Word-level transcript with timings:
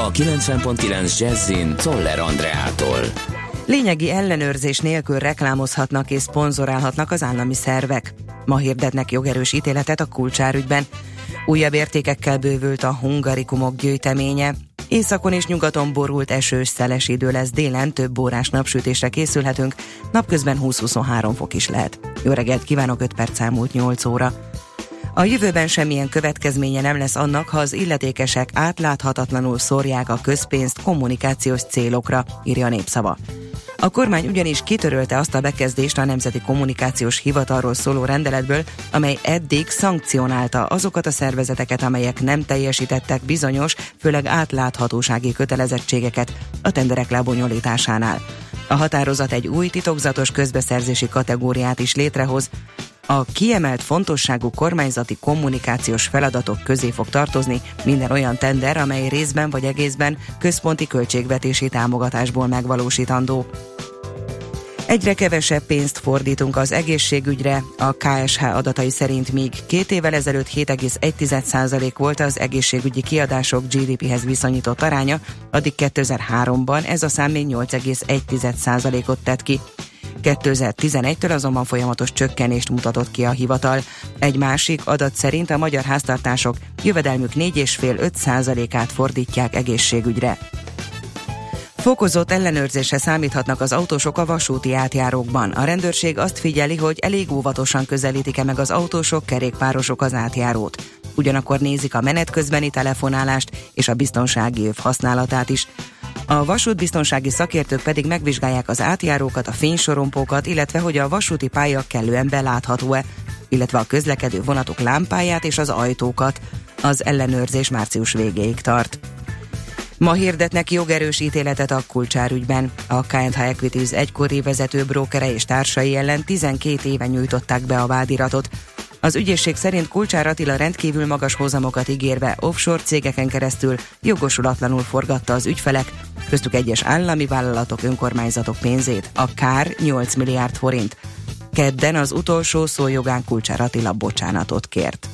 a 0.00 0.10
90.9 0.10 1.18
Jazzin 1.18 1.76
Toller 1.76 2.18
Andreától. 2.18 2.98
Lényegi 3.66 4.10
ellenőrzés 4.10 4.78
nélkül 4.78 5.18
reklámozhatnak 5.18 6.10
és 6.10 6.22
szponzorálhatnak 6.22 7.10
az 7.10 7.22
állami 7.22 7.54
szervek. 7.54 8.14
Ma 8.44 8.56
hirdetnek 8.56 9.12
jogerős 9.12 9.52
ítéletet 9.52 10.00
a 10.00 10.04
kulcsárügyben. 10.06 10.86
Újabb 11.46 11.74
értékekkel 11.74 12.38
bővült 12.38 12.82
a 12.82 12.94
hungarikumok 12.94 13.76
gyűjteménye. 13.76 14.54
Északon 14.88 15.32
és 15.32 15.46
nyugaton 15.46 15.92
borult 15.92 16.30
esős, 16.30 16.68
szeles 16.68 17.08
idő 17.08 17.30
lesz, 17.30 17.50
délen 17.50 17.92
több 17.92 18.18
órás 18.18 18.48
napsütésre 18.48 19.08
készülhetünk, 19.08 19.74
napközben 20.12 20.58
20-23 20.62 21.32
fok 21.36 21.54
is 21.54 21.68
lehet. 21.68 22.00
Jó 22.24 22.32
reggelt 22.32 22.64
kívánok, 22.64 23.00
5 23.00 23.14
perc 23.14 23.40
elmúlt 23.40 23.72
8 23.72 24.04
óra. 24.04 24.47
A 25.14 25.24
jövőben 25.24 25.66
semmilyen 25.66 26.08
következménye 26.08 26.80
nem 26.80 26.98
lesz 26.98 27.16
annak, 27.16 27.48
ha 27.48 27.58
az 27.58 27.72
illetékesek 27.72 28.48
átláthatatlanul 28.54 29.58
szórják 29.58 30.08
a 30.08 30.18
közpénzt 30.22 30.82
kommunikációs 30.82 31.62
célokra, 31.62 32.24
írja 32.44 32.66
a 32.66 32.68
népszava. 32.68 33.16
A 33.80 33.88
kormány 33.88 34.26
ugyanis 34.26 34.62
kitörölte 34.62 35.18
azt 35.18 35.34
a 35.34 35.40
bekezdést 35.40 35.98
a 35.98 36.04
Nemzeti 36.04 36.40
Kommunikációs 36.40 37.18
Hivatalról 37.18 37.74
szóló 37.74 38.04
rendeletből, 38.04 38.64
amely 38.92 39.18
eddig 39.22 39.68
szankcionálta 39.68 40.66
azokat 40.66 41.06
a 41.06 41.10
szervezeteket, 41.10 41.82
amelyek 41.82 42.20
nem 42.20 42.44
teljesítettek 42.44 43.22
bizonyos, 43.22 43.74
főleg 44.00 44.26
átláthatósági 44.26 45.32
kötelezettségeket 45.32 46.32
a 46.62 46.70
tenderek 46.70 47.10
lebonyolításánál. 47.10 48.20
A 48.68 48.74
határozat 48.74 49.32
egy 49.32 49.46
új 49.46 49.68
titokzatos 49.68 50.30
közbeszerzési 50.30 51.08
kategóriát 51.08 51.78
is 51.78 51.94
létrehoz, 51.94 52.50
a 53.10 53.24
kiemelt 53.24 53.82
fontosságú 53.82 54.50
kormányzati 54.50 55.16
kommunikációs 55.20 56.06
feladatok 56.06 56.62
közé 56.62 56.90
fog 56.90 57.08
tartozni 57.08 57.60
minden 57.84 58.10
olyan 58.10 58.36
tender, 58.36 58.76
amely 58.76 59.08
részben 59.08 59.50
vagy 59.50 59.64
egészben 59.64 60.18
központi 60.38 60.86
költségvetési 60.86 61.68
támogatásból 61.68 62.46
megvalósítandó. 62.46 63.46
Egyre 64.86 65.14
kevesebb 65.14 65.62
pénzt 65.62 65.98
fordítunk 65.98 66.56
az 66.56 66.72
egészségügyre, 66.72 67.62
a 67.78 67.92
KSH 67.92 68.42
adatai 68.42 68.90
szerint 68.90 69.32
még 69.32 69.52
két 69.66 69.90
évvel 69.90 70.14
ezelőtt 70.14 70.48
7,1% 70.48 71.92
volt 71.96 72.20
az 72.20 72.38
egészségügyi 72.38 73.02
kiadások 73.02 73.64
GDP-hez 73.66 74.24
viszonyított 74.24 74.82
aránya, 74.82 75.20
addig 75.50 75.72
2003-ban 75.76 76.86
ez 76.86 77.02
a 77.02 77.08
szám 77.08 77.30
még 77.30 77.46
8,1%-ot 77.48 79.18
tett 79.18 79.42
ki. 79.42 79.60
2011-től 80.22 81.34
azonban 81.34 81.64
folyamatos 81.64 82.12
csökkenést 82.12 82.70
mutatott 82.70 83.10
ki 83.10 83.24
a 83.24 83.30
hivatal. 83.30 83.80
Egy 84.18 84.36
másik 84.36 84.86
adat 84.86 85.14
szerint 85.14 85.50
a 85.50 85.58
magyar 85.58 85.84
háztartások 85.84 86.56
jövedelmük 86.82 87.32
4,5-5%-át 87.32 88.92
fordítják 88.92 89.54
egészségügyre. 89.54 90.38
Fokozott 91.76 92.30
ellenőrzésre 92.30 92.98
számíthatnak 92.98 93.60
az 93.60 93.72
autósok 93.72 94.18
a 94.18 94.26
vasúti 94.26 94.74
átjárókban. 94.74 95.50
A 95.50 95.64
rendőrség 95.64 96.18
azt 96.18 96.38
figyeli, 96.38 96.76
hogy 96.76 96.98
elég 96.98 97.32
óvatosan 97.32 97.86
közelítik-e 97.86 98.44
meg 98.44 98.58
az 98.58 98.70
autósok, 98.70 99.26
kerékpárosok 99.26 100.02
az 100.02 100.14
átjárót. 100.14 100.82
Ugyanakkor 101.14 101.58
nézik 101.58 101.94
a 101.94 102.00
menet 102.00 102.30
közbeni 102.30 102.70
telefonálást 102.70 103.50
és 103.74 103.88
a 103.88 103.94
biztonsági 103.94 104.66
öv 104.66 104.76
használatát 104.76 105.48
is. 105.48 105.66
A 106.30 106.44
vasútbiztonsági 106.44 107.30
szakértők 107.30 107.82
pedig 107.82 108.06
megvizsgálják 108.06 108.68
az 108.68 108.80
átjárókat, 108.80 109.48
a 109.48 109.52
fénysorompókat, 109.52 110.46
illetve 110.46 110.78
hogy 110.78 110.98
a 110.98 111.08
vasúti 111.08 111.48
pálya 111.48 111.84
kellően 111.86 112.28
belátható-e, 112.30 113.04
illetve 113.48 113.78
a 113.78 113.86
közlekedő 113.86 114.42
vonatok 114.42 114.78
lámpáját 114.78 115.44
és 115.44 115.58
az 115.58 115.68
ajtókat. 115.68 116.40
Az 116.82 117.04
ellenőrzés 117.04 117.68
március 117.68 118.12
végéig 118.12 118.60
tart. 118.60 118.98
Ma 119.98 120.12
hirdetnek 120.12 120.70
jogerős 120.70 121.20
ítéletet 121.20 121.70
a 121.70 121.82
kulcsárügyben. 121.86 122.72
A 122.86 123.02
KNH 123.02 123.40
Equities 123.40 123.92
egykori 123.92 124.40
vezető 124.40 124.84
brókere 124.84 125.32
és 125.32 125.44
társai 125.44 125.96
ellen 125.96 126.24
12 126.24 126.88
éve 126.88 127.06
nyújtották 127.06 127.62
be 127.62 127.80
a 127.80 127.86
vádiratot. 127.86 128.48
Az 129.00 129.16
ügyészség 129.16 129.56
szerint 129.56 129.88
Kulcsár 129.88 130.26
Attila 130.26 130.56
rendkívül 130.56 131.06
magas 131.06 131.34
hozamokat 131.34 131.88
ígérve 131.88 132.36
offshore 132.40 132.82
cégeken 132.82 133.28
keresztül 133.28 133.74
jogosulatlanul 134.02 134.82
forgatta 134.82 135.34
az 135.34 135.46
ügyfelek, 135.46 135.92
köztük 136.28 136.54
egyes 136.54 136.82
állami 136.82 137.26
vállalatok, 137.26 137.82
önkormányzatok 137.82 138.56
pénzét. 138.60 139.10
A 139.14 139.34
kár 139.34 139.74
8 139.78 140.14
milliárd 140.14 140.56
forint. 140.56 140.96
Kedden 141.52 141.96
az 141.96 142.12
utolsó 142.12 142.66
szójogán 142.66 143.24
Kulcsár 143.24 143.60
Attila 143.60 143.92
bocsánatot 143.92 144.66
kért. 144.66 145.08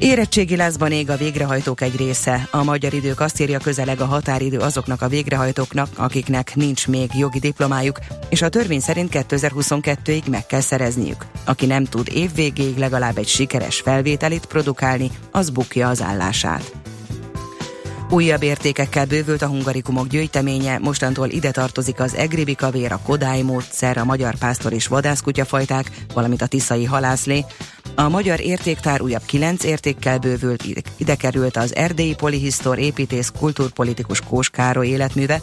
Érettségi 0.00 0.56
lázban 0.56 0.92
ég 0.92 1.10
a 1.10 1.16
végrehajtók 1.16 1.80
egy 1.80 1.96
része. 1.96 2.48
A 2.50 2.64
magyar 2.64 2.94
idők 2.94 3.20
azt 3.20 3.40
írja 3.40 3.58
közeleg 3.58 4.00
a 4.00 4.04
határidő 4.04 4.58
azoknak 4.58 5.02
a 5.02 5.08
végrehajtóknak, 5.08 5.88
akiknek 5.96 6.54
nincs 6.54 6.88
még 6.88 7.10
jogi 7.14 7.38
diplomájuk, 7.38 7.98
és 8.28 8.42
a 8.42 8.48
törvény 8.48 8.80
szerint 8.80 9.10
2022-ig 9.12 10.30
meg 10.30 10.46
kell 10.46 10.60
szerezniük. 10.60 11.26
Aki 11.44 11.66
nem 11.66 11.84
tud 11.84 12.08
évvégéig 12.12 12.76
legalább 12.76 13.18
egy 13.18 13.28
sikeres 13.28 13.80
felvételit 13.80 14.46
produkálni, 14.46 15.10
az 15.30 15.50
bukja 15.50 15.88
az 15.88 16.02
állását. 16.02 16.72
Újabb 18.12 18.42
értékekkel 18.42 19.06
bővült 19.06 19.42
a 19.42 19.46
hungarikumok 19.46 20.06
gyűjteménye, 20.06 20.78
mostantól 20.78 21.28
ide 21.28 21.50
tartozik 21.50 22.00
az 22.00 22.14
egribi 22.14 22.54
kavér, 22.54 22.92
a 22.92 23.00
kodály 23.04 23.42
módszer, 23.42 23.98
a 23.98 24.04
magyar 24.04 24.34
pásztor 24.34 24.72
és 24.72 24.86
vadászkutyafajták, 24.86 25.90
valamint 26.14 26.42
a 26.42 26.46
tiszai 26.46 26.84
halászlé. 26.84 27.44
A 27.94 28.08
magyar 28.08 28.40
értéktár 28.40 29.02
újabb 29.02 29.22
kilenc 29.26 29.64
értékkel 29.64 30.18
bővült, 30.18 30.64
ide 30.96 31.14
került 31.14 31.56
az 31.56 31.74
erdélyi 31.74 32.14
polihisztor 32.14 32.78
építész 32.78 33.32
kultúrpolitikus 33.38 34.20
Kós 34.20 34.50
életműve, 34.82 35.40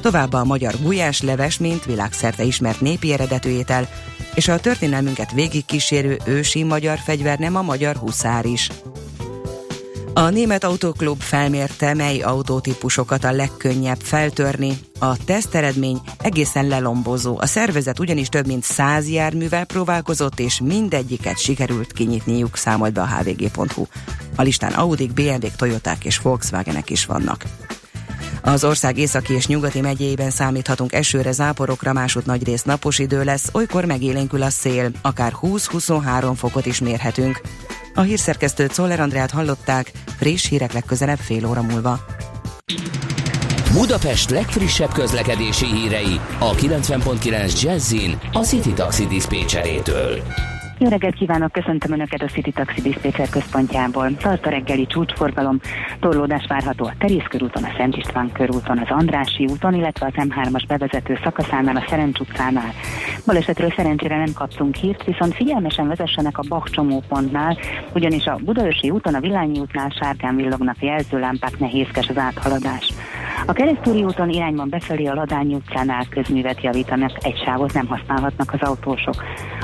továbbá 0.00 0.40
a 0.40 0.44
magyar 0.44 0.74
gulyás 0.82 1.22
leves, 1.22 1.58
mint 1.58 1.84
világszerte 1.84 2.42
ismert 2.42 2.80
népi 2.80 3.12
eredetű 3.12 3.50
étel, 3.50 3.88
és 4.34 4.48
a 4.48 4.60
történelmünket 4.60 5.32
végigkísérő 5.32 6.18
ősi 6.24 6.62
magyar 6.62 6.98
fegyver 6.98 7.38
nem 7.38 7.56
a 7.56 7.62
magyar 7.62 7.96
huszár 7.96 8.44
is. 8.44 8.70
A 10.14 10.28
Német 10.28 10.64
Autóklub 10.64 11.20
felmérte, 11.20 11.94
mely 11.94 12.20
autótípusokat 12.20 13.24
a 13.24 13.32
legkönnyebb 13.32 14.00
feltörni. 14.00 14.78
A 14.98 15.24
teszteredmény 15.24 16.00
egészen 16.18 16.68
lelombozó. 16.68 17.38
A 17.38 17.46
szervezet 17.46 17.98
ugyanis 17.98 18.28
több 18.28 18.46
mint 18.46 18.62
száz 18.62 19.08
járművel 19.08 19.64
próbálkozott, 19.64 20.40
és 20.40 20.60
mindegyiket 20.60 21.38
sikerült 21.38 21.92
kinyitniuk, 21.92 22.56
számolt 22.56 22.92
be 22.92 23.00
a 23.00 23.06
hvg.hu. 23.06 23.84
A 24.36 24.42
listán 24.42 24.72
Audi, 24.72 25.06
BMW, 25.06 25.48
Toyoták 25.56 26.04
és 26.04 26.18
Volkswagenek 26.18 26.90
is 26.90 27.06
vannak. 27.06 27.44
Az 28.42 28.64
ország 28.64 28.98
északi 28.98 29.32
és 29.32 29.46
nyugati 29.46 29.80
megyéiben 29.80 30.30
számíthatunk 30.30 30.92
esőre, 30.92 31.32
záporokra, 31.32 31.92
másút 31.92 32.26
nagy 32.26 32.44
rész 32.44 32.62
napos 32.62 32.98
idő 32.98 33.24
lesz, 33.24 33.48
olykor 33.52 33.84
megélénkül 33.84 34.42
a 34.42 34.50
szél, 34.50 34.90
akár 35.02 35.32
20-23 35.42 36.32
fokot 36.36 36.66
is 36.66 36.80
mérhetünk. 36.80 37.40
A 37.94 38.00
hírszerkesztőt 38.00 38.72
Szoller 38.72 39.00
Andrát 39.00 39.30
hallották, 39.30 39.92
friss 40.18 40.48
hírek 40.48 40.72
legközelebb 40.72 41.18
fél 41.18 41.46
óra 41.46 41.62
múlva. 41.62 42.00
Budapest 43.72 44.30
legfrissebb 44.30 44.92
közlekedési 44.92 45.66
hírei 45.66 46.20
a 46.38 46.54
90.9 46.54 47.62
Jazzin 47.62 48.18
a 48.32 48.38
City 48.38 48.72
Taxi 48.72 49.06
Dispécsejétől. 49.06 50.22
Jó 50.82 50.88
reggelt 50.88 51.14
kívánok, 51.14 51.52
köszöntöm 51.52 51.92
Önöket 51.92 52.22
a 52.22 52.26
City 52.26 52.50
Taxi 52.50 52.80
Dispatcher 52.80 53.28
központjából. 53.28 54.16
Tart 54.16 54.46
a 54.46 54.50
reggeli 54.50 54.86
csúcsforgalom, 54.86 55.60
torlódás 56.00 56.46
várható 56.48 56.84
a 56.84 56.94
Terész 56.98 57.26
körúton, 57.28 57.62
a 57.64 57.72
Szent 57.76 57.96
István 57.96 58.32
körúton, 58.32 58.78
az 58.78 58.88
Andrási 58.88 59.44
úton, 59.50 59.74
illetve 59.74 60.06
az 60.06 60.12
M3-as 60.16 60.64
bevezető 60.68 61.18
szakaszánál, 61.22 61.76
a 61.76 61.84
Szerencs 61.88 62.18
utcánál. 62.18 62.72
Balesetről 63.26 63.72
szerencsére 63.76 64.16
nem 64.16 64.32
kaptunk 64.34 64.74
hírt, 64.74 65.04
viszont 65.04 65.34
figyelmesen 65.34 65.88
vezessenek 65.88 66.38
a 66.38 66.44
Bach 66.48 66.70
csomópontnál, 66.70 67.58
ugyanis 67.94 68.26
a 68.26 68.38
Budaörsi 68.44 68.90
úton, 68.90 69.14
a 69.14 69.20
Villányi 69.20 69.58
útnál 69.58 69.88
sárgán 70.00 70.36
villognak 70.36 70.82
jelzőlámpák, 70.82 71.58
nehézkes 71.58 72.08
az 72.08 72.18
áthaladás. 72.18 72.92
A 73.46 73.52
keresztúri 73.52 74.02
úton 74.02 74.28
irányban 74.28 74.68
befelé 74.68 75.06
a 75.06 75.14
Ladányi 75.14 75.54
utcánál 75.54 76.06
közművet 76.10 76.62
javítanak, 76.62 77.24
egy 77.24 77.42
sávot 77.44 77.72
nem 77.72 77.86
használhatnak 77.86 78.52
az 78.52 78.68
autósok. 78.68 79.14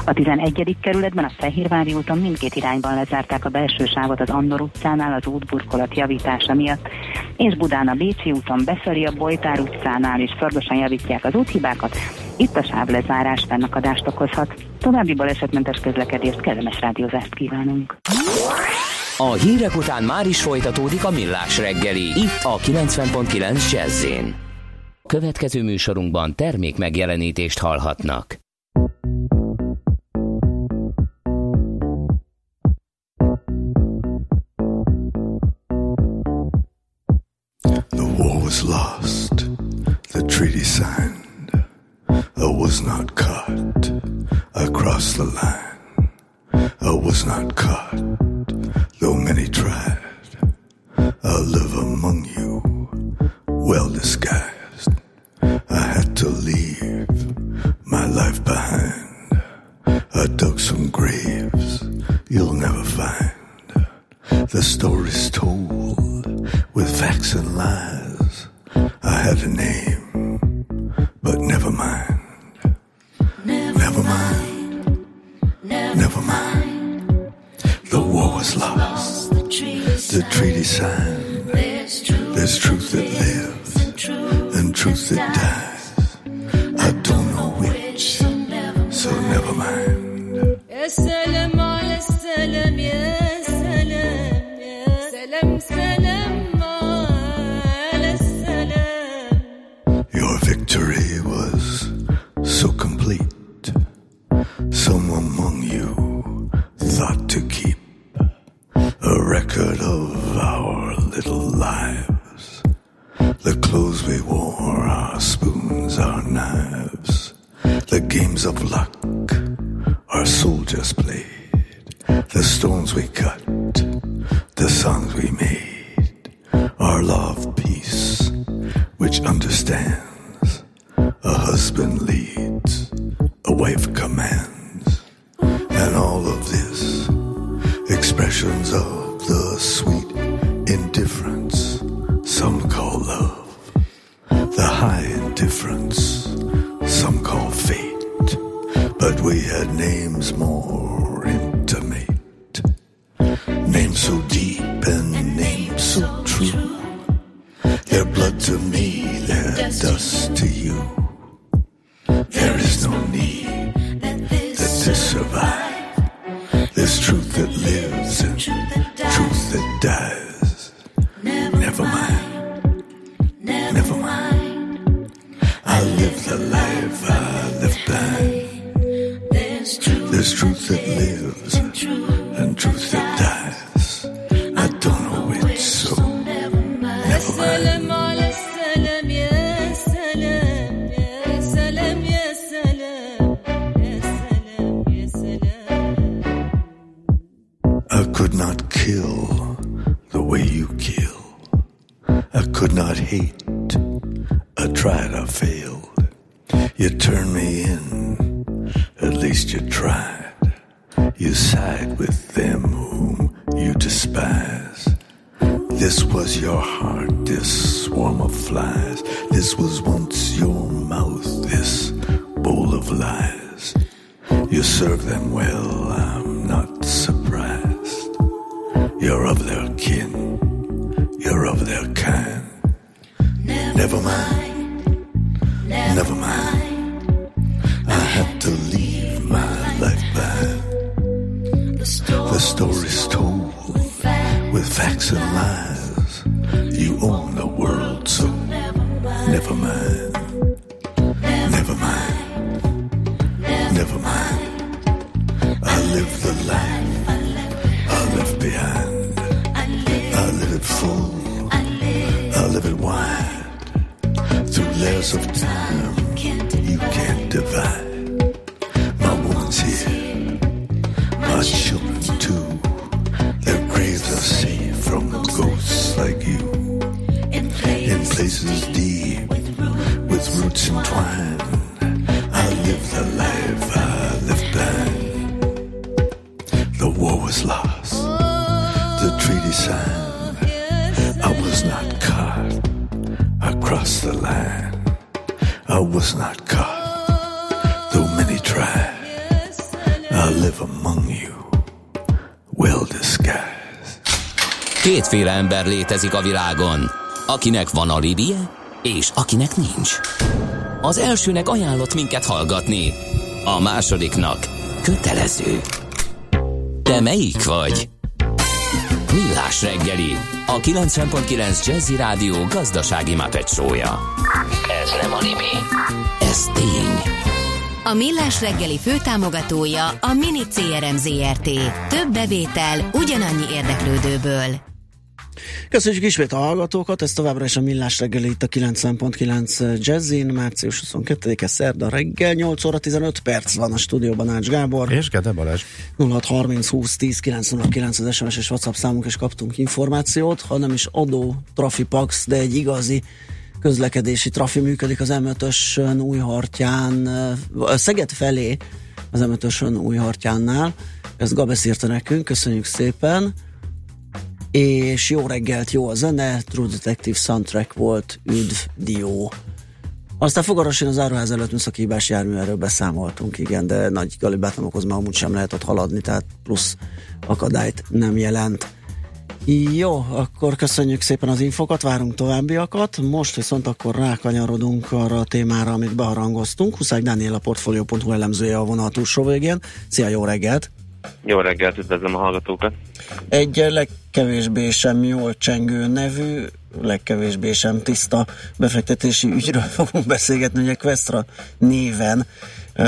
A 0.09 0.13
11. 0.13 0.77
kerületben 0.81 1.25
a 1.25 1.33
Fehérvári 1.39 1.95
úton 1.95 2.19
mindkét 2.19 2.55
irányban 2.55 2.95
lezárták 2.95 3.45
a 3.45 3.49
belső 3.49 3.85
sávot 3.85 4.21
az 4.21 4.31
Andor 4.31 4.61
utcánál 4.61 5.13
az 5.13 5.27
útburkolat 5.27 5.97
javítása 5.97 6.55
miatt, 6.55 6.89
és 7.37 7.57
Budán 7.57 7.89
a 7.89 7.95
Bécsi 7.95 8.33
úton 8.33 8.63
befelé 8.65 9.05
a 9.05 9.13
Bojtár 9.13 9.61
utcánál 9.61 10.21
is 10.21 10.31
szorgosan 10.39 10.77
javítják 10.77 11.25
az 11.25 11.35
úthibákat, 11.35 11.97
itt 12.37 12.57
a 12.57 12.63
sávlezárás 12.63 13.45
fennakadást 13.49 14.07
okozhat. 14.07 14.55
További 14.79 15.15
balesetmentes 15.15 15.81
közlekedést, 15.81 16.41
kellemes 16.41 16.81
rádiózást 16.81 17.35
kívánunk. 17.35 17.97
A 19.17 19.33
hírek 19.33 19.77
után 19.77 20.05
már 20.05 20.27
is 20.27 20.43
folytatódik 20.43 21.05
a 21.05 21.11
millás 21.11 21.59
reggeli, 21.59 22.05
itt 22.05 22.43
a 22.43 22.57
90.9 22.57 23.73
jazz 23.73 24.07
Következő 25.07 25.63
műsorunkban 25.63 26.35
termék 26.35 26.77
megjelenítést 26.77 27.59
hallhatnak. 27.59 28.45
I 40.83 42.47
was 42.47 42.83
not 42.83 43.15
caught. 43.15 43.91
I 44.55 44.69
crossed 44.69 45.17
the 45.17 45.25
line. 45.25 46.11
I 46.81 46.93
was 46.93 47.25
not 47.25 47.57
caught, 47.57 47.97
though 49.01 49.15
many 49.15 49.49
tried. 49.49 50.03
I 50.99 51.39
live 51.41 51.73
among 51.75 52.25
you, 52.37 53.09
well 53.47 53.89
disguised. 53.89 54.91
I 55.43 55.81
had 55.95 56.15
to 56.17 56.29
leave 56.29 57.09
my 57.87 58.07
life 58.07 58.45
behind. 58.45 59.43
I 59.87 60.27
dug 60.37 60.61
some 60.61 60.91
graves 60.91 61.85
you'll 62.29 62.53
never 62.53 62.85
find. 62.85 63.33
The 64.51 64.63
stories 64.63 65.31
told 65.31 66.51
with 66.75 67.01
facts 67.01 67.35
and 67.35 67.57
lies. 67.57 68.49
I 69.03 69.17
had 69.23 69.39
a 69.39 69.49
name. 69.49 70.06
But 71.27 71.41
never 71.41 71.73
mind. 71.73 72.21
Never, 73.45 74.01
mind. 74.01 75.07
Never, 75.65 76.23
mind. 76.23 77.33
The 77.91 78.01
war 78.01 78.35
was 78.37 78.57
lost. 78.57 79.31
The 79.31 80.25
treaty, 80.31 80.63
signed. 80.63 81.49
There's 81.49 82.59
truth, 82.59 82.93
that 82.93 83.09
lives 83.25 84.57
and 84.57 84.73
truth 84.73 85.09
that 85.09 85.35
dies. 85.35 86.17
I 86.79 86.93
don't 87.03 87.35
know 87.35 87.51
which, 87.59 88.19
so 88.95 89.11
never 89.23 89.53
mind. 89.53 89.76
I 300.17 300.33
live 300.33 300.61
among 300.61 301.11
you, 301.11 301.35
well 302.51 302.85
disguised. 302.85 304.01
Kétféle 304.83 305.31
ember 305.31 305.67
létezik 305.67 306.15
a 306.15 306.21
világon, 306.21 306.91
akinek 307.27 307.71
van 307.71 307.91
a 307.91 307.99
libie, 307.99 308.51
és 308.83 309.11
akinek 309.15 309.57
nincs. 309.57 310.01
Az 310.81 310.99
elsőnek 310.99 311.49
ajánlott 311.49 311.95
minket 311.95 312.25
hallgatni, 312.25 312.93
a 313.45 313.61
másodiknak 313.61 314.39
kötelező. 314.83 315.61
Te 316.83 317.01
melyik 317.01 317.45
vagy? 317.45 317.89
Millás 319.13 319.63
reggeli, 319.63 320.17
a 320.47 320.61
90.9 320.61 321.67
Jazzy 321.67 321.97
Rádió 321.97 322.45
gazdasági 322.51 323.15
mapetsója. 323.15 324.01
Ez 324.83 324.91
nem 325.03 325.13
animi, 325.13 325.53
ez 326.21 326.45
tény. 326.55 327.26
A 327.89 327.95
Millás 327.95 328.41
reggeli 328.41 328.79
főtámogatója 328.79 329.89
a 329.89 330.13
Mini 330.13 330.43
CRM 330.49 330.97
Zrt. 330.97 331.51
Több 331.89 332.13
bevétel 332.13 332.91
ugyanannyi 332.93 333.45
érdeklődőből. 333.55 334.61
Köszönjük 335.69 336.03
ismét 336.03 336.33
a 336.33 336.37
hallgatókat, 336.37 337.03
ez 337.03 337.13
továbbra 337.13 337.45
is 337.45 337.57
a 337.57 337.61
Millás 337.61 337.99
reggeli 337.99 338.29
itt 338.29 338.43
a 338.43 338.47
90.9 338.47 339.79
Jazzin, 339.79 340.27
március 340.27 340.83
22-e 340.87 341.47
szerda 341.47 341.89
reggel, 341.89 342.33
8 342.33 342.65
óra 342.65 342.79
15 342.79 343.19
perc 343.19 343.55
van 343.55 343.73
a 343.73 343.77
stúdióban 343.77 344.29
Ács 344.29 344.49
Gábor. 344.49 344.93
És 344.93 345.11
Gede 345.11 345.33
Balázs. 345.33 345.63
0630 345.97 346.69
20 346.69 346.97
10 346.97 347.21
909 347.21 347.99
az 347.99 348.15
SMS 348.15 348.37
és 348.37 348.51
WhatsApp 348.51 348.75
számunk, 348.75 349.05
és 349.05 349.17
kaptunk 349.17 349.59
információt, 349.59 350.41
hanem 350.41 350.73
is 350.73 350.89
adó, 350.93 351.37
trafipax, 351.55 352.27
de 352.27 352.37
egy 352.37 352.55
igazi 352.55 353.03
közlekedési 353.67 354.31
trafi 354.31 354.61
működik 354.61 355.01
az 355.01 355.09
M5-ösön 355.13 356.01
Újhartyán, 356.01 357.07
ö, 357.07 357.77
Szeged 357.77 358.11
felé 358.11 358.57
az 359.11 359.25
M5-ösön 359.25 359.77
Újhartyánnál. 359.77 360.75
Ezt 361.17 361.35
Gabesz 361.35 361.65
írta 361.65 361.87
nekünk, 361.87 362.25
köszönjük 362.25 362.65
szépen 362.65 363.35
és 364.51 365.11
jó 365.11 365.27
reggelt, 365.27 365.71
jó 365.71 365.89
a 365.89 365.95
zene, 365.95 366.41
True 366.41 366.69
Detective 366.69 367.17
soundtrack 367.17 367.73
volt, 367.73 368.21
üdv, 368.25 368.57
dió. 368.75 369.33
Aztán 370.19 370.43
fogarosan 370.43 370.89
az 370.89 370.99
áruház 370.99 371.31
előtt 371.31 371.53
műszaki 371.53 371.81
hibás 371.81 372.09
jármű, 372.09 372.35
erről 372.35 372.57
beszámoltunk, 372.57 373.39
igen, 373.39 373.67
de 373.67 373.89
nagy 373.89 374.17
galibát 374.21 374.57
nem 374.57 374.65
okoz, 374.67 374.85
mert 374.85 375.01
amúgy 375.01 375.15
sem 375.15 375.33
lehet 375.33 375.53
ott 375.53 375.63
haladni, 375.63 376.01
tehát 376.01 376.25
plusz 376.43 376.77
akadályt 377.27 377.85
nem 377.89 378.17
jelent. 378.17 378.67
Jó, 379.49 380.07
akkor 380.11 380.57
köszönjük 380.57 381.01
szépen 381.01 381.29
az 381.29 381.41
infokat, 381.41 381.83
várunk 381.83 382.15
továbbiakat. 382.15 382.97
Most 382.97 383.35
viszont 383.35 383.67
akkor 383.67 383.95
rákanyarodunk 383.95 384.93
arra 384.93 385.19
a 385.19 385.25
témára, 385.25 385.73
amit 385.73 385.95
beharangoztunk. 385.95 386.77
Huszák 386.77 387.03
Dániel 387.03 387.35
a 387.35 387.39
Portfolio.hu 387.39 388.13
elemzője 388.13 388.59
a 388.59 388.65
vonal 388.65 388.91
túlsó 388.91 389.25
végén. 389.25 389.59
Szia, 389.89 390.09
jó 390.09 390.25
reggelt! 390.25 390.71
Jó 391.25 391.41
reggelt, 391.41 391.79
üdvözlöm 391.79 392.15
a 392.15 392.19
hallgatókat. 392.19 392.73
Egy 393.29 393.67
legkevésbé 393.69 394.71
sem 394.71 395.05
jól 395.05 395.35
csengő 395.37 395.87
nevű, 395.87 396.45
legkevésbé 396.81 397.53
sem 397.53 397.83
tiszta 397.83 398.27
befektetési 398.59 399.29
ügyről 399.29 399.63
fogunk 399.63 400.07
beszélgetni, 400.07 400.63
ugye 400.63 400.75
Questra 400.75 401.25
néven 401.59 402.27
ö, 402.75 402.85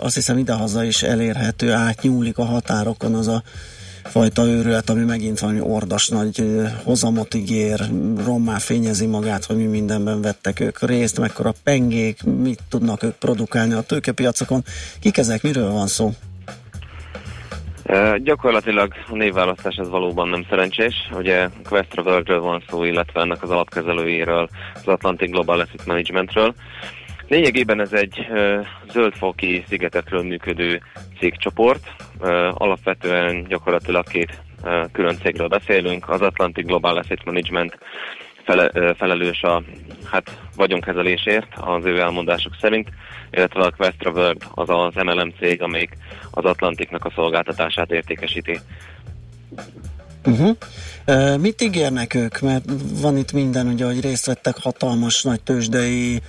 azt 0.00 0.14
hiszem 0.14 0.38
idehaza 0.38 0.84
is 0.84 1.02
elérhető, 1.02 1.72
átnyúlik 1.72 2.38
a 2.38 2.44
határokon 2.44 3.14
az 3.14 3.28
a 3.28 3.42
fajta 4.12 4.44
őrület, 4.44 4.90
ami 4.90 5.04
megint 5.04 5.40
valami 5.40 5.60
ordas 5.60 6.08
nagy 6.08 6.44
hozamot 6.84 7.34
ígér, 7.34 7.80
rommá 8.24 8.58
fényezi 8.58 9.06
magát, 9.06 9.44
hogy 9.44 9.56
mi 9.56 9.64
mindenben 9.64 10.20
vettek 10.20 10.60
ők 10.60 10.82
részt, 10.82 11.20
mekkora 11.20 11.52
pengék, 11.64 12.22
mit 12.22 12.58
tudnak 12.68 13.02
ők 13.02 13.14
produkálni 13.14 13.72
a 13.72 13.80
tőkepiacokon. 13.80 14.62
Kik 15.00 15.18
ezek, 15.18 15.42
miről 15.42 15.70
van 15.70 15.86
szó? 15.86 16.10
Uh, 17.84 18.16
gyakorlatilag 18.16 18.92
a 19.08 19.16
névválasztás 19.16 19.74
ez 19.76 19.88
valóban 19.88 20.28
nem 20.28 20.46
szerencsés. 20.48 20.94
Ugye 21.12 21.48
Questra 21.68 22.02
Worldről 22.02 22.40
van 22.40 22.62
szó, 22.70 22.84
illetve 22.84 23.20
ennek 23.20 23.42
az 23.42 23.50
alapkezelőjéről, 23.50 24.48
az 24.74 24.86
Atlantic 24.86 25.30
Global 25.30 25.60
Asset 25.60 25.86
Managementről. 25.86 26.54
Lényegében 27.32 27.80
ez 27.80 27.92
egy 27.92 28.26
zöldfoki 28.90 29.64
szigetekről 29.68 30.22
működő 30.22 30.82
cégcsoport. 31.18 31.92
Alapvetően 32.50 33.44
gyakorlatilag 33.48 34.08
két 34.08 34.40
külön 34.92 35.16
cégről 35.16 35.48
beszélünk. 35.48 36.08
Az 36.08 36.20
Atlantic 36.20 36.66
Global 36.66 36.96
Asset 36.96 37.24
Management 37.24 37.78
fele, 38.44 38.94
felelős 38.94 39.42
a 39.42 39.62
hát, 40.10 40.40
vagyonkezelésért 40.56 41.48
az 41.56 41.84
ő 41.84 42.00
elmondások 42.00 42.52
szerint, 42.60 42.88
illetve 43.30 43.60
a 43.60 43.72
Questra 43.76 44.10
World 44.10 44.42
az 44.54 44.68
az 44.68 44.94
MLM 44.94 45.32
cég, 45.38 45.62
amelyik 45.62 45.96
az 46.30 46.44
Atlantiknak 46.44 47.04
a 47.04 47.12
szolgáltatását 47.14 47.90
értékesíti. 47.90 48.58
Uh-huh. 50.24 50.56
Uh, 51.06 51.38
mit 51.38 51.62
ígérnek 51.62 52.14
ők? 52.14 52.40
Mert 52.40 52.64
van 53.00 53.16
itt 53.16 53.32
minden, 53.32 53.66
ugye, 53.66 53.84
hogy 53.84 54.00
részt 54.00 54.26
vettek 54.26 54.56
hatalmas 54.58 55.22
nagy 55.22 55.40
tőzsdei 55.40 56.22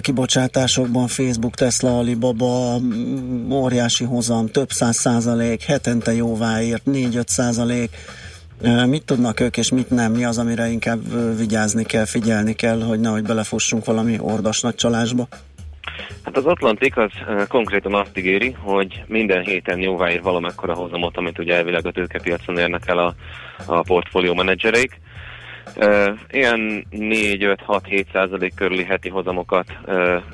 kibocsátásokban, 0.00 1.06
Facebook, 1.06 1.54
Tesla, 1.54 1.98
Alibaba, 1.98 2.78
mm, 2.78 3.50
óriási 3.50 4.04
hozam, 4.04 4.46
több 4.46 4.70
száz 4.70 4.96
százalék, 4.96 5.62
hetente 5.62 6.14
jóváért, 6.14 6.82
4-5 6.90 7.26
százalék. 7.26 7.90
Mit 8.86 9.04
tudnak 9.04 9.40
ők, 9.40 9.56
és 9.56 9.70
mit 9.70 9.90
nem? 9.90 10.12
Mi 10.12 10.24
az, 10.24 10.38
amire 10.38 10.68
inkább 10.68 11.00
vigyázni 11.36 11.84
kell, 11.84 12.04
figyelni 12.04 12.52
kell, 12.54 12.82
hogy 12.82 13.00
nehogy 13.00 13.22
belefussunk 13.22 13.84
valami 13.84 14.18
ordas 14.20 14.60
nagy 14.60 14.74
csalásba? 14.74 15.28
Hát 16.24 16.36
az 16.36 16.46
Atlantik 16.46 16.96
az 16.96 17.10
konkrétan 17.48 17.94
azt 17.94 18.18
ígéri, 18.18 18.56
hogy 18.58 19.02
minden 19.06 19.42
héten 19.42 19.78
jóváír 19.80 20.22
valamekkora 20.22 20.74
hozamot, 20.74 21.16
amit 21.16 21.38
ugye 21.38 21.54
elvileg 21.54 21.86
a 21.86 21.92
tőkepiacon 21.92 22.58
érnek 22.58 22.82
el 22.86 22.98
a, 22.98 23.14
a 23.66 23.82
portfólió 23.82 24.34
menedzsereik. 24.34 25.00
Ilyen 26.30 26.86
4-5-6-7 26.90 28.04
százalék 28.12 28.54
körüli 28.54 28.84
heti 28.84 29.08
hozamokat 29.08 29.66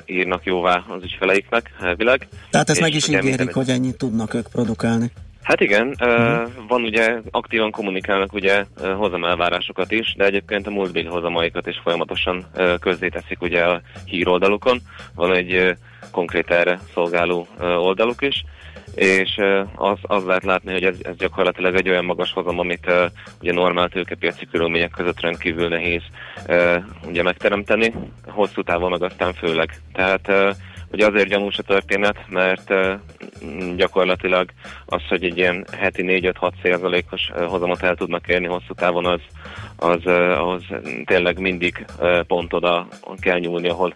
írnak 0.05 0.45
jóvá 0.45 0.83
az 0.87 1.03
ügyfeleiknek 1.03 1.71
elvileg. 1.79 2.27
Tehát 2.49 2.69
ezt 2.69 2.77
És 2.77 2.83
meg 2.83 2.93
is 2.93 3.07
ígérik, 3.07 3.23
minden- 3.23 3.53
hogy 3.53 3.69
ennyit 3.69 3.97
tudnak 3.97 4.33
ők 4.33 4.47
produkálni. 4.51 5.11
Hát 5.47 5.61
igen, 5.61 5.87
uh, 5.87 6.47
van 6.67 6.83
ugye, 6.83 7.17
aktívan 7.31 7.71
kommunikálnak 7.71 8.33
ugye 8.33 8.65
hozamelvárásokat 8.95 9.91
is, 9.91 10.13
de 10.17 10.25
egyébként 10.25 10.67
a 10.67 10.71
múltbéli 10.71 11.07
hozamaikat 11.07 11.67
is 11.67 11.79
folyamatosan 11.83 12.45
közzéteszik 12.79 13.41
ugye 13.41 13.63
a 13.63 13.81
híroldalukon. 14.05 14.79
Van 15.15 15.33
egy 15.33 15.75
konkrét 16.11 16.51
erre 16.51 16.79
szolgáló 16.93 17.47
oldaluk 17.59 18.21
is, 18.21 18.43
és 18.95 19.39
az, 19.75 19.97
az 20.01 20.25
lehet 20.25 20.43
látni, 20.43 20.71
hogy 20.71 20.83
ez, 20.83 20.97
ez 21.01 21.15
gyakorlatilag 21.15 21.75
egy 21.75 21.89
olyan 21.89 22.05
magas 22.05 22.33
hozam, 22.33 22.59
amit 22.59 22.85
uh, 22.87 23.05
ugye 23.41 23.53
normál 23.53 23.89
tőkepiaci 23.89 24.45
körülmények 24.45 24.91
között 24.91 25.19
rendkívül 25.19 25.67
nehéz 25.67 26.01
uh, 26.47 26.83
ugye 27.07 27.23
megteremteni, 27.23 27.93
hosszú 28.25 28.61
távon 28.61 28.89
meg 28.89 29.03
aztán 29.03 29.33
főleg. 29.33 29.69
Tehát 29.93 30.27
uh, 30.27 30.49
Ugye 30.91 31.05
azért 31.05 31.27
gyanús 31.27 31.57
a 31.57 31.63
történet, 31.63 32.17
mert 32.29 32.73
gyakorlatilag 33.75 34.49
az, 34.85 35.01
hogy 35.09 35.23
egy 35.23 35.37
ilyen 35.37 35.65
heti 35.77 36.03
4-5-6 36.05 36.51
százalékos 36.63 37.31
hozamot 37.47 37.83
el 37.83 37.95
tudnak 37.95 38.27
érni 38.27 38.47
hosszú 38.47 38.73
távon, 38.73 39.05
az, 39.05 39.21
az 39.75 40.05
ahhoz 40.05 40.63
tényleg 41.05 41.39
mindig 41.39 41.85
pont 42.27 42.53
oda 42.53 42.87
kell 43.19 43.39
nyúlni, 43.39 43.69
ahol 43.69 43.91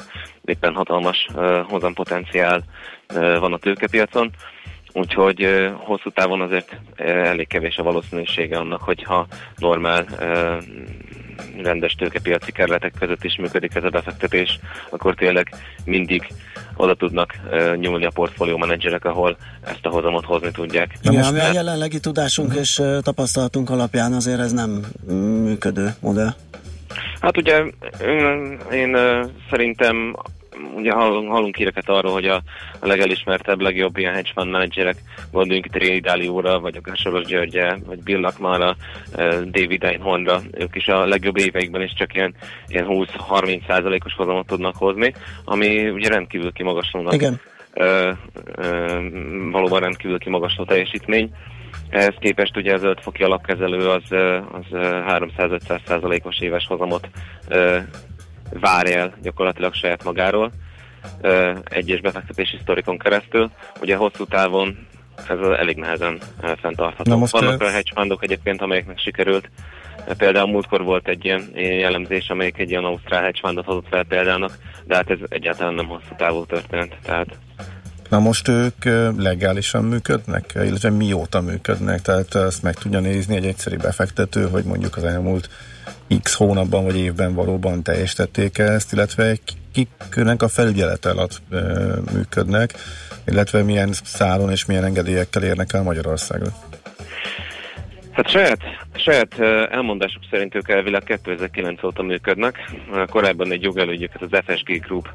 éppen 0.45 0.74
hatalmas 0.74 1.27
hozampotenciál 1.67 2.63
van 3.39 3.53
a 3.53 3.57
tőkepiacon. 3.57 4.31
Úgyhogy 4.93 5.69
hosszú 5.77 6.10
távon 6.10 6.41
azért 6.41 6.79
elég 6.95 7.48
kevés 7.48 7.77
a 7.77 7.83
valószínűsége 7.83 8.57
annak, 8.57 8.81
hogyha 8.81 9.27
normál 9.55 10.05
rendes 11.62 11.93
tőkepiaci 11.93 12.51
kerületek 12.51 12.93
között 13.00 13.24
is 13.24 13.36
működik 13.36 13.75
ez 13.75 13.83
a 13.83 13.89
befektetés, 13.89 14.60
akkor 14.89 15.15
tényleg 15.15 15.55
mindig 15.86 16.27
oda 16.75 16.93
tudnak 16.93 17.39
uh, 17.51 17.75
nyúlni 17.75 18.05
a 18.05 18.11
portfólió 18.13 18.57
menedzserek, 18.57 19.05
ahol 19.05 19.37
ezt 19.61 19.85
a 19.85 19.89
hozamot 19.89 20.25
hozni 20.25 20.51
tudják. 20.51 20.97
Igen, 21.01 21.23
ami 21.23 21.39
a 21.39 21.51
jelenlegi 21.53 21.99
tudásunk 21.99 22.55
és 22.55 22.79
uh, 22.79 22.99
tapasztalatunk 22.99 23.69
alapján 23.69 24.13
azért 24.13 24.39
ez 24.39 24.51
nem 24.51 24.85
mm, 25.11 25.43
működő 25.43 25.93
modell. 25.99 26.33
Hát 27.21 27.37
ugye 27.37 27.63
én, 28.01 28.59
én 28.71 28.95
uh, 28.95 29.29
szerintem 29.49 30.15
ugye 30.75 30.91
hallunk, 30.91 31.31
hallunk 31.31 31.55
híreket 31.55 31.89
arról, 31.89 32.11
hogy 32.11 32.25
a, 32.25 32.41
a 32.79 32.87
legelismertebb, 32.87 33.61
legjobb 33.61 33.97
ilyen 33.97 34.13
hedge 34.13 34.31
fund 34.33 34.51
menedzserek, 34.51 34.95
gondoljunk 35.31 35.65
itt 35.65 35.83
Ray 35.83 35.99
Dalio-ra, 35.99 36.59
vagy 36.59 36.75
akár 36.75 36.95
Soros 36.97 37.25
Györgyre, 37.25 37.77
vagy 37.85 38.03
Bill 38.03 38.19
Lakmara, 38.19 38.75
uh, 39.15 39.41
David 39.41 39.83
Einhornra, 39.83 40.41
ők 40.51 40.75
is 40.75 40.87
a 40.87 41.05
legjobb 41.05 41.37
éveikben 41.37 41.81
is 41.81 41.93
csak 41.93 42.15
ilyen, 42.15 42.33
ilyen 42.67 42.85
20-30 42.89 43.67
százalékos 43.67 44.13
hozamot 44.13 44.47
tudnak 44.47 44.75
hozni, 44.75 45.13
ami 45.45 45.89
ugye 45.89 46.09
rendkívül 46.09 46.51
kimagaslónak. 46.51 47.13
Igen. 47.13 47.39
Ö, 47.73 48.11
ö, 48.55 48.99
valóban 49.51 49.79
rendkívül 49.79 50.19
kimagasló 50.19 50.63
teljesítmény. 50.63 51.31
Ehhez 51.89 52.15
képest 52.19 52.57
ugye 52.57 52.73
az 52.73 52.83
5 52.83 52.99
foki 53.01 53.23
alapkezelő 53.23 53.89
az, 53.89 54.03
az 54.51 54.65
ö, 54.71 54.99
300-500 55.07 55.79
százalékos 55.85 56.39
éves 56.39 56.65
hozamot 56.67 57.09
ö, 58.51 58.60
vár 58.60 58.91
el 58.91 59.13
gyakorlatilag 59.22 59.74
saját 59.74 60.03
magáról 60.03 60.51
egyes 61.63 62.01
befektetési 62.01 62.58
sztorikon 62.62 62.98
keresztül. 62.98 63.51
Ugye 63.81 63.96
hosszú 63.96 64.25
távon 64.25 64.88
ez 65.29 65.38
elég 65.60 65.77
nehezen 65.77 66.20
fenntartható. 66.62 67.17
Most, 67.17 67.31
Vannak 67.31 67.62
olyan 67.62 67.74
hedge 67.74 67.91
fundok 67.96 68.24
egyébként, 68.24 68.62
amelyeknek 68.62 69.00
sikerült. 69.00 69.50
Például 70.17 70.48
múltkor 70.48 70.84
volt 70.84 71.08
egy 71.08 71.25
ilyen, 71.25 71.51
jellemzés, 71.55 72.29
amelyik 72.29 72.58
egy 72.58 72.70
ilyen 72.70 72.84
ausztrál 72.84 73.22
hedge 73.22 73.39
fundot 73.41 73.65
hozott 73.65 73.88
fel 73.89 74.03
példának, 74.03 74.58
de 74.86 74.96
hát 74.96 75.10
ez 75.10 75.17
egyáltalán 75.29 75.74
nem 75.74 75.88
hosszú 75.88 76.15
távú 76.17 76.46
történet. 76.46 76.98
Tehát 77.03 77.27
Na 78.10 78.20
most 78.20 78.48
ők 78.48 78.86
legálisan 79.17 79.84
működnek, 79.84 80.51
illetve 80.55 80.89
mióta 80.89 81.41
működnek, 81.41 82.01
tehát 82.01 82.36
ezt 82.36 82.63
meg 82.63 82.74
tudja 82.74 83.00
nézni 83.00 83.36
egy 83.36 83.46
egyszerű 83.46 83.75
befektető, 83.77 84.50
hogy 84.50 84.63
mondjuk 84.63 84.98
az 84.98 85.03
elmúlt 85.03 85.50
x 86.19 86.33
hónapban 86.33 86.83
vagy 86.83 86.97
évben 86.97 87.33
valóban 87.33 87.83
teljesítették 87.83 88.57
ezt, 88.57 88.93
illetve 88.93 89.37
kiknek 89.71 90.41
a 90.41 90.47
felügyelet 90.47 91.05
alatt 91.05 91.41
működnek, 92.13 92.73
illetve 93.25 93.63
milyen 93.63 93.93
szálon 94.03 94.51
és 94.51 94.65
milyen 94.65 94.83
engedélyekkel 94.83 95.43
érnek 95.43 95.73
el 95.73 95.83
Magyarországra. 95.83 96.55
Hát 98.21 98.29
saját, 98.29 98.59
saját 98.95 99.39
elmondásuk 99.71 100.23
szerint 100.29 100.55
ők 100.55 100.69
elvileg 100.69 101.03
2009 101.03 101.83
óta 101.83 102.03
működnek. 102.03 102.71
Korábban 103.09 103.51
egy 103.51 103.63
jogelődjüket 103.63 104.21
az 104.21 104.39
FSG 104.45 104.85
Group 104.85 105.09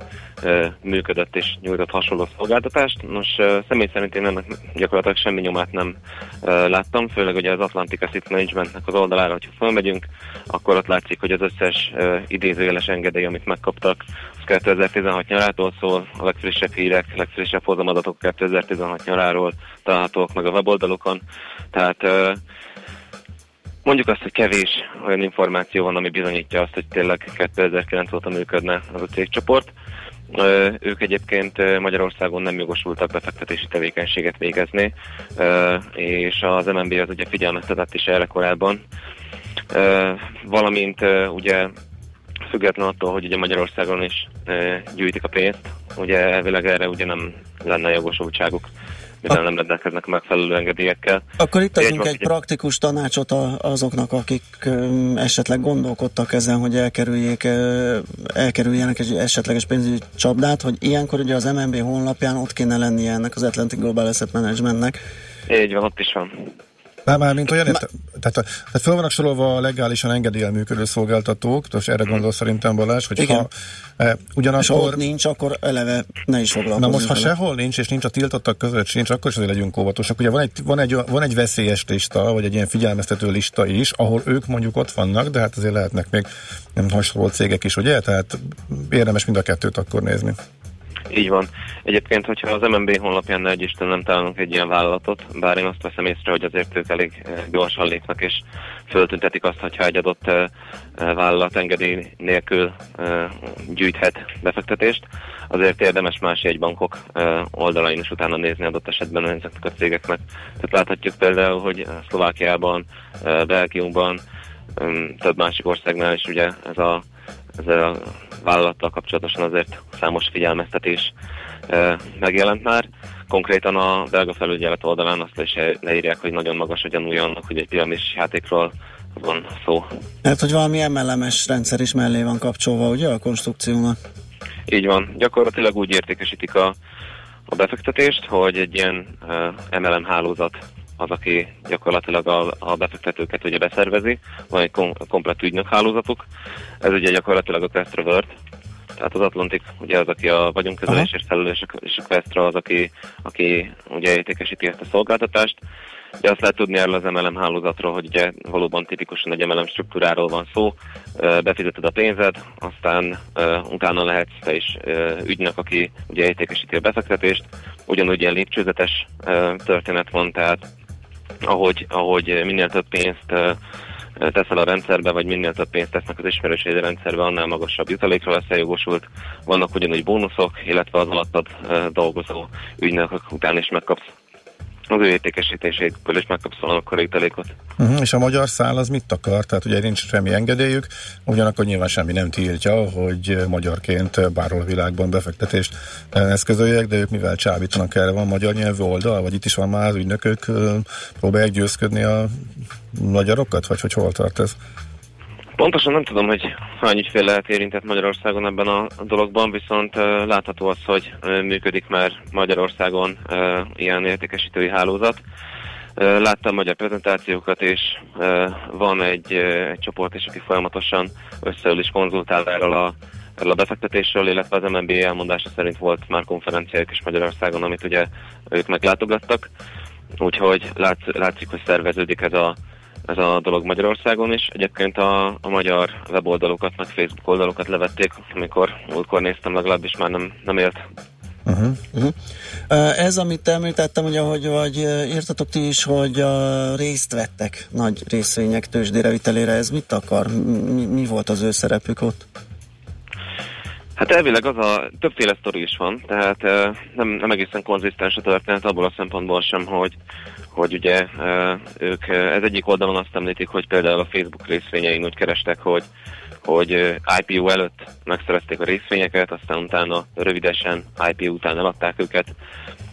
működött 0.82 1.36
és 1.36 1.56
nyújtott 1.60 1.90
hasonló 1.90 2.28
szolgáltatást. 2.36 3.08
Nos, 3.08 3.36
személy 3.68 3.90
szerint 3.92 4.14
én 4.14 4.26
ennek 4.26 4.44
gyakorlatilag 4.74 5.16
semmi 5.16 5.40
nyomát 5.40 5.72
nem 5.72 5.96
láttam, 6.44 7.08
főleg 7.08 7.34
ugye 7.34 7.52
az 7.52 7.60
Atlantic 7.60 8.02
Asset 8.02 8.30
Managementnek 8.30 8.82
az 8.86 8.94
oldalára, 8.94 9.32
hogyha 9.32 9.50
felmegyünk, 9.58 10.06
akkor 10.46 10.76
ott 10.76 10.86
látszik, 10.86 11.20
hogy 11.20 11.30
az 11.30 11.40
összes 11.40 11.92
idézőjeles 12.26 12.88
engedély, 12.88 13.24
amit 13.24 13.44
megkaptak, 13.44 14.04
az 14.32 14.44
2016 14.44 15.28
nyarától 15.28 15.72
szól, 15.80 16.08
a 16.18 16.24
legfrissebb 16.24 16.72
hírek, 16.72 17.16
legfrissebb 17.16 17.64
hozamadatok 17.64 18.18
2016 18.18 19.04
nyaráról 19.04 19.52
találhatók 19.82 20.34
meg 20.34 20.46
a 20.46 20.50
weboldalukon. 20.50 21.20
Tehát 21.70 21.96
Mondjuk 23.86 24.08
azt, 24.08 24.22
hogy 24.22 24.32
kevés 24.32 24.70
olyan 25.06 25.22
információ 25.22 25.84
van, 25.84 25.96
ami 25.96 26.08
bizonyítja 26.08 26.62
azt, 26.62 26.74
hogy 26.74 26.86
tényleg 26.86 27.30
2009 27.36 28.12
óta 28.12 28.28
működne 28.28 28.80
az 28.92 29.02
a 29.02 29.06
cégcsoport. 29.06 29.72
Ők 30.80 31.02
egyébként 31.02 31.80
Magyarországon 31.80 32.42
nem 32.42 32.58
jogosultak 32.58 33.10
befektetési 33.10 33.66
tevékenységet 33.66 34.38
végezni, 34.38 34.94
és 35.94 36.42
az 36.42 36.66
MNB 36.66 36.92
az 36.92 37.08
ugye 37.08 37.24
figyelmeztetett 37.24 37.94
is 37.94 38.04
erre 38.04 38.24
korábban. 38.24 38.80
Valamint 40.44 41.00
ugye 41.28 41.68
független 42.50 42.86
attól, 42.86 43.12
hogy 43.12 43.24
ugye 43.24 43.36
Magyarországon 43.36 44.02
is 44.02 44.28
gyűjtik 44.96 45.24
a 45.24 45.28
pénzt, 45.28 45.68
ugye 45.96 46.18
elvileg 46.18 46.66
erre 46.66 46.88
ugye 46.88 47.04
nem 47.04 47.34
lenne 47.64 47.90
jogosultságuk, 47.90 48.68
mivel 49.22 49.42
nem 49.42 49.56
rendelkeznek 49.56 50.06
megfelelő 50.06 50.56
engedélyekkel. 50.56 51.22
Akkor 51.36 51.62
itt 51.62 51.76
Egy 51.76 51.84
adunk 51.84 51.98
van, 52.00 52.08
egy 52.08 52.14
ugye- 52.14 52.26
praktikus 52.26 52.78
tanácsot 52.78 53.30
a, 53.30 53.58
azoknak, 53.60 54.12
akik 54.12 54.42
esetleg 55.14 55.60
gondolkodtak 55.60 56.32
ezen, 56.32 56.58
hogy 56.58 56.76
elkerüljék, 56.76 57.48
elkerüljenek 58.34 58.98
egy 58.98 59.16
esetleges 59.16 59.64
pénzügyi 59.66 59.98
csapdát, 60.14 60.62
hogy 60.62 60.74
ilyenkor 60.78 61.20
ugye 61.20 61.34
az 61.34 61.44
MNB 61.44 61.80
honlapján 61.80 62.36
ott 62.36 62.52
kéne 62.52 62.76
lennie 62.76 63.12
ennek 63.12 63.36
az 63.36 63.42
Atlantic 63.42 63.78
Global 63.78 64.06
Asset 64.06 64.32
Managementnek. 64.32 64.98
Így 65.50 65.72
van, 65.72 65.84
ott 65.84 66.00
is 66.00 66.12
van. 66.12 66.30
Már, 67.06 67.18
már 67.18 67.34
mint 67.34 67.50
olyan, 67.50 67.66
érte, 67.66 67.88
tehát, 68.20 68.34
tehát 68.34 68.80
föl 68.80 68.94
vannak 68.94 69.10
sorolva 69.10 69.56
a 69.56 69.60
legálisan 69.60 70.10
engedéllyel 70.10 70.50
működő 70.50 70.84
szolgáltatók, 70.84 71.66
most 71.72 71.88
erre 71.88 72.04
gondol 72.04 72.32
szerintem 72.32 72.76
Balázs, 72.76 73.06
hogy 73.06 73.18
Igen. 73.18 73.36
ha 73.36 73.48
e, 73.96 74.10
És 74.10 74.10
ha 74.10 74.16
ugyanakkor... 74.34 74.76
ott 74.76 74.96
nincs, 74.96 75.24
akkor 75.24 75.56
eleve 75.60 76.04
ne 76.24 76.40
is 76.40 76.52
foglalkozni. 76.52 76.86
Na 76.86 76.92
most, 76.92 77.06
ha 77.06 77.14
vele. 77.14 77.26
sehol 77.26 77.54
nincs, 77.54 77.78
és 77.78 77.88
nincs 77.88 78.04
a 78.04 78.08
tiltottak 78.08 78.58
között 78.58 78.86
sincs, 78.86 79.10
akkor 79.10 79.30
is 79.30 79.36
azért 79.36 79.52
legyünk 79.52 79.76
óvatosak. 79.76 80.18
Ugye 80.18 80.30
van 80.30 80.40
egy, 80.40 80.50
van, 80.64 80.78
egy, 80.78 80.96
van 81.08 81.22
egy 81.22 81.34
veszélyes 81.34 81.84
lista, 81.88 82.32
vagy 82.32 82.44
egy 82.44 82.54
ilyen 82.54 82.66
figyelmeztető 82.66 83.30
lista 83.30 83.66
is, 83.66 83.90
ahol 83.90 84.22
ők 84.24 84.46
mondjuk 84.46 84.76
ott 84.76 84.90
vannak, 84.90 85.28
de 85.28 85.40
hát 85.40 85.56
azért 85.56 85.72
lehetnek 85.72 86.06
még 86.10 86.26
nem 86.74 86.90
hasonló 86.90 87.28
cégek 87.28 87.64
is, 87.64 87.76
ugye? 87.76 88.00
Tehát 88.00 88.38
érdemes 88.90 89.24
mind 89.24 89.36
a 89.36 89.42
kettőt 89.42 89.76
akkor 89.76 90.02
nézni. 90.02 90.34
Így 91.10 91.28
van. 91.28 91.46
Egyébként, 91.82 92.26
hogyha 92.26 92.50
az 92.50 92.68
MNB 92.68 92.98
honlapján 92.98 93.40
ne 93.40 93.52
Isten 93.52 93.88
nem 93.88 94.02
találunk 94.02 94.38
egy 94.38 94.52
ilyen 94.52 94.68
vállalatot, 94.68 95.24
bár 95.40 95.56
én 95.56 95.66
azt 95.66 95.82
veszem 95.82 96.06
észre, 96.06 96.30
hogy 96.30 96.44
azért 96.44 96.76
ők 96.76 96.88
elég 96.88 97.22
eh, 97.24 97.44
gyorsan 97.50 97.86
lépnek, 97.86 98.20
és 98.20 98.40
föltüntetik 98.88 99.44
azt, 99.44 99.60
hogyha 99.60 99.84
egy 99.84 99.96
adott 99.96 100.26
eh, 100.26 100.44
eh, 100.94 101.14
vállalat 101.14 101.56
engedély 101.56 102.06
nélkül 102.16 102.72
gyűjthet 103.74 104.24
befektetést, 104.42 105.06
azért 105.48 105.80
érdemes 105.80 106.18
más 106.18 106.42
jegybankok 106.42 106.98
eh, 107.12 107.42
oldalain 107.50 107.98
is 107.98 108.10
utána 108.10 108.36
nézni 108.36 108.64
adott 108.64 108.88
esetben 108.88 109.24
ezeknek 109.24 109.64
a 109.64 109.72
cégeknek. 109.78 110.18
Tehát 110.54 110.70
láthatjuk 110.70 111.14
például, 111.18 111.60
hogy 111.60 111.86
Szlovákiában, 112.08 112.84
Belgiumban, 113.46 114.18
em, 114.74 115.16
több 115.18 115.36
másik 115.36 115.66
országnál 115.66 116.14
is 116.14 116.24
ugye 116.24 116.50
ez 116.64 116.78
a 116.78 117.02
ezzel 117.58 117.84
a 117.84 117.96
vállalattal 118.46 118.90
kapcsolatosan 118.90 119.42
azért 119.42 119.80
számos 120.00 120.28
figyelmeztetés 120.32 121.12
megjelent 122.20 122.62
már. 122.62 122.88
Konkrétan 123.28 123.76
a 123.76 124.04
belga 124.10 124.34
felügyelet 124.34 124.84
oldalán 124.84 125.20
azt 125.20 125.40
is 125.40 125.54
leírják, 125.80 126.20
hogy 126.20 126.32
nagyon 126.32 126.56
magas 126.56 126.82
a 126.82 126.88
gyanúja 126.88 127.24
annak, 127.24 127.44
hogy 127.46 127.58
egy 127.58 127.68
piramis 127.68 128.14
játékról 128.16 128.72
van 129.20 129.46
szó. 129.64 129.84
Hát, 130.22 130.40
hogy 130.40 130.52
valami 130.52 130.86
MLM-es 130.88 131.46
rendszer 131.46 131.80
is 131.80 131.94
mellé 131.94 132.22
van 132.22 132.38
kapcsolva, 132.38 132.88
ugye, 132.88 133.08
a 133.08 133.18
konstrukciónak? 133.18 133.98
Így 134.66 134.86
van. 134.86 135.14
Gyakorlatilag 135.16 135.76
úgy 135.76 135.90
értékesítik 135.90 136.54
a, 136.54 136.74
a 137.44 137.54
befektetést, 137.54 138.24
hogy 138.24 138.56
egy 138.56 138.74
ilyen 138.74 139.06
uh, 139.70 139.80
MLM 139.80 140.04
hálózat 140.04 140.58
az, 140.96 141.10
aki 141.10 141.46
gyakorlatilag 141.68 142.26
a, 142.28 142.52
a 142.58 142.76
befektetőket 142.76 143.44
ugye 143.44 143.58
beszervezi, 143.58 144.18
van 144.48 144.62
egy 144.62 144.70
kom- 144.70 145.08
komplet 145.08 145.42
ügynök 145.42 145.68
hálózatuk. 145.68 146.24
Ez 146.80 146.92
ugye 146.92 147.10
gyakorlatilag 147.10 147.62
a 147.62 147.68
Questrovert, 147.68 148.32
tehát 148.96 149.14
az 149.14 149.20
Atlantik 149.20 149.62
ugye 149.80 149.98
az, 149.98 150.08
aki 150.08 150.28
a 150.28 150.50
vagyonkezelésért 150.52 151.26
felelős, 151.26 151.64
és 151.80 151.96
a 151.96 152.02
Questra 152.08 152.46
az, 152.46 152.54
aki, 152.54 152.90
aki 153.22 153.70
ugye 153.88 154.16
értékesíti 154.16 154.66
ezt 154.66 154.80
a 154.80 154.84
szolgáltatást. 154.90 155.58
Ugye 156.18 156.30
azt 156.30 156.40
lehet 156.40 156.56
tudni 156.56 156.78
erről 156.78 156.94
az 156.94 157.02
MLM 157.02 157.36
hálózatról, 157.36 157.92
hogy 157.92 158.06
ugye 158.06 158.32
valóban 158.50 158.84
tipikusan 158.84 159.32
egy 159.32 159.46
MLM 159.46 159.66
struktúráról 159.66 160.26
van 160.26 160.48
szó, 160.52 160.74
befizeted 161.18 161.84
a 161.84 161.90
pénzed, 161.90 162.36
aztán 162.58 163.18
utána 163.70 164.04
lehetsz 164.04 164.38
te 164.40 164.54
is 164.54 164.76
ügynök, 165.24 165.58
aki 165.58 165.90
ugye 166.06 166.24
értékesíti 166.24 166.76
a 166.76 166.80
befektetést. 166.80 167.44
Ugyanúgy 167.86 168.20
ilyen 168.20 168.32
lépcsőzetes 168.32 169.06
történet 169.64 170.10
van, 170.10 170.32
tehát 170.32 170.66
ahogy, 171.40 171.86
ahogy 171.88 172.42
minél 172.44 172.68
több 172.68 172.88
pénzt 172.88 173.26
teszel 174.18 174.58
a 174.58 174.64
rendszerbe, 174.64 175.12
vagy 175.12 175.26
minél 175.26 175.52
több 175.52 175.70
pénzt 175.70 175.90
tesznek 175.90 176.18
az 176.18 176.24
ismerőségi 176.24 176.80
rendszerbe, 176.80 177.22
annál 177.22 177.46
magasabb 177.46 177.88
jutalékra 177.90 178.32
leszel 178.32 178.58
jogosult. 178.58 179.08
Vannak 179.44 179.74
ugyanúgy 179.74 180.04
bónuszok, 180.04 180.50
illetve 180.66 180.98
az 180.98 181.08
alattad 181.08 181.46
dolgozó 181.92 182.46
ügynökök 182.78 183.32
után 183.32 183.56
is 183.56 183.68
megkapsz 183.68 184.12
az 184.88 185.00
ő 185.00 185.06
értékesítéséből 185.06 186.16
is 186.16 186.26
megkapsz 186.26 186.58
valamikor 186.60 187.00
jutalékot. 187.00 187.46
Uh-huh. 187.78 188.00
És 188.00 188.12
a 188.12 188.18
magyar 188.18 188.48
szál 188.48 188.76
az 188.76 188.88
mit 188.88 189.12
akar? 189.12 189.44
Tehát 189.44 189.64
ugye 189.64 189.80
nincs 189.80 190.06
semmi 190.06 190.34
engedélyük, 190.34 190.86
ugyanakkor 191.24 191.64
nyilván 191.64 191.88
semmi 191.88 192.12
nem 192.12 192.30
tiltja, 192.30 192.90
hogy 192.90 193.44
magyarként 193.48 194.32
bárhol 194.32 194.60
a 194.60 194.64
világban 194.64 195.10
befektetést 195.10 195.76
eh, 196.10 196.32
eszközöljek, 196.32 196.86
de 196.86 196.96
ők 196.96 197.10
mivel 197.10 197.36
csábítanak 197.36 197.94
erre, 197.94 198.10
van 198.10 198.26
magyar 198.26 198.54
nyelvű 198.54 198.82
oldal, 198.82 199.22
vagy 199.22 199.34
itt 199.34 199.44
is 199.44 199.54
van 199.54 199.68
már 199.68 199.88
az 199.88 199.94
ügynökök, 199.94 200.44
eh, 200.48 200.54
próbálják 201.20 201.50
győzködni 201.50 202.02
a 202.02 202.26
magyarokat, 203.00 203.66
vagy 203.66 203.80
hogy 203.80 203.92
hol 203.92 204.12
tart 204.12 204.38
ez? 204.38 204.56
Pontosan 205.56 205.92
nem 205.92 206.04
tudom, 206.04 206.26
hogy 206.26 206.54
hány 206.80 206.98
ügyfél 206.98 207.24
lehet 207.24 207.48
érintett 207.48 207.84
Magyarországon 207.84 208.46
ebben 208.46 208.66
a 208.66 208.86
dologban, 209.02 209.50
viszont 209.50 209.94
látható 210.26 210.66
az, 210.66 210.84
hogy 210.84 211.14
működik 211.22 211.86
már 211.88 212.12
Magyarországon 212.32 213.18
ilyen 213.74 214.04
értékesítői 214.04 214.68
hálózat. 214.68 215.20
Láttam 215.94 216.54
magyar 216.54 216.74
prezentációkat, 216.74 217.62
és 217.62 217.80
van 218.70 219.02
egy, 219.02 219.32
egy 219.32 219.78
csoport 219.78 220.14
is, 220.14 220.26
aki 220.26 220.38
folyamatosan 220.38 221.08
összeül 221.42 221.78
és 221.78 221.88
konzultál 221.92 222.44
erről 222.44 222.72
a, 222.72 222.94
erről 223.38 223.52
a 223.52 223.54
befektetésről, 223.54 224.28
illetve 224.28 224.56
az 224.56 224.70
MNB 224.70 224.90
elmondása 224.90 225.48
szerint 225.48 225.78
volt 225.78 226.08
már 226.08 226.24
konferenciájuk 226.24 226.90
is 226.90 227.02
Magyarországon, 227.04 227.62
amit 227.62 227.84
ugye 227.84 228.06
ők 228.50 228.66
meglátogattak. 228.66 229.50
Úgyhogy 230.18 230.70
látsz, 230.74 231.06
látszik, 231.06 231.50
hogy 231.50 231.62
szerveződik 231.64 232.20
ez 232.20 232.32
a, 232.32 232.54
ez 233.06 233.18
a 233.18 233.40
dolog 233.42 233.64
Magyarországon 233.64 234.32
is. 234.32 234.48
Egyébként 234.52 234.96
a, 234.98 235.26
a 235.40 235.48
magyar 235.48 235.90
weboldalokat, 236.10 236.72
meg 236.76 236.86
Facebook 236.86 237.28
oldalokat 237.28 237.68
levették, 237.68 238.12
amikor 238.34 238.70
múltkor 238.88 239.20
néztem, 239.20 239.54
legalábbis 239.54 239.96
már 239.96 240.10
nem, 240.10 240.32
nem 240.44 240.58
élt. 240.58 240.76
Uh-huh. 241.44 241.76
Uh-huh. 241.92 242.12
Ez, 242.98 243.18
amit 243.18 243.48
említettem, 243.48 244.04
ugye, 244.04 244.20
hogy 244.20 244.46
vagy 244.46 244.76
írtatok 245.14 245.48
ti 245.48 245.66
is, 245.66 245.84
hogy 245.84 246.20
uh, 246.22 246.76
részt 246.76 247.12
vettek 247.12 247.68
nagy 247.70 248.02
részvények 248.08 248.68
tőzsdére 248.68 249.10
vitelére, 249.10 249.52
ez 249.52 249.70
mit 249.70 249.92
akar? 249.92 250.26
Mi, 250.74 250.84
mi 250.84 251.06
volt 251.06 251.28
az 251.28 251.42
ő 251.42 251.50
szerepük 251.50 252.02
ott? 252.02 252.26
Hát 253.96 254.10
elvileg 254.10 254.44
az 254.44 254.56
a 254.56 254.90
többféle 255.00 255.36
sztori 255.40 255.62
is 255.62 255.76
van, 255.76 256.02
tehát 256.06 256.42
nem, 256.94 257.08
nem 257.08 257.30
egészen 257.30 257.62
konzisztens 257.62 258.16
a 258.16 258.20
történet 258.20 258.64
abból 258.64 258.84
a 258.84 258.92
szempontból 258.96 259.40
sem, 259.40 259.66
hogy, 259.66 259.94
hogy 260.48 260.74
ugye 260.74 261.06
ők 261.78 262.08
ez 262.08 262.42
egyik 262.42 262.68
oldalon 262.68 262.96
azt 262.96 263.16
említik, 263.16 263.48
hogy 263.48 263.66
például 263.66 264.00
a 264.00 264.08
Facebook 264.10 264.46
részvényein 264.46 265.04
úgy 265.04 265.14
kerestek, 265.14 265.58
hogy 265.60 265.82
hogy 266.46 266.96
IPO 267.18 267.48
előtt 267.48 267.84
megszerezték 268.04 268.60
a 268.60 268.64
részvényeket, 268.64 269.32
aztán 269.32 269.58
utána 269.58 270.04
rövidesen 270.14 270.84
IPO 271.08 271.32
után 271.32 271.58
eladták 271.58 271.94
őket. 271.96 272.26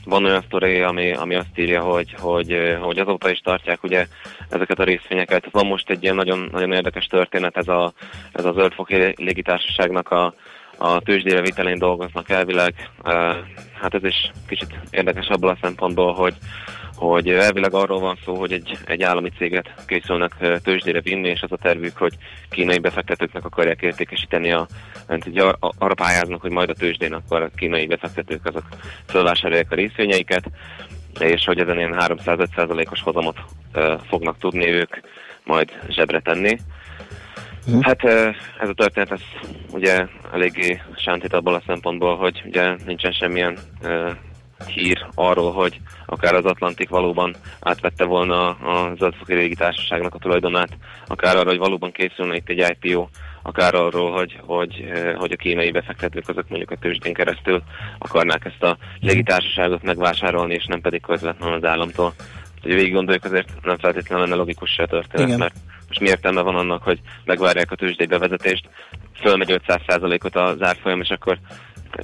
Van 0.06 0.26
olyan 0.26 0.42
sztori, 0.42 0.82
ami, 0.82 1.14
ami 1.14 1.36
azt 1.36 1.58
írja, 1.60 1.82
hogy, 1.82 2.16
hogy, 2.20 2.78
hogy 2.82 2.98
azóta 2.98 3.30
is 3.30 3.40
tartják 3.40 3.84
ugye 3.84 4.08
ezeket 4.50 4.80
a 4.80 4.84
részvényeket. 4.84 5.48
Van 5.52 5.66
most 5.66 5.90
egy 5.90 6.04
ilyen 6.04 6.16
nagyon, 6.16 6.50
nagyon 6.52 6.72
érdekes 6.72 7.06
történet, 7.06 7.58
ez 7.58 7.68
a, 7.68 7.94
ez 8.32 8.46
a 8.46 8.54
Zöldfoki 8.54 8.96
légitársaságnak 9.16 10.10
a, 10.10 10.34
a 10.78 11.00
tőzsdére 11.00 11.42
vitelén 11.42 11.78
dolgoznak 11.78 12.30
elvileg. 12.30 12.90
Uh, 13.04 13.14
hát 13.82 13.94
ez 13.94 14.04
is 14.04 14.32
kicsit 14.48 14.80
érdekes 14.90 15.28
abból 15.28 15.50
a 15.50 15.58
szempontból, 15.62 16.14
hogy 16.14 16.36
hogy 16.96 17.30
elvileg 17.30 17.74
arról 17.74 18.00
van 18.00 18.18
szó, 18.26 18.36
hogy 18.36 18.52
egy, 18.52 18.78
egy 18.86 19.04
állami 19.04 19.30
céget 19.30 19.74
készülnek 19.86 20.32
tőzsdére 20.64 21.02
vinni, 21.02 21.28
és 21.30 21.42
az 21.42 21.52
a 21.52 21.58
tervük, 21.58 21.98
hogy 21.98 22.14
kínai 22.50 22.80
befektetőknek 22.80 23.46
akarják 23.46 23.82
értékesíteni 23.82 24.52
a, 24.52 24.68
ugye 25.26 25.44
ar- 25.44 25.76
arra 25.78 25.94
pályáznak, 25.94 26.42
hogy 26.42 26.52
majd 26.52 26.70
a 26.70 26.74
tőzsdén 26.74 27.14
akkor 27.14 27.42
a 27.42 27.50
kínai 27.56 27.88
befektetők 27.88 28.46
azok 28.46 28.64
felvásárolják 29.06 29.72
a 29.72 29.76
részvényeiket, 29.76 30.46
és 31.20 31.46
hogy 31.46 31.60
ezen 31.60 31.78
ilyen 31.78 31.96
305%-os 32.00 33.02
hozamot 33.02 33.38
ö, 33.72 33.96
fognak 34.08 34.38
tudni 34.38 34.68
ők 34.68 34.96
majd 35.44 35.72
zsebre 35.90 36.20
tenni. 36.20 36.58
Hát 37.82 38.04
ö, 38.04 38.30
ez 38.60 38.70
a 38.70 38.74
történet 38.74 39.12
ez 39.12 39.22
ugye 39.72 40.08
eléggé 40.34 40.82
sántít 40.96 41.34
abból 41.34 41.54
a 41.54 41.64
szempontból, 41.66 42.18
hogy 42.18 42.44
ugye 42.46 42.76
nincsen 42.86 43.12
semmilyen 43.12 43.58
hír 44.68 45.06
arról, 45.16 45.52
hogy 45.52 45.80
akár 46.06 46.34
az 46.34 46.46
Atlantik 46.46 46.90
valóban 46.90 47.36
átvette 47.60 48.04
volna 48.04 48.50
a 48.50 48.96
Zöldfoki 48.98 49.34
Régi 49.34 49.56
Társaságnak 49.56 50.16
a 50.16 50.18
tulajdonát, 50.18 50.78
akár 51.08 51.36
arra, 51.36 51.50
hogy 51.50 51.58
valóban 51.58 51.92
készülne 51.92 52.36
itt 52.36 52.50
egy 52.50 52.76
IPO, 52.82 53.08
akár 53.42 53.76
arról, 53.76 54.12
hogy, 54.12 54.40
hogy, 54.42 54.86
hogy 55.16 55.32
a 55.32 55.36
kínai 55.36 55.72
befektetők 55.72 56.30
azok 56.30 56.50
mondjuk 56.50 56.72
a 56.72 56.76
tőzsdén 56.76 57.14
keresztül 57.14 57.62
akarnák 57.98 58.46
ezt 58.46 58.64
a 58.64 58.78
légitársaságot 59.00 59.84
megvásárolni, 59.84 60.54
és 60.54 60.66
nem 60.66 60.82
pedig 60.82 61.02
közvetlenül 61.02 61.56
az 61.56 61.64
államtól. 61.64 62.14
Hogy 62.62 62.74
végig 62.74 62.94
gondoljuk, 62.94 63.26
azért 63.26 63.48
nem 63.62 63.78
feltétlenül 63.78 64.26
lenne 64.26 64.36
logikus 64.36 64.72
se 64.72 64.84
a 64.84 64.88
történet, 64.88 65.28
Igen. 65.28 65.40
mert 65.40 65.56
most 65.94 66.06
mi 66.06 66.08
értelme 66.08 66.42
van 66.42 66.56
annak, 66.56 66.84
hogy 66.84 67.00
megvárják 67.26 67.72
a 67.72 67.76
tőzsdei 67.76 68.06
bevezetést, 68.06 68.70
fölmegy 69.22 69.62
500%-ot 69.68 70.36
az 70.36 70.62
árfolyam, 70.62 71.02
és 71.02 71.10
akkor 71.10 71.40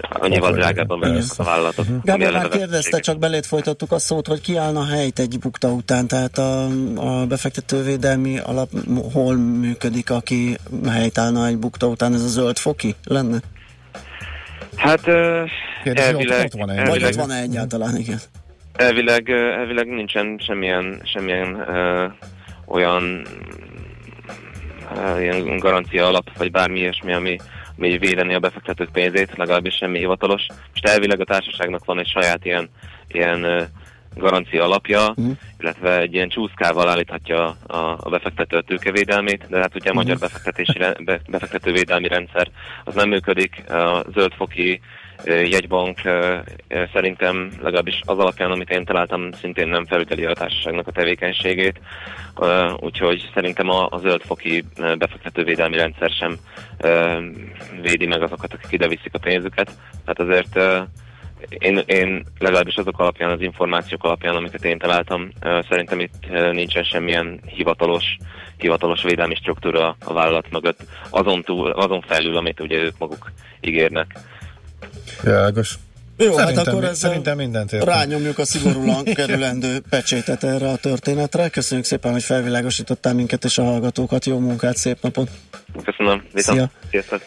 annyival 0.09 0.51
drágábban 0.51 0.99
vegyük 0.99 1.23
a 1.37 1.43
vállalatot. 1.43 1.85
Gábor 2.03 2.31
már 2.31 2.47
kérdezte, 2.49 2.99
csak 2.99 3.19
belét 3.19 3.45
folytattuk 3.45 3.91
a 3.91 3.99
szót, 3.99 4.27
hogy 4.27 4.41
kiállna 4.41 4.85
helyt 4.85 5.19
egy 5.19 5.39
bukta 5.39 5.67
után, 5.67 6.07
tehát 6.07 6.37
a, 6.37 6.63
a 6.95 7.25
befektetővédelmi 7.25 8.39
alap 8.39 8.69
hol 9.13 9.35
működik, 9.35 10.09
aki 10.09 10.57
helytállna 10.89 11.45
egy 11.45 11.57
bukta 11.57 11.87
után, 11.87 12.13
ez 12.13 12.23
a 12.23 12.27
zöld 12.27 12.57
foki 12.57 12.95
lenne? 13.03 13.37
Hát 14.75 15.01
Kérdezi, 15.01 15.49
ott- 15.83 15.95
elvileg, 15.97 16.45
ott 16.45 16.59
van-e? 16.59 16.73
Vagy 16.75 16.85
elvileg, 16.85 17.11
ott 17.11 17.19
van-e 17.19 17.41
egyáltalán, 17.41 17.95
igen? 17.95 18.19
elvileg, 18.73 19.29
elvileg 19.29 19.87
nincsen 19.87 20.37
semmilyen, 20.45 21.01
semmilyen 21.03 21.55
ö, 21.55 22.07
olyan 22.65 23.27
ilyen 25.19 25.57
garancia 25.57 26.07
alap, 26.07 26.37
vagy 26.37 26.51
bármi 26.51 26.79
ilyesmi, 26.79 27.13
ami, 27.13 27.37
ami 27.77 27.97
védeni 27.97 28.33
a 28.33 28.39
befektetők 28.39 28.91
pénzét, 28.91 29.37
legalábbis 29.37 29.75
semmi 29.75 29.97
hivatalos. 29.97 30.45
Most 30.71 30.87
elvileg 30.87 31.19
a 31.19 31.23
társaságnak 31.25 31.85
van 31.85 31.99
egy 31.99 32.07
saját 32.07 32.45
ilyen, 32.45 32.69
ilyen 33.07 33.43
ö, 33.43 33.63
garancia 34.15 34.63
alapja, 34.63 35.13
Mhm. 35.15 35.31
illetve 35.59 35.99
egy 35.99 36.13
ilyen 36.13 36.29
csúszkával 36.29 36.89
állíthatja 36.89 37.57
a, 37.67 37.77
a 37.99 38.09
befektető 38.09 38.57
a 38.57 38.61
tőkevédelmét, 38.61 39.45
de 39.49 39.57
hát 39.59 39.75
ugye 39.75 39.89
a 39.89 39.93
magyar 39.93 40.17
befektetési, 40.17 40.77
re- 40.77 40.95
be, 41.03 41.19
befektetővédelmi 41.29 42.07
rendszer 42.07 42.47
az 42.83 42.95
nem 42.95 43.09
működik, 43.09 43.63
a 43.71 44.05
zöldfoki 44.13 44.81
jegybank 45.25 46.01
szerintem 46.93 47.51
legalábbis 47.61 48.01
az 48.05 48.17
alapján, 48.17 48.51
amit 48.51 48.69
én 48.69 48.85
találtam, 48.85 49.31
szintén 49.31 49.67
nem 49.67 49.85
felügyeli 49.85 50.25
a 50.25 50.33
társaságnak 50.33 50.87
a 50.87 50.91
tevékenységét, 50.91 51.79
úgyhogy 52.79 53.29
szerintem 53.33 53.69
a, 53.69 53.87
a 53.89 53.97
zöldfoki 53.97 54.63
befektetővédelmi 54.97 55.77
rendszer 55.77 56.09
sem 56.09 56.37
védi 57.81 58.05
meg 58.05 58.21
azokat, 58.21 58.53
akik 58.53 58.71
ide 58.71 58.87
viszik 58.87 59.13
a 59.13 59.19
pénzüket. 59.19 59.71
Tehát 60.05 60.19
azért 60.19 60.85
én, 61.49 61.81
én 61.85 62.25
legalábbis 62.39 62.75
azok 62.75 62.99
alapján, 62.99 63.31
az 63.31 63.41
információk 63.41 64.03
alapján, 64.03 64.35
amiket 64.35 64.65
én 64.65 64.77
találtam, 64.77 65.29
szerintem 65.69 65.99
itt 65.99 66.29
nincsen 66.51 66.83
semmilyen 66.83 67.39
hivatalos, 67.45 68.17
hivatalos 68.57 69.03
védelmi 69.03 69.35
struktúra 69.35 69.95
a 70.05 70.13
vállalat 70.13 70.51
mögött, 70.51 70.79
azon, 71.09 71.41
túl, 71.41 71.71
azon 71.71 72.01
felül, 72.01 72.37
amit 72.37 72.59
ugye 72.59 72.77
ők 72.77 72.97
maguk 72.97 73.31
ígérnek. 73.61 74.19
Világos. 75.23 75.77
Jó, 76.17 76.25
Szerintem 76.33 76.55
hát 76.57 76.67
akkor 76.67 76.79
mi- 76.79 76.85
ezzel 76.87 77.09
szerintem 77.09 77.37
mindent 77.37 77.71
értünk. 77.71 77.91
rányomjuk 77.91 78.37
a 78.37 78.45
szigorúan 78.45 79.03
kerülendő 79.03 79.79
pecsétet 79.89 80.43
erre 80.43 80.69
a 80.69 80.75
történetre. 80.75 81.49
Köszönjük 81.49 81.85
szépen, 81.85 82.11
hogy 82.11 82.23
felvilágosítottál 82.23 83.13
minket 83.13 83.43
és 83.43 83.57
a 83.57 83.63
hallgatókat. 83.63 84.25
Jó 84.25 84.39
munkát, 84.39 84.77
szép 84.77 84.97
napot! 85.01 85.29
Köszönöm, 85.83 86.23
viszont. 86.33 86.57
Szia. 86.57 86.71
Sziasztok. 86.89 87.21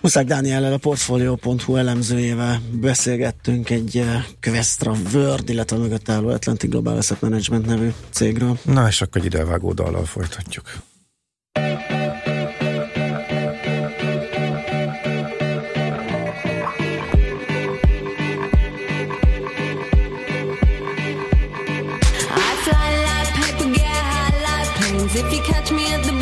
Huszák 0.00 0.26
Dániellel 0.26 0.72
a 0.72 0.76
Portfolio.hu 0.76 1.76
elemzőjével 1.76 2.60
beszélgettünk 2.72 3.70
egy 3.70 3.96
eh, 3.98 4.24
Questra 4.40 4.92
World, 5.14 5.48
illetve 5.48 5.76
a 5.76 5.80
mögött 5.80 6.08
álló 6.08 6.28
Atlantic 6.28 6.70
Global 6.70 6.96
Asset 6.96 7.20
Management 7.20 7.66
nevű 7.66 7.88
cégről. 8.10 8.58
Na 8.62 8.86
és 8.88 9.00
akkor 9.02 9.20
egy 9.20 9.26
idevágó 9.26 9.72
dallal 9.72 10.04
folytatjuk. 10.04 10.64
Catch 25.46 25.70
me 25.70 25.86
at 25.92 26.02
the 26.02 26.15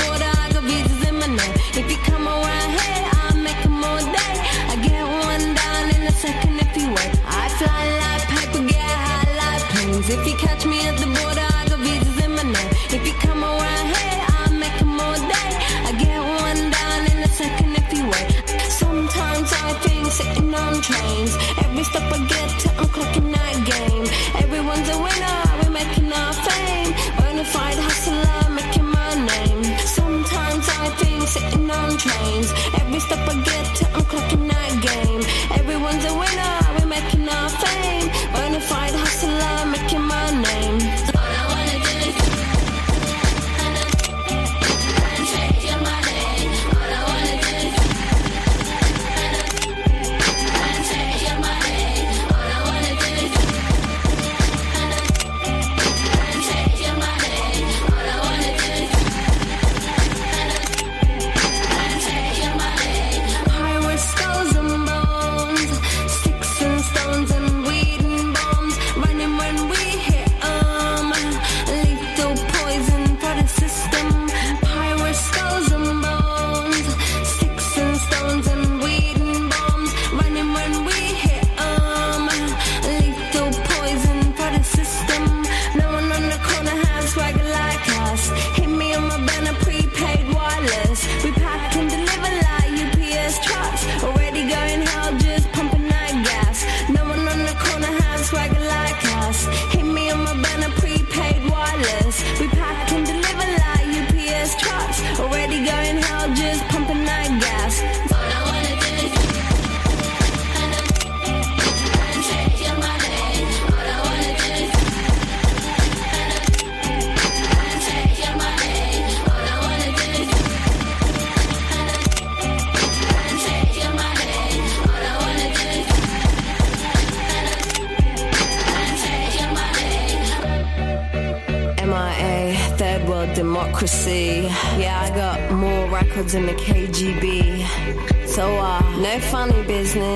than 136.32 136.46
the 136.46 136.52
KGB. 136.54 138.26
So, 138.26 138.56
uh, 138.56 138.80
no 138.98 139.18
funny 139.20 139.62
business. 139.64 140.13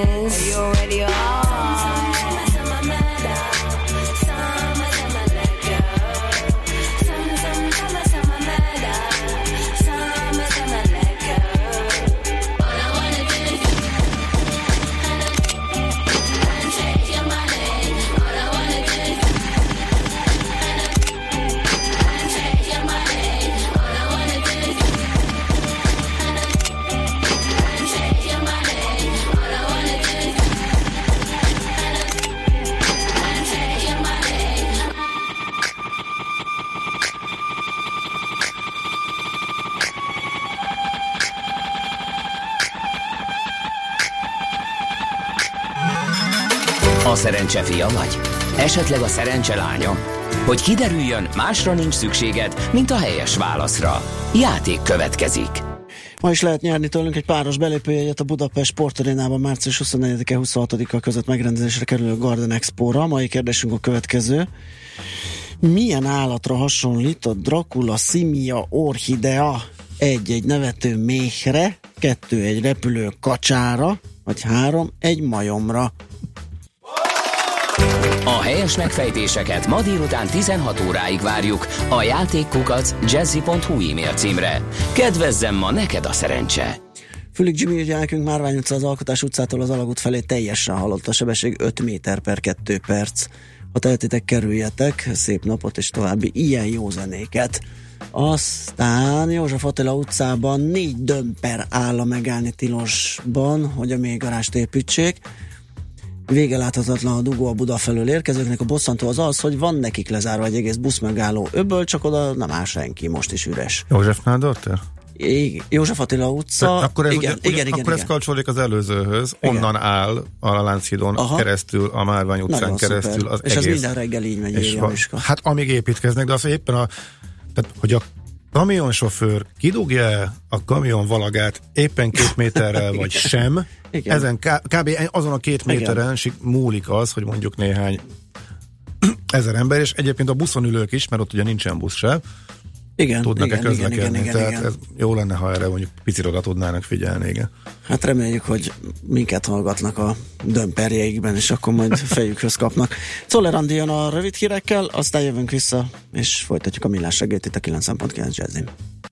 Szerencse 47.48 47.72
fia 47.72 47.88
vagy? 47.88 48.18
Esetleg 48.58 49.00
a 49.00 49.06
szerencse 49.06 49.54
lánya? 49.54 49.96
Hogy 50.46 50.62
kiderüljön, 50.62 51.28
másra 51.36 51.74
nincs 51.74 51.94
szükséged, 51.94 52.70
mint 52.72 52.90
a 52.90 52.96
helyes 52.96 53.36
válaszra. 53.36 54.02
Játék 54.34 54.82
következik. 54.82 55.62
Ma 56.20 56.30
is 56.30 56.42
lehet 56.42 56.60
nyerni 56.60 56.88
tőlünk 56.88 57.16
egy 57.16 57.24
páros 57.24 57.58
belépőjegyet 57.58 58.20
a 58.20 58.24
Budapest 58.24 58.70
Sportarénában 58.70 59.40
március 59.40 59.80
24-e 59.84 60.38
26-a 60.42 61.00
között 61.00 61.26
megrendezésre 61.26 61.84
kerülő 61.84 62.16
Garden 62.16 62.50
Expo-ra. 62.50 63.06
Mai 63.06 63.28
kérdésünk 63.28 63.72
a 63.72 63.78
következő. 63.78 64.48
Milyen 65.60 66.06
állatra 66.06 66.54
hasonlít 66.54 67.26
a 67.26 67.34
Dracula 67.34 67.96
Simia 67.96 68.66
Orchidea? 68.68 69.62
Egy, 69.98 70.30
egy 70.30 70.44
nevető 70.44 70.96
méhre, 70.96 71.78
kettő, 71.98 72.42
egy 72.42 72.60
repülő 72.60 73.12
kacsára, 73.20 74.00
vagy 74.24 74.40
három, 74.40 74.90
egy 74.98 75.20
majomra. 75.20 75.92
A 78.28 78.40
helyes 78.40 78.76
megfejtéseket 78.76 79.66
ma 79.66 79.82
délután 79.82 80.26
16 80.26 80.80
óráig 80.88 81.20
várjuk 81.20 81.66
a 81.88 82.02
játékkukac 82.02 82.94
jazzy.hu 83.12 83.90
e-mail 83.90 84.12
címre. 84.14 84.62
Kedvezzem 84.92 85.54
ma 85.54 85.70
neked 85.70 86.04
a 86.04 86.12
szerencse! 86.12 86.76
Fülig 87.32 87.60
Jimmy 87.60 87.80
ugye 87.80 87.96
nekünk 87.96 88.24
Márvány 88.24 88.56
utca 88.56 88.74
az 88.74 88.84
Alkotás 88.84 89.22
utcától 89.22 89.60
az 89.60 89.70
Alagút 89.70 90.00
felé 90.00 90.20
teljesen 90.20 90.76
halott 90.76 91.06
a 91.06 91.12
sebesség 91.12 91.56
5 91.58 91.82
méter 91.82 92.18
per 92.18 92.40
2 92.40 92.80
perc. 92.86 93.26
Ha 93.72 93.78
tehetitek, 93.78 94.24
kerüljetek, 94.24 95.10
szép 95.12 95.44
napot 95.44 95.78
és 95.78 95.90
további 95.90 96.30
ilyen 96.34 96.66
jó 96.66 96.90
zenéket. 96.90 97.60
Aztán 98.10 99.30
József 99.30 99.64
Attila 99.64 99.94
utcában 99.94 100.60
négy 100.60 101.04
dömper 101.04 101.66
áll 101.70 102.00
a 102.00 102.04
megállni 102.04 102.50
tilosban, 102.50 103.66
hogy 103.66 103.92
a 103.92 103.98
mélygarást 103.98 104.54
építsék. 104.54 105.20
Vége 106.28 106.56
láthatatlan 106.56 107.16
a 107.16 107.20
dugó 107.20 107.46
a 107.46 107.52
Buda 107.52 107.76
felől 107.76 108.08
érkezőknek. 108.08 108.60
A 108.60 108.64
bosszantó 108.64 109.08
az 109.08 109.18
az, 109.18 109.40
hogy 109.40 109.58
van 109.58 109.74
nekik 109.74 110.08
lezárva 110.08 110.44
egy 110.44 110.54
egész 110.54 110.76
buszmegálló 110.76 111.48
öböl, 111.52 111.84
csak 111.84 112.04
oda 112.04 112.32
nem 112.32 112.50
áll 112.50 112.64
senki, 112.64 113.08
most 113.08 113.32
is 113.32 113.46
üres. 113.46 113.84
József 113.90 114.18
Nádorter? 114.24 114.80
Igen, 115.12 115.64
József 115.68 116.00
Attila 116.00 116.30
utca. 116.30 116.76
akkor 116.76 117.06
ez, 117.06 117.12
igen, 117.12 117.32
ugye, 117.38 117.48
igen, 117.48 117.66
igen, 117.66 117.78
akkor 117.80 117.92
igen. 117.92 118.04
ez 118.04 118.04
kapcsolódik 118.04 118.48
az 118.48 118.58
előzőhöz. 118.58 119.36
Igen. 119.40 119.56
Onnan 119.56 119.76
áll 119.76 120.24
a 120.40 120.62
Lánchídon 120.62 121.16
Aha. 121.16 121.36
keresztül, 121.36 121.90
a 121.92 122.04
Márvány 122.04 122.40
utcán 122.40 122.60
Nagyon 122.60 122.76
keresztül 122.76 123.12
szuper. 123.12 123.32
az 123.32 123.40
És 123.44 123.50
egész. 123.50 123.66
az 123.66 123.72
minden 123.72 123.94
reggel 123.94 124.22
így 124.22 124.40
megy, 124.40 124.52
és 124.52 124.74
van, 124.74 124.92
hát 125.16 125.40
amíg 125.42 125.68
építkeznek, 125.68 126.26
de 126.26 126.32
az, 126.32 126.44
éppen 126.44 126.74
a, 126.74 126.86
tehát, 127.54 127.70
hogy 127.80 127.92
a 127.92 128.02
kamionsofőr 128.52 129.46
kidugja 129.58 130.34
a 130.48 130.64
kamion 130.64 131.06
valagát 131.06 131.60
éppen 131.72 132.10
két 132.10 132.36
méterrel, 132.36 132.92
vagy 133.02 133.10
sem, 133.10 133.66
Igen. 133.90 134.16
ezen 134.16 134.38
kb. 134.62 134.90
azon 135.10 135.32
a 135.32 135.38
két 135.38 135.62
Igen. 135.62 135.76
méteren 135.76 136.16
sik- 136.16 136.42
múlik 136.42 136.88
az, 136.90 137.12
hogy 137.12 137.24
mondjuk 137.24 137.56
néhány 137.56 138.00
ezer 139.32 139.54
ember, 139.54 139.80
és 139.80 139.92
egyébként 139.92 140.28
a 140.28 140.34
buszon 140.34 140.64
ülők 140.64 140.92
is, 140.92 141.08
mert 141.08 141.22
ott 141.22 141.32
ugye 141.32 141.42
nincsen 141.42 141.78
busz 141.78 141.94
se, 141.94 142.20
Igen, 143.00 143.22
tudnak-e 143.22 143.46
igen, 143.46 143.64
közlekedni. 143.64 143.96
igen, 143.96 144.14
igen, 144.14 144.32
Tehát 144.32 144.50
igen. 144.50 144.64
ez 144.64 144.74
jó 144.96 145.14
lenne, 145.14 145.34
ha 145.34 145.52
erre 145.52 145.68
mondjuk 145.68 145.90
picit 146.04 146.26
oda 146.26 146.40
tudnának 146.40 146.82
figyelni, 146.82 147.28
igen. 147.28 147.50
Hát 147.82 148.04
reméljük, 148.04 148.42
hogy 148.42 148.72
minket 149.02 149.46
hallgatnak 149.46 149.98
a 149.98 150.16
dömperjeikben, 150.44 151.36
és 151.36 151.50
akkor 151.50 151.72
majd 151.72 151.96
fejükhöz 152.16 152.54
kapnak. 152.54 152.94
Czoller 153.26 153.54
Andi 153.54 153.74
jön 153.74 153.88
a 153.88 154.10
rövid 154.10 154.34
hírekkel, 154.34 154.84
aztán 154.84 155.22
jövünk 155.22 155.50
vissza, 155.50 155.90
és 156.12 156.40
folytatjuk 156.40 156.84
a 156.84 156.88
millás 156.88 157.20
itt 157.20 157.56
a 157.56 157.60
9.9 157.60 158.34
Jazzin. 158.34 158.68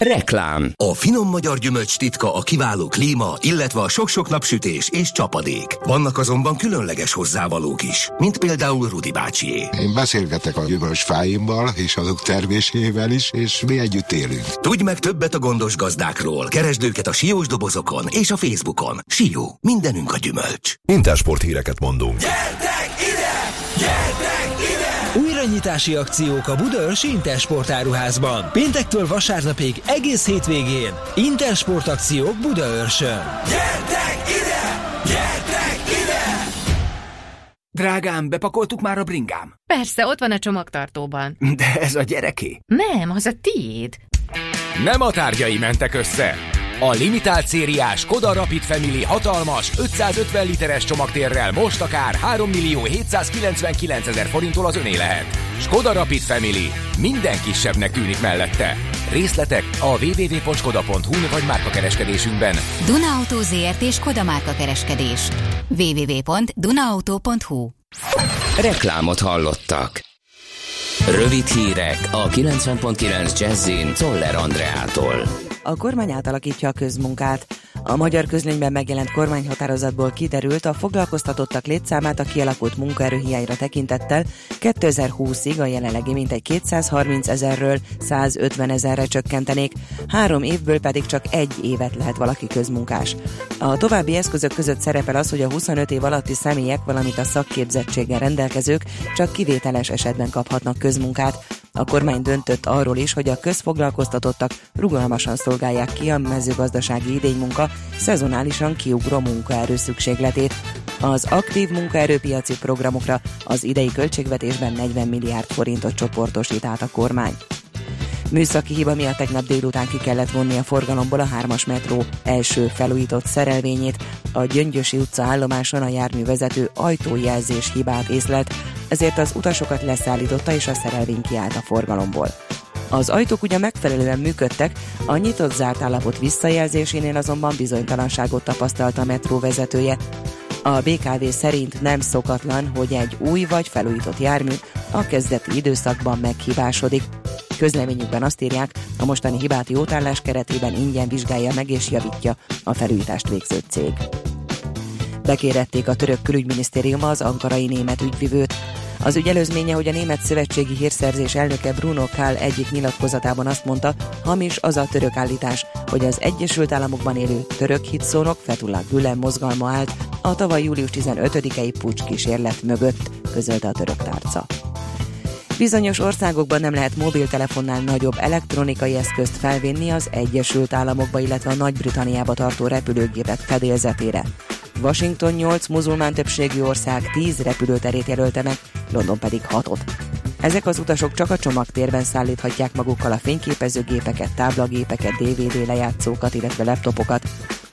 Reklám 0.00 0.72
A 0.76 0.94
finom 0.94 1.28
magyar 1.28 1.58
gyümölcs 1.58 1.96
titka 1.96 2.34
a 2.34 2.40
kiváló 2.40 2.88
klíma, 2.88 3.36
illetve 3.40 3.80
a 3.80 3.88
sok-sok 3.88 4.28
napsütés 4.28 4.88
és 4.88 5.12
csapadék. 5.12 5.78
Vannak 5.84 6.18
azonban 6.18 6.56
különleges 6.56 7.12
hozzávalók 7.12 7.82
is, 7.82 8.10
mint 8.18 8.38
például 8.38 8.88
Rudi 8.88 9.10
bácsié. 9.10 9.68
Én 9.78 9.94
beszélgetek 9.94 10.56
a 10.56 10.64
gyümölcsfáimmal 10.64 11.72
és 11.74 11.96
azok 11.96 12.22
termésével 12.22 13.10
is, 13.10 13.30
és 13.32 13.64
mi 13.66 13.78
együtt 13.78 14.12
élünk. 14.12 14.60
Tudj 14.60 14.82
meg 14.82 14.98
többet 14.98 15.34
a 15.34 15.38
gondos 15.38 15.76
gazdákról. 15.76 16.48
Keresd 16.48 16.82
őket 16.82 17.06
a 17.06 17.12
siós 17.12 17.46
dobozokon 17.46 18.06
és 18.08 18.30
a 18.30 18.36
Facebookon. 18.36 19.00
Sió, 19.06 19.58
mindenünk 19.60 20.12
a 20.12 20.18
gyümölcs. 20.18 20.74
Intersport 20.84 21.42
híreket 21.42 21.80
mondunk. 21.80 22.20
Újranyitási 25.14 25.94
akciók 25.94 26.48
a 26.48 26.56
Budaörsi 26.56 27.08
Intersport 27.08 27.70
áruházban. 27.70 28.50
Péntektől 28.52 29.06
vasárnapig 29.06 29.82
egész 29.86 30.26
hétvégén. 30.26 30.92
Intersport 31.14 31.88
akciók 31.88 32.36
Budaörsön. 32.40 33.22
Drágám, 37.70 38.28
bepakoltuk 38.28 38.80
már 38.80 38.98
a 38.98 39.04
bringám? 39.04 39.54
Persze, 39.66 40.06
ott 40.06 40.20
van 40.20 40.30
a 40.30 40.38
csomagtartóban. 40.38 41.36
De 41.56 41.74
ez 41.80 41.94
a 41.94 42.02
gyereké. 42.02 42.60
Nem, 42.66 43.10
az 43.10 43.26
a 43.26 43.32
tiéd. 43.40 43.96
Nem 44.84 45.00
a 45.00 45.10
tárgyai 45.10 45.58
mentek 45.58 45.94
össze. 45.94 46.34
A 46.82 46.90
limitált 46.90 47.46
szériás 47.46 48.00
Skoda 48.00 48.32
Rapid 48.32 48.62
Family 48.62 49.02
hatalmas 49.02 49.70
550 49.78 50.46
literes 50.46 50.84
csomagtérrel 50.84 51.52
most 51.52 51.80
akár 51.80 52.14
3 52.14 52.50
millió 52.50 52.84
799 52.84 54.06
ezer 54.06 54.26
forinttól 54.26 54.66
az 54.66 54.76
öné 54.76 54.96
lehet. 54.96 55.38
Skoda 55.58 55.92
Rapid 55.92 56.20
Family. 56.20 56.72
Minden 56.98 57.42
kisebbnek 57.42 57.90
tűnik 57.90 58.20
mellette. 58.20 58.76
Részletek 59.10 59.64
a 59.80 60.04
www.skoda.hu 60.04 61.28
vagy 61.30 61.44
márkakereskedésünkben. 61.46 62.56
Duna 62.86 63.16
Auto 63.16 63.42
ZRT 63.42 63.82
és 63.82 63.98
Koda 63.98 64.22
márka 64.22 64.52
kereskedés. 64.52 65.28
www.dunaauto.hu 65.68 67.70
Reklámot 68.60 69.20
hallottak. 69.20 70.00
Rövid 71.06 71.46
hírek 71.46 72.08
a 72.10 72.28
90.9 72.28 73.38
Jazzin 73.38 73.94
Toller 73.94 74.34
Andreától. 74.34 75.49
A 75.62 75.76
kormány 75.76 76.10
átalakítja 76.12 76.68
a 76.68 76.72
közmunkát. 76.72 77.46
A 77.82 77.96
magyar 77.96 78.26
közlönyben 78.26 78.72
megjelent 78.72 79.10
kormányhatározatból 79.10 80.10
kiderült, 80.10 80.64
a 80.64 80.74
foglalkoztatottak 80.74 81.66
létszámát 81.66 82.20
a 82.20 82.24
kialakult 82.24 82.76
munkaerőhiányra 82.76 83.56
tekintettel 83.56 84.24
2020-ig 84.60 85.60
a 85.60 85.64
jelenlegi 85.64 86.12
mintegy 86.12 86.42
230 86.42 87.28
ezerről 87.28 87.78
150 87.98 88.70
ezerre 88.70 89.04
csökkentenék, 89.04 89.72
három 90.06 90.42
évből 90.42 90.80
pedig 90.80 91.06
csak 91.06 91.24
egy 91.30 91.54
évet 91.62 91.96
lehet 91.96 92.16
valaki 92.16 92.46
közmunkás. 92.46 93.16
A 93.58 93.76
további 93.76 94.16
eszközök 94.16 94.54
között 94.54 94.80
szerepel 94.80 95.16
az, 95.16 95.30
hogy 95.30 95.42
a 95.42 95.50
25 95.50 95.90
év 95.90 96.04
alatti 96.04 96.34
személyek, 96.34 96.84
valamint 96.84 97.18
a 97.18 97.24
szakképzettséggel 97.24 98.18
rendelkezők 98.18 98.84
csak 99.16 99.32
kivételes 99.32 99.90
esetben 99.90 100.30
kaphatnak 100.30 100.78
közmunkát. 100.78 101.46
A 101.72 101.84
kormány 101.84 102.22
döntött 102.22 102.66
arról 102.66 102.96
is, 102.96 103.12
hogy 103.12 103.28
a 103.28 103.40
közfoglalkoztatottak 103.40 104.50
rugalmasan 104.74 105.36
szolgálják 105.36 105.92
ki 105.92 106.10
a 106.10 106.18
mezőgazdasági 106.18 107.14
idénymunka 107.14 107.68
szezonálisan 107.96 108.76
kiugró 108.76 109.18
munkaerő 109.18 109.76
szükségletét. 109.76 110.54
Az 111.00 111.26
aktív 111.30 111.70
munkaerőpiaci 111.70 112.58
programokra 112.58 113.20
az 113.44 113.64
idei 113.64 113.92
költségvetésben 113.92 114.72
40 114.72 115.08
milliárd 115.08 115.50
forintot 115.50 115.94
csoportosít 115.94 116.64
át 116.64 116.82
a 116.82 116.88
kormány. 116.92 117.36
Műszaki 118.30 118.74
hiba 118.74 118.94
miatt 118.94 119.16
tegnap 119.16 119.46
délután 119.46 119.88
ki 119.88 119.96
kellett 119.96 120.30
vonni 120.30 120.58
a 120.58 120.62
forgalomból 120.62 121.20
a 121.20 121.28
3-as 121.40 121.66
metró 121.66 122.04
első 122.24 122.66
felújított 122.74 123.26
szerelvényét. 123.26 124.04
A 124.32 124.44
Gyöngyösi 124.44 124.96
utca 124.96 125.22
állomáson 125.22 125.82
a 125.82 125.88
járművezető 125.88 126.70
ajtójelzés 126.74 127.72
hibát 127.72 128.08
észlelt, 128.08 128.54
ezért 128.90 129.18
az 129.18 129.32
utasokat 129.34 129.82
leszállította 129.82 130.52
és 130.52 130.66
a 130.66 130.74
szerelvény 130.74 131.20
kiállt 131.20 131.56
a 131.56 131.60
forgalomból. 131.60 132.28
Az 132.88 133.08
ajtók 133.08 133.42
ugyan 133.42 133.60
megfelelően 133.60 134.18
működtek, 134.18 134.78
a 135.06 135.16
nyitott 135.16 135.52
zárt 135.52 135.82
állapot 135.82 136.18
visszajelzésénél 136.18 137.16
azonban 137.16 137.54
bizonytalanságot 137.56 138.44
tapasztalt 138.44 138.98
a 138.98 139.04
metró 139.04 139.38
vezetője. 139.38 139.96
A 140.62 140.80
BKV 140.80 141.24
szerint 141.28 141.80
nem 141.80 142.00
szokatlan, 142.00 142.70
hogy 142.76 142.92
egy 142.92 143.16
új 143.18 143.44
vagy 143.44 143.68
felújított 143.68 144.18
jármű 144.18 144.54
a 144.90 145.06
kezdeti 145.06 145.56
időszakban 145.56 146.18
meghibásodik. 146.18 147.02
Közleményükben 147.58 148.22
azt 148.22 148.40
írják, 148.40 148.70
a 148.98 149.04
mostani 149.04 149.38
hibát 149.38 149.68
jótállás 149.68 150.20
keretében 150.20 150.74
ingyen 150.74 151.08
vizsgálja 151.08 151.52
meg 151.54 151.70
és 151.70 151.90
javítja 151.90 152.36
a 152.64 152.74
felújítást 152.74 153.28
végző 153.28 153.58
cég. 153.68 153.92
Bekérették 155.30 155.88
a 155.88 155.94
török 155.94 156.22
külügyminisztériuma 156.22 157.08
az 157.08 157.20
ankarai 157.20 157.66
német 157.66 158.02
ügyvivőt. 158.02 158.54
Az 159.04 159.16
ügy 159.16 159.28
előzménye, 159.28 159.74
hogy 159.74 159.88
a 159.88 159.92
német 159.92 160.20
szövetségi 160.20 160.74
hírszerzés 160.74 161.34
elnöke 161.34 161.72
Bruno 161.72 162.06
Kál 162.06 162.36
egyik 162.36 162.70
nyilatkozatában 162.70 163.46
azt 163.46 163.64
mondta, 163.64 163.94
hamis 164.24 164.58
az 164.60 164.76
a 164.76 164.88
török 164.90 165.16
állítás, 165.16 165.66
hogy 165.86 166.04
az 166.04 166.20
Egyesült 166.20 166.72
Államokban 166.72 167.16
élő 167.16 167.40
török 167.58 167.84
hitszónok 167.84 168.38
Fethullah 168.42 168.82
Gülen 168.90 169.18
mozgalma 169.18 169.70
állt 169.70 169.92
a 170.22 170.34
tavaly 170.34 170.62
július 170.62 170.90
15-i 170.92 171.74
pucs 171.78 172.04
kísérlet 172.04 172.62
mögött, 172.62 173.10
közölte 173.32 173.68
a 173.68 173.72
török 173.72 174.02
tárca. 174.02 174.46
Bizonyos 175.58 175.98
országokban 175.98 176.60
nem 176.60 176.74
lehet 176.74 176.96
mobiltelefonnál 176.96 177.80
nagyobb 177.80 178.16
elektronikai 178.18 178.96
eszközt 178.96 179.36
felvinni 179.36 179.90
az 179.90 180.08
Egyesült 180.10 180.72
Államokba, 180.72 181.18
illetve 181.18 181.50
a 181.50 181.54
Nagy-Britanniába 181.54 182.34
tartó 182.34 182.66
repülőgépek 182.66 183.38
fedélzetére. 183.38 184.24
Washington 184.82 185.32
8 185.32 185.66
muzulmán 185.66 186.14
többségű 186.14 186.62
ország 186.62 187.10
10 187.12 187.38
repülőterét 187.38 188.06
jelölte 188.06 188.42
meg, 188.42 188.58
London 188.92 189.18
pedig 189.18 189.40
6-ot. 189.48 189.78
Ezek 190.40 190.66
az 190.66 190.78
utasok 190.78 191.12
csak 191.12 191.30
a 191.30 191.38
csomagtérben 191.38 192.04
szállíthatják 192.04 192.74
magukkal 192.74 193.12
a 193.12 193.18
fényképezőgépeket, 193.18 194.34
táblagépeket, 194.34 195.12
DVD 195.12 195.66
lejátszókat, 195.66 196.34
illetve 196.34 196.64
laptopokat. 196.64 197.22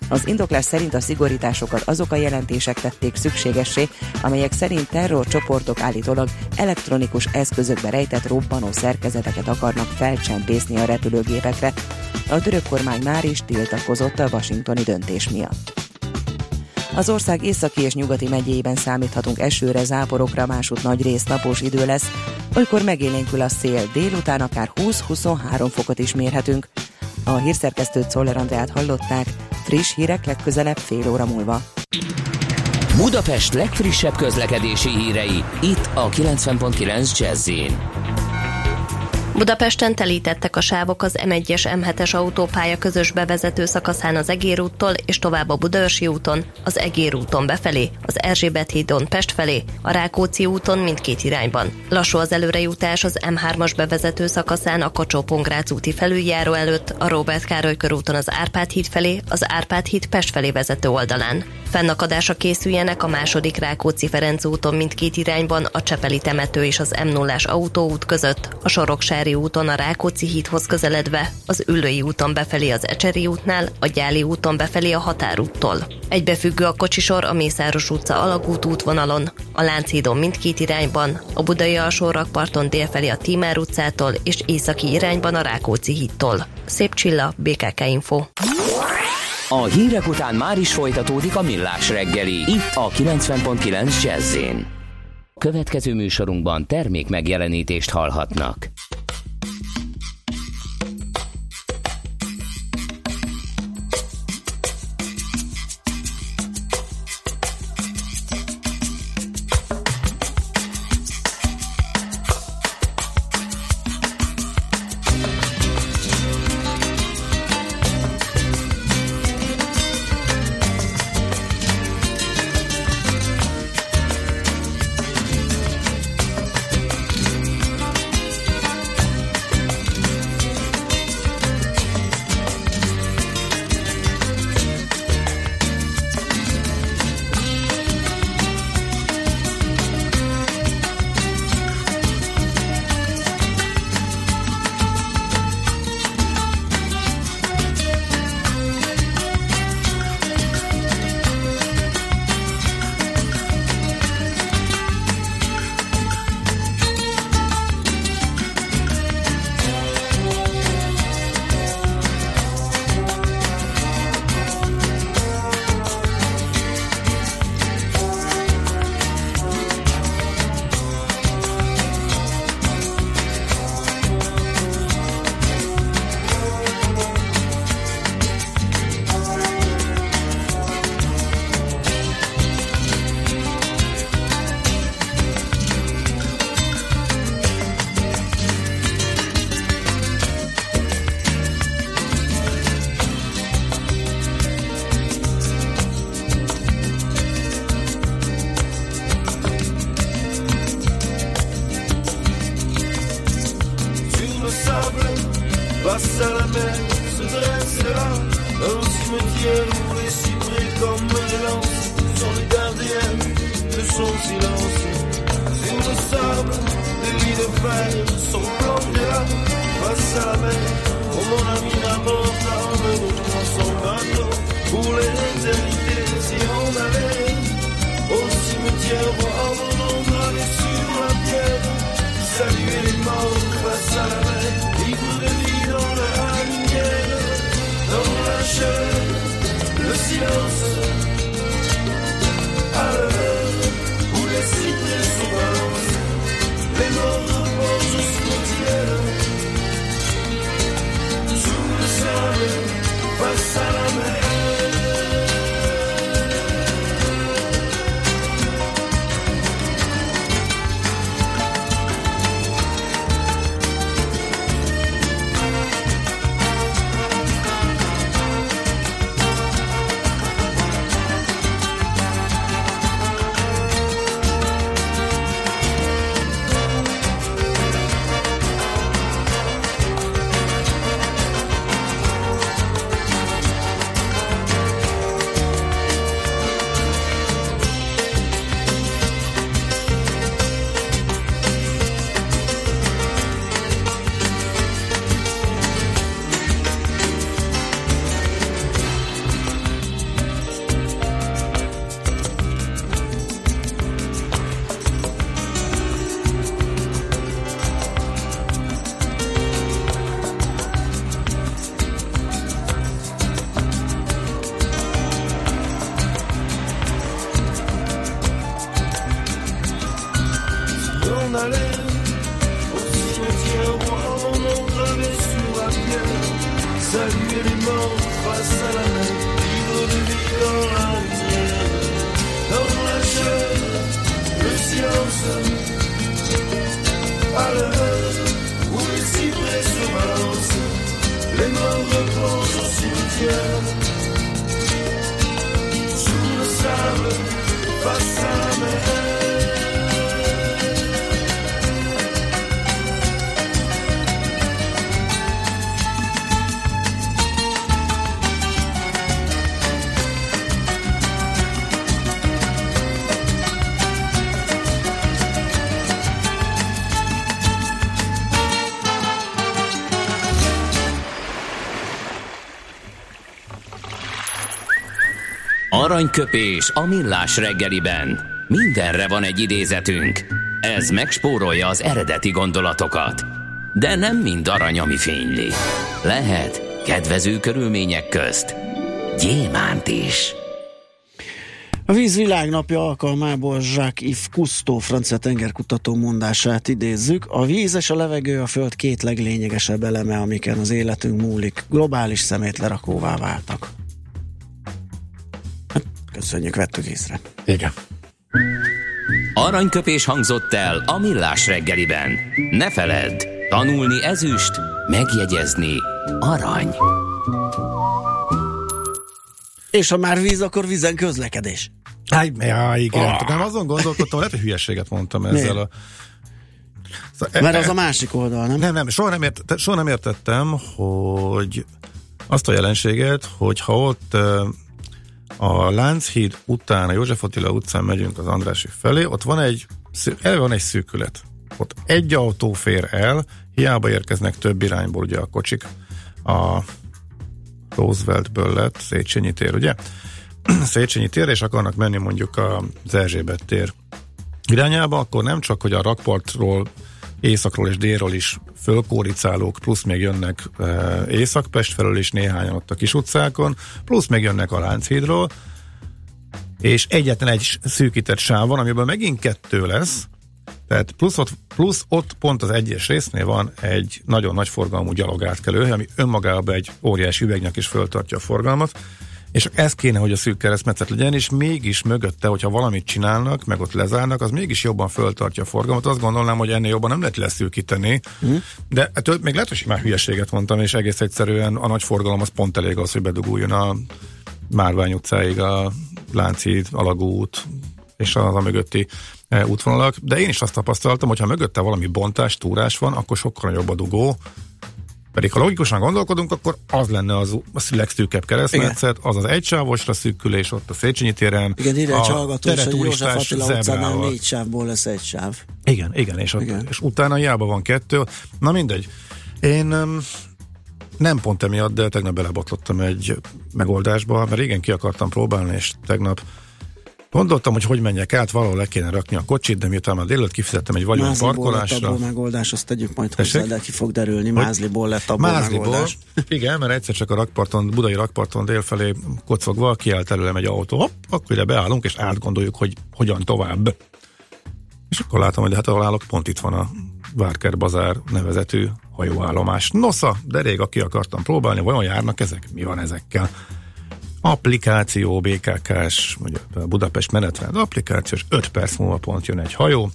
Az 0.09 0.27
indoklás 0.27 0.65
szerint 0.65 0.93
a 0.93 0.99
szigorításokat 0.99 1.81
azok 1.81 2.11
a 2.11 2.15
jelentések 2.15 2.81
tették 2.81 3.15
szükségessé, 3.15 3.87
amelyek 4.21 4.51
szerint 4.51 4.89
terrorcsoportok 4.89 5.81
állítólag 5.81 6.27
elektronikus 6.55 7.25
eszközökbe 7.25 7.89
rejtett 7.89 8.27
robbanó 8.27 8.71
szerkezeteket 8.71 9.47
akarnak 9.47 9.87
felcsempészni 9.87 10.75
a 10.75 10.85
repülőgépekre. 10.85 11.73
A 12.29 12.41
török 12.41 12.67
kormány 12.69 13.01
már 13.03 13.23
is 13.25 13.41
tiltakozott 13.45 14.19
a 14.19 14.29
washingtoni 14.31 14.83
döntés 14.83 15.29
miatt. 15.29 15.86
Az 16.97 17.09
ország 17.09 17.43
északi 17.43 17.81
és 17.81 17.93
nyugati 17.93 18.27
megyében 18.27 18.75
számíthatunk 18.75 19.39
esőre, 19.39 19.83
záporokra, 19.83 20.45
másút 20.45 20.83
nagy 20.83 21.01
rész 21.01 21.23
napos 21.23 21.61
idő 21.61 21.85
lesz, 21.85 22.11
olykor 22.55 22.83
megélénkül 22.83 23.41
a 23.41 23.49
szél, 23.49 23.89
délután 23.93 24.41
akár 24.41 24.71
20-23 24.75 25.67
fokot 25.71 25.99
is 25.99 26.15
mérhetünk. 26.15 26.67
A 27.25 27.35
hírszerkesztőt 27.35 28.09
Szoller 28.09 28.37
Andrát 28.37 28.69
hallották, 28.69 29.27
friss 29.63 29.95
hírek 29.95 30.25
legközelebb 30.25 30.77
fél 30.77 31.09
óra 31.09 31.25
múlva. 31.25 31.61
Budapest 32.95 33.53
legfrissebb 33.53 34.15
közlekedési 34.15 34.89
hírei, 34.89 35.43
itt 35.61 35.89
a 35.93 36.09
90.9 36.09 37.17
jazz 37.19 37.49
Budapesten 39.37 39.95
telítettek 39.95 40.55
a 40.55 40.61
sávok 40.61 41.03
az 41.03 41.17
M1-es 41.25 41.81
M7-es 41.81 42.15
autópálya 42.15 42.77
közös 42.77 43.11
bevezető 43.11 43.65
szakaszán 43.65 44.15
az 44.15 44.29
Egér 44.29 44.61
úttól 44.61 44.91
és 45.05 45.19
tovább 45.19 45.49
a 45.49 45.55
Budaörsi 45.55 46.07
úton, 46.07 46.45
az 46.63 46.79
Egér 46.79 47.15
úton 47.15 47.45
befelé, 47.45 47.89
az 48.05 48.21
Erzsébet 48.21 48.71
hídon 48.71 49.07
Pest 49.07 49.31
felé, 49.31 49.63
a 49.81 49.91
Rákóczi 49.91 50.45
úton 50.45 50.79
mindkét 50.79 51.23
irányban. 51.23 51.83
Lassú 51.89 52.17
az 52.17 52.31
előrejutás 52.31 53.03
az 53.03 53.19
M3-as 53.21 53.73
bevezető 53.75 54.27
szakaszán 54.27 54.81
a 54.81 54.91
kacsó 54.91 55.25
úti 55.73 55.93
felüljáró 55.93 56.53
előtt, 56.53 56.95
a 56.97 57.07
Robert 57.07 57.45
Károly 57.45 57.77
körúton 57.77 58.15
az 58.15 58.31
Árpád 58.31 58.69
híd 58.69 58.87
felé, 58.87 59.21
az 59.29 59.45
Árpád 59.47 59.85
híd 59.85 60.05
Pest 60.05 60.29
felé 60.29 60.51
vezető 60.51 60.89
oldalán. 60.89 61.43
Fennakadásra 61.69 62.33
készüljenek 62.33 63.03
a 63.03 63.07
második 63.07 63.57
Rákóczi 63.57 64.07
Ferenc 64.07 64.45
úton 64.45 64.75
mindkét 64.75 65.17
irányban, 65.17 65.67
a 65.71 65.83
Csepeli 65.83 66.19
temető 66.19 66.63
és 66.63 66.79
az 66.79 66.95
m 67.03 67.07
0 67.07 67.35
autóút 67.43 68.05
között, 68.05 68.49
a 68.63 68.69
Soroksári 68.69 69.25
úton 69.35 69.67
a 69.67 69.75
Rákóczi 69.75 70.27
hídhoz 70.27 70.65
közeledve, 70.65 71.31
az 71.45 71.63
Üllői 71.67 72.01
úton 72.01 72.33
befelé 72.33 72.69
az 72.69 72.87
Ecseri 72.87 73.27
útnál, 73.27 73.69
a 73.79 73.87
Gyáli 73.87 74.23
úton 74.23 74.57
befelé 74.57 74.91
a 74.91 74.99
Határúttól. 74.99 75.87
Egybefüggő 76.09 76.65
a 76.65 76.73
kocsisor 76.77 77.25
a 77.25 77.33
Mészáros 77.33 77.89
utca 77.89 78.21
alagút 78.21 78.65
útvonalon, 78.65 79.31
a 79.51 79.61
Lánchídon 79.61 80.17
mindkét 80.17 80.59
irányban, 80.59 81.21
a 81.33 81.43
Budai 81.43 81.75
alsórakparton 81.75 82.69
délfelé 82.69 83.07
a 83.07 83.17
Tímár 83.17 83.57
utcától 83.57 84.13
és 84.23 84.41
északi 84.45 84.91
irányban 84.91 85.35
a 85.35 85.41
Rákóczi 85.41 85.93
hídtól. 85.93 86.47
Szép 86.65 86.93
Csilla, 86.93 87.33
BKK 87.37 87.81
Info. 87.85 88.25
A 89.49 89.63
hírek 89.63 90.07
után 90.07 90.35
már 90.35 90.57
is 90.57 90.73
folytatódik 90.73 91.35
a 91.35 91.41
millás 91.41 91.89
reggeli, 91.89 92.35
itt 92.35 92.71
a 92.73 92.89
90.9 92.89 94.03
jazz 94.03 94.37
Következő 95.37 95.93
műsorunkban 95.93 96.67
termék 96.67 97.07
megjelenítést 97.09 97.89
hallhatnak. 97.89 98.67
Aranyköpés 375.97 376.71
a 376.73 376.85
millás 376.85 377.37
reggeliben. 377.37 378.19
Mindenre 378.47 379.07
van 379.07 379.23
egy 379.23 379.39
idézetünk. 379.39 380.25
Ez 380.61 380.89
megspórolja 380.89 381.67
az 381.67 381.81
eredeti 381.81 382.29
gondolatokat. 382.29 383.25
De 383.73 383.95
nem 383.95 384.17
mind 384.17 384.47
arany, 384.47 384.79
ami 384.79 384.97
fényli. 384.97 385.47
Lehet 386.03 386.83
kedvező 386.85 387.39
körülmények 387.39 388.09
közt 388.09 388.55
gyémánt 389.19 389.87
is. 389.87 390.33
A 391.85 391.93
víz 391.93 392.15
világnapja 392.15 392.87
alkalmából 392.87 393.59
Jacques-Yves 393.61 394.29
Cousteau, 394.31 394.77
francia 394.77 395.17
tengerkutató 395.17 395.95
mondását 395.95 396.67
idézzük. 396.67 397.25
A 397.29 397.45
víz 397.45 397.75
és 397.75 397.89
a 397.89 397.95
levegő 397.95 398.41
a 398.41 398.45
föld 398.47 398.75
két 398.75 399.03
leglényegesebb 399.03 399.83
eleme, 399.83 400.17
amiken 400.17 400.57
az 400.57 400.69
életünk 400.69 401.21
múlik. 401.21 401.63
Globális 401.69 402.19
szemét 402.19 402.57
lerakóvá 402.57 403.15
váltak. 403.15 403.69
Köszönjük, 406.19 406.55
vettük 406.55 406.85
észre. 406.85 407.19
Igen. 407.45 407.71
Aranyköpés 409.33 410.05
hangzott 410.05 410.53
el 410.53 410.83
a 410.85 410.97
millás 410.97 411.47
reggeliben. 411.47 412.17
Ne 412.51 412.71
feledd, 412.71 413.23
tanulni 413.49 414.03
ezüst, 414.03 414.51
megjegyezni 414.87 415.75
arany. 416.19 416.75
És 419.71 419.89
ha 419.89 419.97
már 419.97 420.21
víz, 420.21 420.41
akkor 420.41 420.67
vízen 420.67 420.95
közlekedés. 420.95 421.71
Háj, 422.09 422.31
ja, 422.39 422.73
igen. 422.75 423.13
Oh. 423.13 423.27
Nem 423.27 423.41
azon 423.41 423.67
gondolkodtam, 423.67 424.19
lehet, 424.19 424.33
hogy 424.33 424.43
hülyeséget 424.43 424.89
mondtam 424.89 425.25
ezzel 425.25 425.53
Miért? 425.53 425.57
a... 425.57 425.69
Szóval, 427.19 427.41
Mert 427.41 427.57
az 427.57 427.69
a 427.69 427.73
másik 427.73 428.13
oldal, 428.13 428.47
nem? 428.47 428.59
Nem, 428.59 428.73
nem, 428.73 428.89
soha 428.89 429.09
nem, 429.09 429.23
ért, 429.23 429.43
soha 429.57 429.77
nem 429.77 429.87
értettem, 429.87 430.55
hogy 430.75 431.65
azt 432.27 432.47
a 432.47 432.51
jelenséget, 432.51 433.29
hogy 433.37 433.59
ha 433.59 433.77
ott 433.77 434.17
a 435.37 435.71
Lánchíd 435.71 436.37
után, 436.45 436.89
a 436.89 436.91
József 436.91 437.23
Attila 437.23 437.49
utcán 437.49 437.83
megyünk 437.83 438.17
az 438.17 438.27
Andrási 438.27 438.67
felé, 438.67 439.05
ott 439.05 439.23
van 439.23 439.39
egy, 439.39 439.65
eleve 440.21 440.41
van 440.41 440.51
egy 440.51 440.59
szűkület. 440.59 441.21
Ott 441.57 441.75
egy 441.85 442.13
autó 442.13 442.53
fér 442.53 442.87
el, 442.91 443.25
hiába 443.53 443.89
érkeznek 443.89 444.37
több 444.37 444.61
irányból 444.61 445.03
ugye 445.03 445.17
a 445.17 445.25
kocsik, 445.25 445.67
a 446.23 446.63
Rooseveltből 447.75 448.53
lett 448.53 448.79
Széchenyi 448.79 449.33
tér, 449.33 449.55
ugye? 449.55 449.75
Széchenyi 450.63 451.07
tér, 451.07 451.29
és 451.29 451.41
akarnak 451.41 451.75
menni 451.75 451.97
mondjuk 451.97 452.37
az 452.85 452.95
Erzsébet 452.95 453.45
tér 453.45 453.73
irányába, 454.51 454.99
akkor 454.99 455.23
nem 455.23 455.39
csak, 455.39 455.61
hogy 455.61 455.73
a 455.73 455.81
rakpartról, 455.81 456.67
északról 457.19 457.67
és 457.67 457.77
délről 457.77 458.13
is 458.13 458.39
fölkóricálók, 458.61 459.57
plusz 459.61 459.83
még 459.83 459.99
jönnek 459.99 460.43
e, 460.59 461.03
Észak-Pest 461.09 461.73
felől 461.73 461.97
is 461.97 462.11
néhányan 462.11 462.55
ott 462.55 462.71
a 462.71 462.75
kis 462.75 462.93
utcákon, 462.93 463.55
plusz 463.85 464.07
még 464.07 464.23
jönnek 464.23 464.51
a 464.51 464.59
Lánchídról, 464.59 465.29
és 466.59 466.85
egyetlen 466.89 467.29
egy 467.29 467.59
szűkített 467.63 468.17
sáv 468.17 468.47
van, 468.47 468.59
amiből 468.59 468.85
megint 468.85 469.19
kettő 469.19 469.65
lesz, 469.65 470.07
tehát 470.67 470.91
plusz 470.91 471.17
ott, 471.17 471.31
plusz 471.55 471.85
ott 471.89 472.13
pont 472.13 472.43
az 472.43 472.49
egyes 472.49 472.87
résznél 472.87 473.25
van 473.25 473.51
egy 473.61 474.01
nagyon 474.05 474.35
nagy 474.35 474.49
forgalmú 474.49 474.91
gyalogátkelő, 474.91 475.71
ami 475.71 475.85
önmagában 475.95 476.55
egy 476.55 476.71
óriási 476.81 477.23
üvegnek 477.23 477.57
is 477.57 477.67
föltartja 477.67 478.17
a 478.17 478.19
forgalmat, 478.19 478.79
és 479.31 479.49
ez 479.53 479.73
kéne, 479.73 479.99
hogy 479.99 480.11
a 480.11 480.15
szűk 480.15 480.37
keresztmetszet 480.37 480.89
legyen, 480.89 481.13
és 481.13 481.29
mégis 481.29 481.83
mögötte, 481.83 482.27
hogyha 482.27 482.49
valamit 482.49 482.85
csinálnak, 482.85 483.45
meg 483.45 483.61
ott 483.61 483.71
lezárnak, 483.71 484.21
az 484.21 484.31
mégis 484.31 484.63
jobban 484.63 484.87
föltartja 484.87 485.43
a 485.43 485.45
forgalmat. 485.45 485.85
Azt 485.85 485.99
gondolnám, 485.99 486.37
hogy 486.37 486.49
ennél 486.49 486.69
jobban 486.69 486.89
nem 486.89 486.99
lehet 486.99 487.17
leszűkíteni, 487.17 487.99
mm. 488.25 488.35
de 488.69 488.91
ettől 488.93 489.17
még 489.21 489.33
lehet, 489.33 489.49
hogy 489.49 489.63
már 489.67 489.79
hülyeséget 489.79 490.31
mondtam, 490.31 490.59
és 490.59 490.73
egész 490.73 491.01
egyszerűen 491.01 491.55
a 491.55 491.67
nagy 491.67 491.83
forgalom 491.83 492.21
az 492.21 492.29
pont 492.29 492.57
elég 492.57 492.77
az, 492.77 492.91
hogy 492.91 493.01
beduguljon 493.01 493.51
a 493.51 493.75
Márvány 494.49 494.93
utcáig 494.93 495.39
a 495.39 495.71
Lánchíd, 496.13 496.67
Alagút 496.71 497.45
és 497.97 498.15
az 498.15 498.35
a 498.35 498.41
mögötti 498.41 498.87
e, 499.27 499.45
útvonalak, 499.45 499.95
de 500.01 500.19
én 500.19 500.29
is 500.29 500.41
azt 500.41 500.53
tapasztaltam, 500.53 501.09
hogy 501.09 501.19
ha 501.19 501.25
mögötte 501.25 501.61
valami 501.61 501.87
bontás, 501.87 502.35
túrás 502.35 502.77
van, 502.77 502.93
akkor 502.93 503.17
sokkal 503.17 503.49
nagyobb 503.49 503.69
a 503.69 503.75
dugó, 503.75 504.17
Pedig 505.17 505.31
ha 505.31 505.39
logikusan 505.39 505.79
gondolkodunk, 505.79 506.31
akkor 506.31 506.57
az 506.69 506.89
lenne 506.89 507.17
az 507.17 507.37
a 507.53 507.61
legszűkebb 507.69 508.25
keresztmetszet, 508.25 508.97
az 509.01 509.15
az 509.15 509.25
egysávosra 509.25 509.93
szűkülés 509.93 510.51
ott 510.51 510.69
a 510.69 510.73
Széchenyi 510.73 511.13
téren. 511.13 511.55
Igen, 511.57 511.77
ide 511.77 511.95
egy 511.95 512.07
hallgató, 512.07 512.49
hogy 512.49 512.75
József 512.75 513.15
Attila 513.15 513.45
utcánál 513.45 513.95
négy 513.95 514.23
sávból 514.23 514.65
lesz 514.65 514.85
egy 514.85 515.01
sáv. 515.01 515.37
Igen, 515.63 515.91
igen, 515.95 516.19
és, 516.19 516.33
ott, 516.33 516.69
és 516.69 516.79
utána 516.79 517.15
hiába 517.15 517.45
van 517.45 517.61
kettő. 517.61 518.03
Na 518.39 518.51
mindegy. 518.51 518.87
Én 519.39 519.65
nem 520.97 521.19
pont 521.21 521.43
emiatt, 521.43 521.73
de 521.73 521.89
tegnap 521.89 522.13
belebotlottam 522.13 522.79
egy 522.79 523.15
megoldásba, 523.53 524.25
mert 524.25 524.39
régen 524.39 524.59
ki 524.59 524.71
akartam 524.71 525.09
próbálni, 525.09 525.55
és 525.55 525.71
tegnap 525.85 526.21
gondoltam, 527.17 527.53
hogy 527.53 527.63
hogy 527.63 527.81
menjek 527.81 528.13
át, 528.13 528.31
valahol 528.31 528.57
le 528.57 528.65
kéne 528.65 528.89
rakni 528.89 529.15
a 529.15 529.23
kocsit, 529.25 529.57
de 529.57 529.67
miután 529.67 529.95
már 529.95 530.05
délőtt 530.05 530.31
kifizettem 530.31 530.75
egy 530.75 530.85
vagyon 530.85 531.07
Mázliból 531.07 531.29
lett 531.29 531.43
parkolásra. 531.43 531.87
abból 531.87 532.05
megoldás, 532.05 532.53
azt 532.53 532.65
tegyük 532.65 532.95
majd 532.95 533.15
Tessék? 533.15 533.41
hozzá, 533.41 533.55
de 533.55 533.61
ki 533.61 533.71
fog 533.71 533.91
derülni. 533.91 534.29
Hogy? 534.29 534.43
Mázliból 534.43 534.87
lett 534.87 535.09
abból 535.09 535.31
Mázliból, 535.31 535.65
megoldás. 535.65 535.97
igen, 536.27 536.59
mert 536.59 536.71
egyszer 536.71 536.95
csak 536.95 537.11
a 537.11 537.15
rakparton, 537.15 537.67
budai 537.69 537.93
rakparton 537.93 538.45
délfelé 538.45 538.93
kocogva 539.25 539.75
kiállt 539.75 540.11
előlem 540.11 540.35
egy 540.35 540.45
autó, 540.45 540.77
hopp, 540.77 540.91
akkor 541.09 541.31
ide 541.31 541.43
beállunk, 541.43 541.83
és 541.83 541.95
átgondoljuk, 541.97 542.55
hogy 542.55 542.73
hogyan 542.93 543.21
tovább. 543.23 543.75
És 544.89 544.99
akkor 544.99 545.19
látom, 545.19 545.43
hogy 545.43 545.53
hát 545.53 545.67
ahol 545.67 545.83
állok, 545.83 546.03
pont 546.07 546.27
itt 546.27 546.39
van 546.39 546.53
a 546.53 546.69
Várker 547.15 547.57
Bazár 547.57 547.95
nevezetű 548.11 548.67
hajóállomás. 548.91 549.69
Nosza, 549.73 550.15
de 550.25 550.41
rég, 550.41 550.59
aki 550.59 550.79
akartam 550.79 551.23
próbálni, 551.23 551.61
vajon 551.61 551.83
járnak 551.83 552.19
ezek? 552.19 552.47
Mi 552.53 552.63
van 552.63 552.79
ezekkel? 552.79 553.29
Applikáció, 554.31 555.19
BKK-s, 555.19 556.17
a 556.53 556.59
Budapest 556.59 557.11
menetrend 557.11 557.55
applikációs, 557.55 558.25
5 558.29 558.47
perc 558.47 558.77
múlva 558.77 558.97
pont 558.97 559.25
jön 559.25 559.39
egy 559.39 559.53
hajó, 559.53 559.91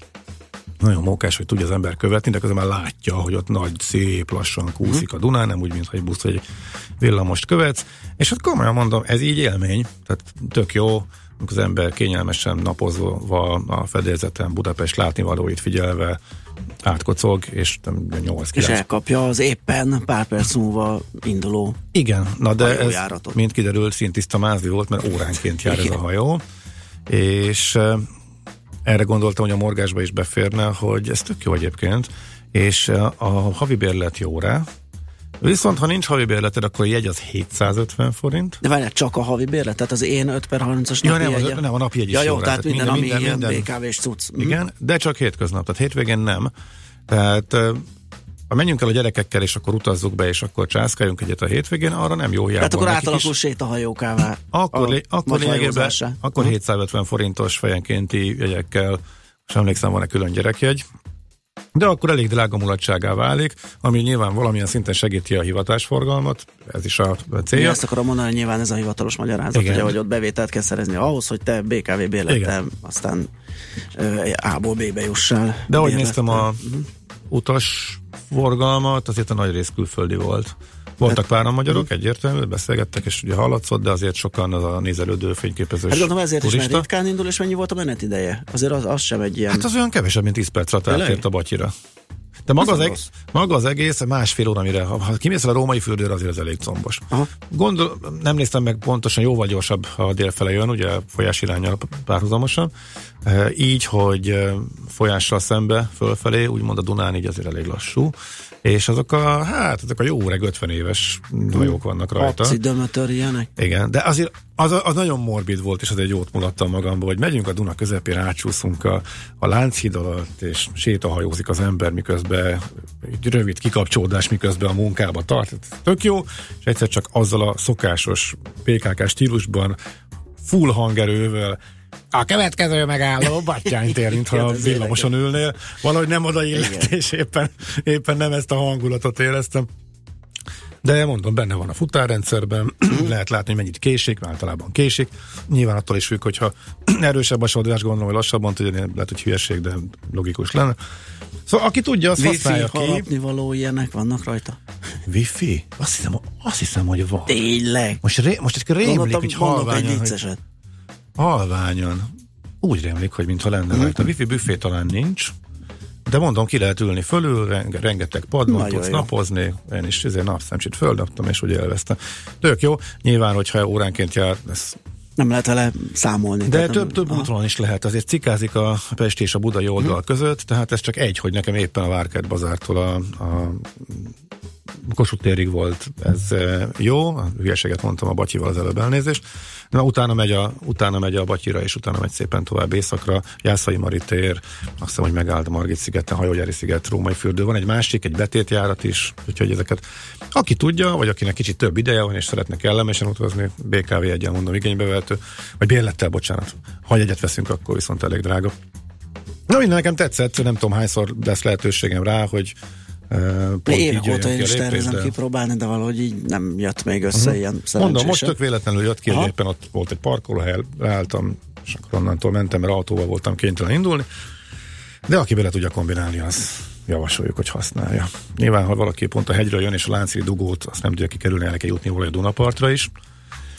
nagyon 0.78 1.02
mókás, 1.02 1.36
hogy 1.36 1.46
tudja 1.46 1.64
az 1.64 1.70
ember 1.70 1.96
követni, 1.96 2.30
de 2.30 2.38
közben 2.38 2.66
már 2.66 2.80
látja, 2.80 3.14
hogy 3.14 3.34
ott 3.34 3.48
nagy, 3.48 3.72
szép, 3.78 4.30
lassan 4.30 4.72
kúszik 4.72 5.12
a 5.12 5.18
Dunán, 5.18 5.46
nem 5.46 5.60
úgy, 5.60 5.72
mintha 5.72 5.96
egy 5.96 6.04
busz 6.04 6.22
vagy 6.22 6.40
villamost 6.98 7.46
követsz, 7.46 7.86
és 8.16 8.30
hát 8.30 8.42
komolyan 8.42 8.74
mondom, 8.74 9.02
ez 9.06 9.20
így 9.20 9.38
élmény, 9.38 9.86
tehát 10.06 10.22
tök 10.50 10.74
jó, 10.74 11.06
az 11.46 11.58
ember 11.58 11.92
kényelmesen 11.92 12.56
napozva 12.56 13.54
a 13.66 13.86
fedélzeten 13.86 14.52
Budapest 14.52 14.96
látnivalóit 14.96 15.60
figyelve 15.60 16.20
átkocog, 16.82 17.44
és 17.50 17.78
8 18.24 18.50
És 18.52 18.68
elkapja 18.68 19.26
az 19.26 19.38
éppen 19.38 20.02
pár 20.04 20.26
perc 20.26 20.54
múlva 20.54 21.00
induló 21.24 21.74
Igen, 21.92 22.28
na 22.38 22.54
de 22.54 22.78
ez, 22.78 22.94
mint 23.34 23.52
kiderült, 23.52 23.92
szintiszta 23.92 24.38
mázli 24.38 24.68
volt, 24.68 24.88
mert 24.88 25.08
óránként 25.12 25.62
jár 25.62 25.78
ez 25.78 25.90
a 25.90 25.98
hajó, 25.98 26.40
és 27.08 27.78
erre 28.82 29.02
gondoltam, 29.02 29.44
hogy 29.44 29.54
a 29.54 29.56
morgásba 29.56 30.02
is 30.02 30.10
beférne, 30.10 30.64
hogy 30.64 31.10
ez 31.10 31.22
tök 31.22 31.44
jó 31.44 31.54
egyébként, 31.54 32.08
és 32.50 32.88
a 33.16 33.52
havi 33.52 33.74
bérlet 33.74 34.18
jó 34.18 34.38
rá, 34.38 34.64
viszont 35.42 35.78
ha 35.78 35.86
nincs 35.86 36.06
havi 36.06 36.24
bérleted, 36.24 36.64
akkor 36.64 36.84
a 36.84 36.88
jegy 36.88 37.06
az 37.06 37.18
750 37.18 38.12
forint. 38.12 38.58
De 38.60 38.68
várjál, 38.68 38.90
csak 38.90 39.16
a 39.16 39.22
havi 39.22 39.44
bérlet? 39.44 39.76
Tehát 39.76 39.92
az 39.92 40.02
én 40.02 40.28
5 40.28 40.46
per 40.46 40.60
30-as 40.64 41.00
Ja, 41.02 41.10
napi 41.10 41.22
nem, 41.22 41.34
az, 41.34 41.60
nem, 41.60 41.74
a 41.74 41.78
napi 41.78 41.98
jegy 41.98 42.08
is 42.08 42.14
Ja, 42.14 42.22
jó, 42.22 42.38
rá, 42.38 42.44
tehát 42.44 42.64
minden, 42.64 42.88
ami 42.88 43.06
ilyen 43.06 43.38
BKV-s 43.38 43.98
cucc. 43.98 44.30
Mhm. 44.30 44.40
Igen, 44.40 44.72
de 44.78 44.96
csak 44.96 45.16
hétköznap, 45.16 45.64
tehát 45.66 45.80
hétvégén 45.80 46.18
nem. 46.18 46.50
Tehát 47.06 47.54
eh, 47.54 47.70
ha 48.52 48.58
menjünk 48.58 48.80
el 48.80 48.88
a 48.88 48.92
gyerekekkel, 48.92 49.42
és 49.42 49.56
akkor 49.56 49.74
utazzuk 49.74 50.14
be, 50.14 50.28
és 50.28 50.42
akkor 50.42 50.66
császkáljunk 50.66 51.20
egyet 51.20 51.42
a 51.42 51.46
hétvégén, 51.46 51.92
arra 51.92 52.14
nem 52.14 52.32
jó 52.32 52.46
hiába. 52.46 52.68
Tehát 52.68 52.74
akkor 52.74 52.88
átalakul 52.88 53.30
is. 53.30 53.38
sétahajókává. 53.38 54.36
Akkor, 54.50 54.86
a 54.86 54.90
lé, 54.90 55.00
akkor 55.08 55.38
lényegében, 55.38 55.58
hajózásá. 55.58 56.12
akkor 56.20 56.42
Aha. 56.42 56.52
750 56.52 57.04
forintos 57.04 57.56
fejenkénti 57.56 58.38
jegyekkel, 58.38 58.98
és 59.46 59.54
emlékszem, 59.54 59.92
van 59.92 60.02
egy 60.02 60.08
külön 60.08 60.32
gyerekjegy, 60.32 60.84
de 61.72 61.86
akkor 61.86 62.10
elég 62.10 62.28
drága 62.28 62.56
mulatságá 62.56 63.14
válik, 63.14 63.54
ami 63.80 64.00
nyilván 64.00 64.34
valamilyen 64.34 64.66
szinten 64.66 64.94
segíti 64.94 65.34
a 65.34 65.40
hivatásforgalmat, 65.42 66.44
ez 66.72 66.84
is 66.84 66.98
a 66.98 67.16
Én 67.34 67.44
célja. 67.44 67.70
ezt 67.70 67.82
akarom 67.82 68.06
mondani, 68.06 68.26
hogy 68.28 68.36
nyilván 68.36 68.60
ez 68.60 68.70
a 68.70 68.74
hivatalos 68.74 69.16
magyarázat, 69.16 69.62
Igen. 69.62 69.74
ugye, 69.74 69.82
hogy 69.82 69.96
ott 69.96 70.06
bevételt 70.06 70.50
kell 70.50 70.62
szerezni 70.62 70.94
ahhoz, 70.94 71.26
hogy 71.26 71.40
te 71.42 71.62
BKV 71.62 72.08
bérlettel 72.08 72.36
Igen. 72.36 72.70
aztán 72.80 73.28
A-ból 74.36 74.74
B-be 74.74 75.00
jussál. 75.04 75.64
De 75.68 75.76
ahogy 75.76 75.94
néztem 75.94 76.28
a 76.28 76.52
utas 77.28 77.98
forgalmat, 78.34 79.08
azért 79.08 79.30
a 79.30 79.34
nagy 79.34 79.50
rész 79.50 79.72
külföldi 79.74 80.14
volt. 80.14 80.56
Voltak 80.98 81.26
páran 81.26 81.54
magyarok, 81.54 81.90
egyértelmű, 81.90 82.44
beszélgettek, 82.44 83.04
és 83.04 83.22
ugye 83.22 83.34
hallatszott, 83.34 83.82
de 83.82 83.90
azért 83.90 84.14
sokan 84.14 84.52
az 84.52 84.64
a 84.64 84.80
nézelődő 84.80 85.32
fényképezős 85.32 85.90
Hát 85.90 85.98
gondolom 85.98 86.22
ezért 86.22 86.44
is, 86.44 86.50
mert 86.50 86.62
turista. 86.64 86.78
ritkán 86.80 87.06
indul, 87.06 87.26
és 87.26 87.38
mennyi 87.38 87.54
volt 87.54 87.72
a 87.72 87.74
menetideje? 87.74 88.42
Azért 88.52 88.72
az, 88.72 88.84
az 88.84 89.00
sem 89.00 89.20
egy 89.20 89.38
ilyen... 89.38 89.50
Hát 89.50 89.64
az 89.64 89.74
olyan 89.74 89.90
kevesebb, 89.90 90.22
mint 90.22 90.34
10 90.34 90.48
perc 90.48 90.72
alatt 90.72 91.24
a 91.24 91.28
Batyira. 91.28 91.72
De 92.44 92.52
maga 92.52 92.72
Az 92.72 92.78
az, 92.78 92.84
nem 92.84 92.92
eg- 92.92 93.32
maga 93.32 93.54
az 93.54 93.64
egész 93.64 94.04
másfél 94.04 94.48
óra, 94.48 94.62
mire, 94.62 94.82
ha, 94.82 94.98
ha 94.98 95.12
kimész 95.12 95.44
a 95.44 95.52
római 95.52 95.80
fürdőre, 95.80 96.12
azért 96.12 96.30
az 96.30 96.38
elég 96.38 96.56
combos. 96.58 96.98
Aha. 97.08 97.26
Gondol, 97.48 97.98
nem 98.22 98.36
néztem 98.36 98.62
meg 98.62 98.76
pontosan, 98.76 99.22
jóval 99.22 99.46
gyorsabb, 99.46 99.86
ha 99.86 100.12
délfele 100.12 100.50
jön, 100.50 100.68
ugye 100.68 100.88
folyás 101.08 101.42
irányal 101.42 101.78
párhuzamosan. 102.04 102.70
E, 103.24 103.50
így, 103.56 103.84
hogy 103.84 104.28
e, 104.28 104.52
folyással 104.88 105.38
szembe, 105.38 105.90
fölfelé, 105.96 106.46
úgymond 106.46 106.78
a 106.78 106.82
Dunán 106.82 107.14
így 107.16 107.26
azért 107.26 107.46
elég 107.46 107.66
lassú. 107.66 108.10
És 108.62 108.88
azok 108.88 109.12
a, 109.12 109.42
hát 109.42 109.82
ezek 109.82 110.00
a 110.00 110.02
jó 110.02 110.22
öreg 110.22 110.42
50 110.42 110.70
éves 110.70 111.20
hajók 111.52 111.82
vannak 111.82 112.12
rajta. 112.12 112.44
Haci 112.44 112.56
dömötör 112.56 113.10
ilyenek. 113.10 113.50
Igen, 113.56 113.90
de 113.90 114.02
azért 114.04 114.30
az, 114.56 114.80
az 114.84 114.94
nagyon 114.94 115.20
morbid 115.20 115.62
volt, 115.62 115.82
és 115.82 115.90
azért 115.90 116.08
jót 116.08 116.32
mulattam 116.32 116.70
magamból, 116.70 117.08
hogy 117.08 117.18
megyünk 117.18 117.48
a 117.48 117.52
Duna 117.52 117.74
közepén, 117.74 118.18
átsúszunk 118.18 118.84
a, 118.84 119.02
a 119.38 119.46
Lánchíd 119.46 119.94
alatt, 119.94 120.42
és 120.42 120.68
sétahajózik 120.72 121.48
az 121.48 121.60
ember, 121.60 121.92
miközben 121.92 122.60
egy 123.12 123.28
rövid 123.28 123.58
kikapcsolódás, 123.58 124.28
miközben 124.28 124.70
a 124.70 124.72
munkába 124.72 125.22
tart. 125.22 125.54
Tök 125.82 126.04
jó, 126.04 126.24
és 126.58 126.64
egyszer 126.64 126.88
csak 126.88 127.08
azzal 127.12 127.48
a 127.48 127.58
szokásos 127.58 128.34
PKK 128.62 129.08
stílusban, 129.08 129.76
full 130.44 130.72
hangerővel, 130.72 131.58
a 132.14 132.24
következő 132.24 132.84
megálló 132.84 133.40
Battyány 133.44 133.92
tér, 133.92 134.10
mintha 134.10 134.52
ez 134.52 134.62
villamoson 134.62 135.12
ülnél. 135.12 135.54
Valahogy 135.82 136.08
nem 136.08 136.24
oda 136.24 136.44
illett, 136.44 136.84
és 136.84 137.12
éppen, 137.12 137.50
éppen 137.82 138.16
nem 138.16 138.32
ezt 138.32 138.50
a 138.50 138.54
hangulatot 138.54 139.18
éreztem. 139.18 139.66
De 140.80 141.04
mondom, 141.04 141.34
benne 141.34 141.54
van 141.54 141.68
a 141.68 141.72
futárrendszerben, 141.72 142.74
lehet 143.08 143.30
látni, 143.30 143.46
hogy 143.46 143.56
mennyit 143.56 143.78
késik, 143.78 144.18
általában 144.22 144.72
késik. 144.72 145.08
Nyilván 145.48 145.76
attól 145.76 145.96
is 145.96 146.06
függ, 146.06 146.22
hogyha 146.22 146.52
erősebb 147.00 147.42
a 147.42 147.46
sodrás, 147.46 147.82
gondolom, 147.82 148.06
hogy 148.06 148.14
lassabban 148.14 148.54
tudja, 148.54 148.72
lehet, 148.72 149.08
hogy 149.08 149.22
hülyeség, 149.22 149.60
de 149.60 149.74
logikus 150.12 150.50
lenne. 150.50 150.74
Szóval 151.44 151.66
aki 151.66 151.80
tudja, 151.80 152.10
az 152.10 152.18
Wifi, 152.18 152.28
használja 152.36 152.68
ki. 152.68 152.78
halapnivaló 152.78 153.52
ilyenek 153.52 153.92
vannak 153.92 154.24
rajta. 154.24 154.58
Wifi? 155.06 155.64
Azt 155.76 155.96
hiszem, 155.96 156.20
azt 156.42 156.58
hiszem 156.58 156.86
hogy 156.86 157.08
van. 157.08 157.24
Tényleg? 157.24 157.98
Most, 158.00 158.18
ré, 158.18 158.38
most 158.40 158.56
egy 158.56 158.76
rémlik, 158.76 158.88
hogy 158.88 158.98
mondok 158.98 159.24
egy 159.24 159.34
halványan, 159.34 159.90
hogy 159.90 159.98
vicceset. 159.98 160.38
Halványan. 161.16 162.10
Úgy 162.60 162.82
rémlik, 162.82 163.12
hogy 163.12 163.26
mintha 163.26 163.48
lenne 163.50 163.72
Mhm. 163.74 163.82
rajta. 163.82 164.02
Wifi 164.02 164.24
büfé 164.24 164.56
talán 164.56 164.86
nincs, 164.86 165.28
de 166.10 166.18
mondom, 166.18 166.46
ki 166.46 166.58
lehet 166.58 166.80
ülni 166.80 167.02
fölül, 167.02 167.46
renge, 167.46 167.78
rengeteg 167.80 168.24
pad 168.24 168.50
van, 168.50 168.60
Nagyon 168.60 168.74
tudsz 168.74 168.88
jó. 168.90 168.94
napozni. 168.96 169.54
Én 169.72 169.84
is 169.84 170.04
ezért 170.04 170.24
napszemcsit 170.24 170.76
földaptam, 170.76 171.28
és 171.28 171.42
úgy 171.42 171.50
élveztem. 171.50 171.96
Tök 172.40 172.60
jó. 172.60 172.74
Nyilván, 173.02 173.34
hogyha 173.34 173.64
óránként 173.66 174.14
jár, 174.14 174.36
ez 174.50 174.72
Nem 175.14 175.28
lehet 175.28 175.46
vele 175.46 175.72
számolni. 175.92 176.42
de 176.48 176.48
tehát 176.66 176.74
nem- 176.74 176.86
útvonalon 176.86 177.44
is 177.44 177.56
lehet, 177.56 177.84
azért 177.84 178.06
cikázik 178.08 178.54
a 178.54 178.78
Pesti 178.94 179.22
és 179.22 179.34
a 179.34 179.38
Budai 179.38 179.68
oldal 179.68 179.96
Mhm. 179.96 180.04
között, 180.04 180.40
tehát 180.40 180.72
ez 180.72 180.80
csak 180.80 180.96
egy, 180.96 181.18
hogy 181.18 181.32
nekem 181.32 181.54
éppen 181.54 181.84
a 181.84 181.88
Várkert 181.88 182.28
bazártól 182.28 182.76
a, 182.76 182.94
a 183.24 183.52
Kossuth 184.94 185.22
térig 185.22 185.50
volt 185.50 185.90
ez 186.02 186.34
jó, 186.78 187.16
a 187.16 187.28
hülyeséget 187.38 187.82
mondtam 187.82 188.08
a 188.08 188.12
Batyival 188.12 188.48
az 188.48 188.58
előbb 188.58 188.78
elnézést, 188.78 189.24
de 189.70 189.82
utána 189.82 190.14
megy, 190.14 190.30
a, 190.30 190.52
utána 190.64 190.98
megy 190.98 191.16
a 191.16 191.24
Batyira, 191.24 191.62
és 191.62 191.76
utána 191.76 191.98
megy 192.00 192.10
szépen 192.10 192.44
tovább 192.44 192.72
északra, 192.72 193.22
Jászai 193.42 193.76
Mari 193.76 193.98
tér, 193.98 194.40
azt 194.64 194.88
hiszem, 194.88 195.04
hogy 195.04 195.12
megállt 195.12 195.46
a 195.46 195.50
Margit 195.50 195.76
szigeten, 195.76 196.16
Hajógyári 196.16 196.52
sziget, 196.52 196.88
Római 196.88 197.14
fürdő, 197.14 197.44
van 197.44 197.56
egy 197.56 197.64
másik, 197.64 198.04
egy 198.04 198.16
betétjárat 198.16 198.84
is, 198.84 199.14
úgyhogy 199.28 199.50
ezeket, 199.50 199.86
aki 200.30 200.54
tudja, 200.54 200.90
vagy 200.90 201.08
akinek 201.08 201.34
kicsit 201.34 201.56
több 201.56 201.76
ideje 201.76 202.02
van, 202.02 202.14
és 202.14 202.24
szeretne 202.24 202.56
kellemesen 202.56 203.08
utazni, 203.08 203.50
BKV 203.64 204.02
egyen 204.02 204.32
mondom 204.32 204.54
igénybevehető, 204.54 205.18
vagy 205.58 205.68
bérlettel, 205.68 206.08
bocsánat, 206.08 206.54
ha 206.82 206.96
egyet 206.96 207.20
veszünk, 207.20 207.50
akkor 207.50 207.74
viszont 207.74 208.02
elég 208.02 208.20
drága. 208.20 208.52
Na 209.46 209.58
minden 209.58 209.76
nekem 209.76 209.94
tetszett, 209.94 210.42
nem 210.42 210.54
tudom 210.54 210.72
hányszor 210.72 211.14
lesz 211.24 211.42
lehetőségem 211.42 212.02
rá, 212.02 212.26
hogy 212.26 212.54
pont 213.62 213.68
Évek 213.78 214.06
óta 214.08 214.28
én 214.28 214.40
is 214.40 214.50
tervezem 214.54 214.92
de- 214.92 215.02
kipróbálni, 215.02 215.56
de 215.56 215.66
valahogy 215.66 216.00
így 216.00 216.14
nem 216.22 216.54
jött 216.58 216.84
még 216.84 217.04
össze 217.04 217.30
Mhm. 217.30 217.38
ilyen 217.38 217.62
Mondom, 217.72 218.06
most 218.06 218.24
tök 218.24 218.38
véletlenül 218.38 218.82
jött 218.82 219.00
ki, 219.00 219.10
hogy 219.10 219.26
éppen 219.26 219.46
ott 219.46 219.68
volt 219.72 219.90
egy 219.90 219.98
parkolóhely, 219.98 220.60
ráálltam, 220.78 221.38
és 221.64 221.74
akkor 221.74 221.98
onnantól 221.98 222.30
mentem, 222.30 222.60
mert 222.60 222.72
autóval 222.72 223.06
voltam 223.06 223.34
kénytelen 223.34 223.72
indulni. 223.72 224.04
De 225.08 225.18
aki 225.18 225.34
bele 225.34 225.50
tudja 225.50 225.68
kombinálni, 225.68 226.18
az 226.18 226.50
javasoljuk, 226.86 227.36
hogy 227.36 227.48
használja. 227.48 228.08
Nyilván, 228.36 228.64
ha 228.64 228.74
valaki 228.74 229.06
pont 229.06 229.28
a 229.28 229.32
hegyről 229.32 229.60
jön, 229.62 229.72
és 229.72 229.84
a 229.86 229.90
Láncidi 229.90 230.24
dugót, 230.24 230.64
azt 230.64 230.82
nem 230.82 230.90
tudja 230.90 231.06
kikerülni, 231.06 231.44
el 231.44 231.56
kell 231.56 231.70
jutni 231.70 231.90
volna 231.90 232.06
a 232.06 232.10
Dunapartra 232.10 232.70
is. 232.70 232.90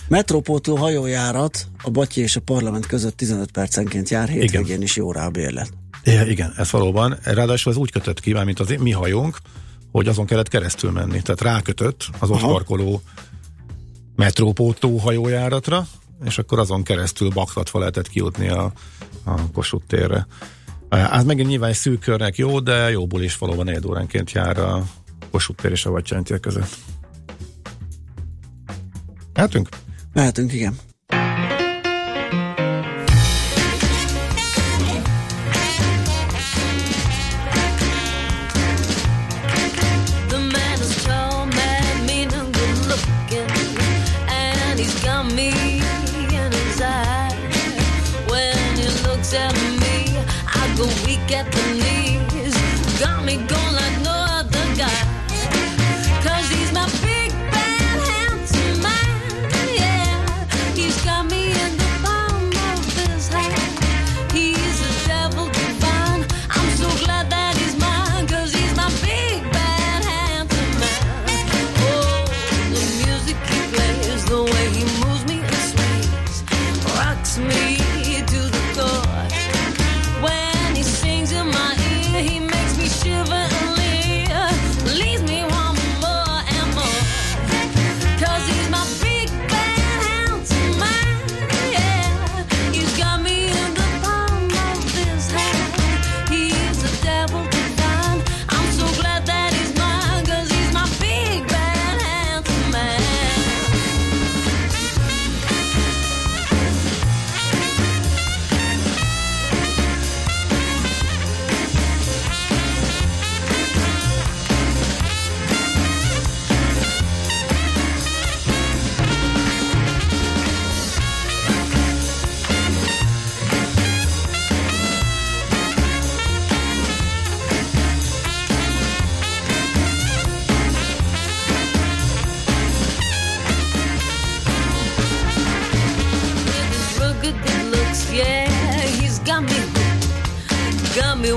Metrópótló 0.08 0.76
hajójárat 0.76 1.68
a 1.84 1.90
Batyi 1.90 2.22
és 2.22 2.36
a 2.36 2.40
parlament 2.40 2.86
között 2.86 3.18
15 3.18 3.52
percenként 3.52 4.10
jár, 4.10 4.28
hétvégén 4.30 4.82
is 4.82 4.96
jó 4.96 5.12
rá 5.12 5.26
a 5.26 5.30
bérlet. 5.30 5.70
É, 6.04 6.30
igen, 6.30 6.54
ez 6.58 6.72
valóban. 6.72 7.18
Ráadásul 7.24 7.72
ez 7.72 7.78
úgy 7.78 7.92
kötött 7.92 8.20
ki, 8.20 8.34
mint 8.34 8.60
az 8.60 8.76
mi 8.80 8.92
hajónk, 8.92 9.38
hogy 9.92 10.08
azon 10.08 10.26
kellett 10.26 10.48
keresztül 10.48 10.92
menni. 10.92 11.22
Tehát 11.22 11.42
rákötött 11.42 12.06
az 12.20 12.30
ott 12.30 12.42
Aha. 12.42 12.52
parkoló 12.52 13.02
metrópótó 14.16 14.98
hajójáratra, 14.98 15.88
és 16.26 16.38
akkor 16.38 16.60
azon 16.60 16.84
keresztül 16.84 17.30
baktatva 17.30 17.80
lehetett 17.80 18.10
kijutni 18.10 18.48
a, 18.48 18.74
a 19.24 19.52
Kossuth 19.52 19.86
térre. 19.88 20.28
Ez 20.90 21.24
megint 21.24 21.48
nyilván 21.48 21.70
egy 21.70 21.76
szűk 21.76 22.00
körnek 22.00 22.38
jó, 22.38 22.60
de 22.60 22.90
jóból 22.90 23.22
is 23.22 23.38
valóban 23.38 23.66
négy 23.66 23.88
óránként 23.88 24.32
jár 24.32 24.58
a 24.58 24.84
Kossuth 25.32 25.62
tér 25.62 25.72
és 25.72 25.86
a 25.86 26.02
tér 26.02 26.40
között. 26.40 26.76
Mehetünk? 29.34 29.70
Mehetünk, 30.14 30.54
igen. 30.54 30.78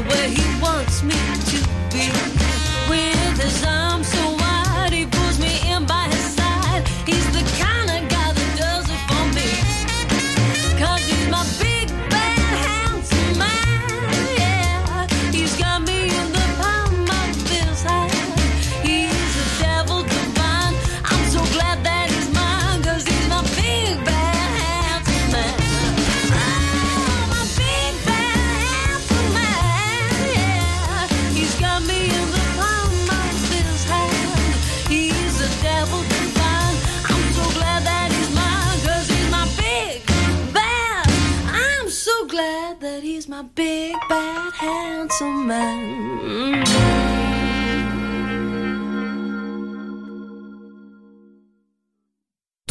Where 0.08 0.28
he 0.28 0.45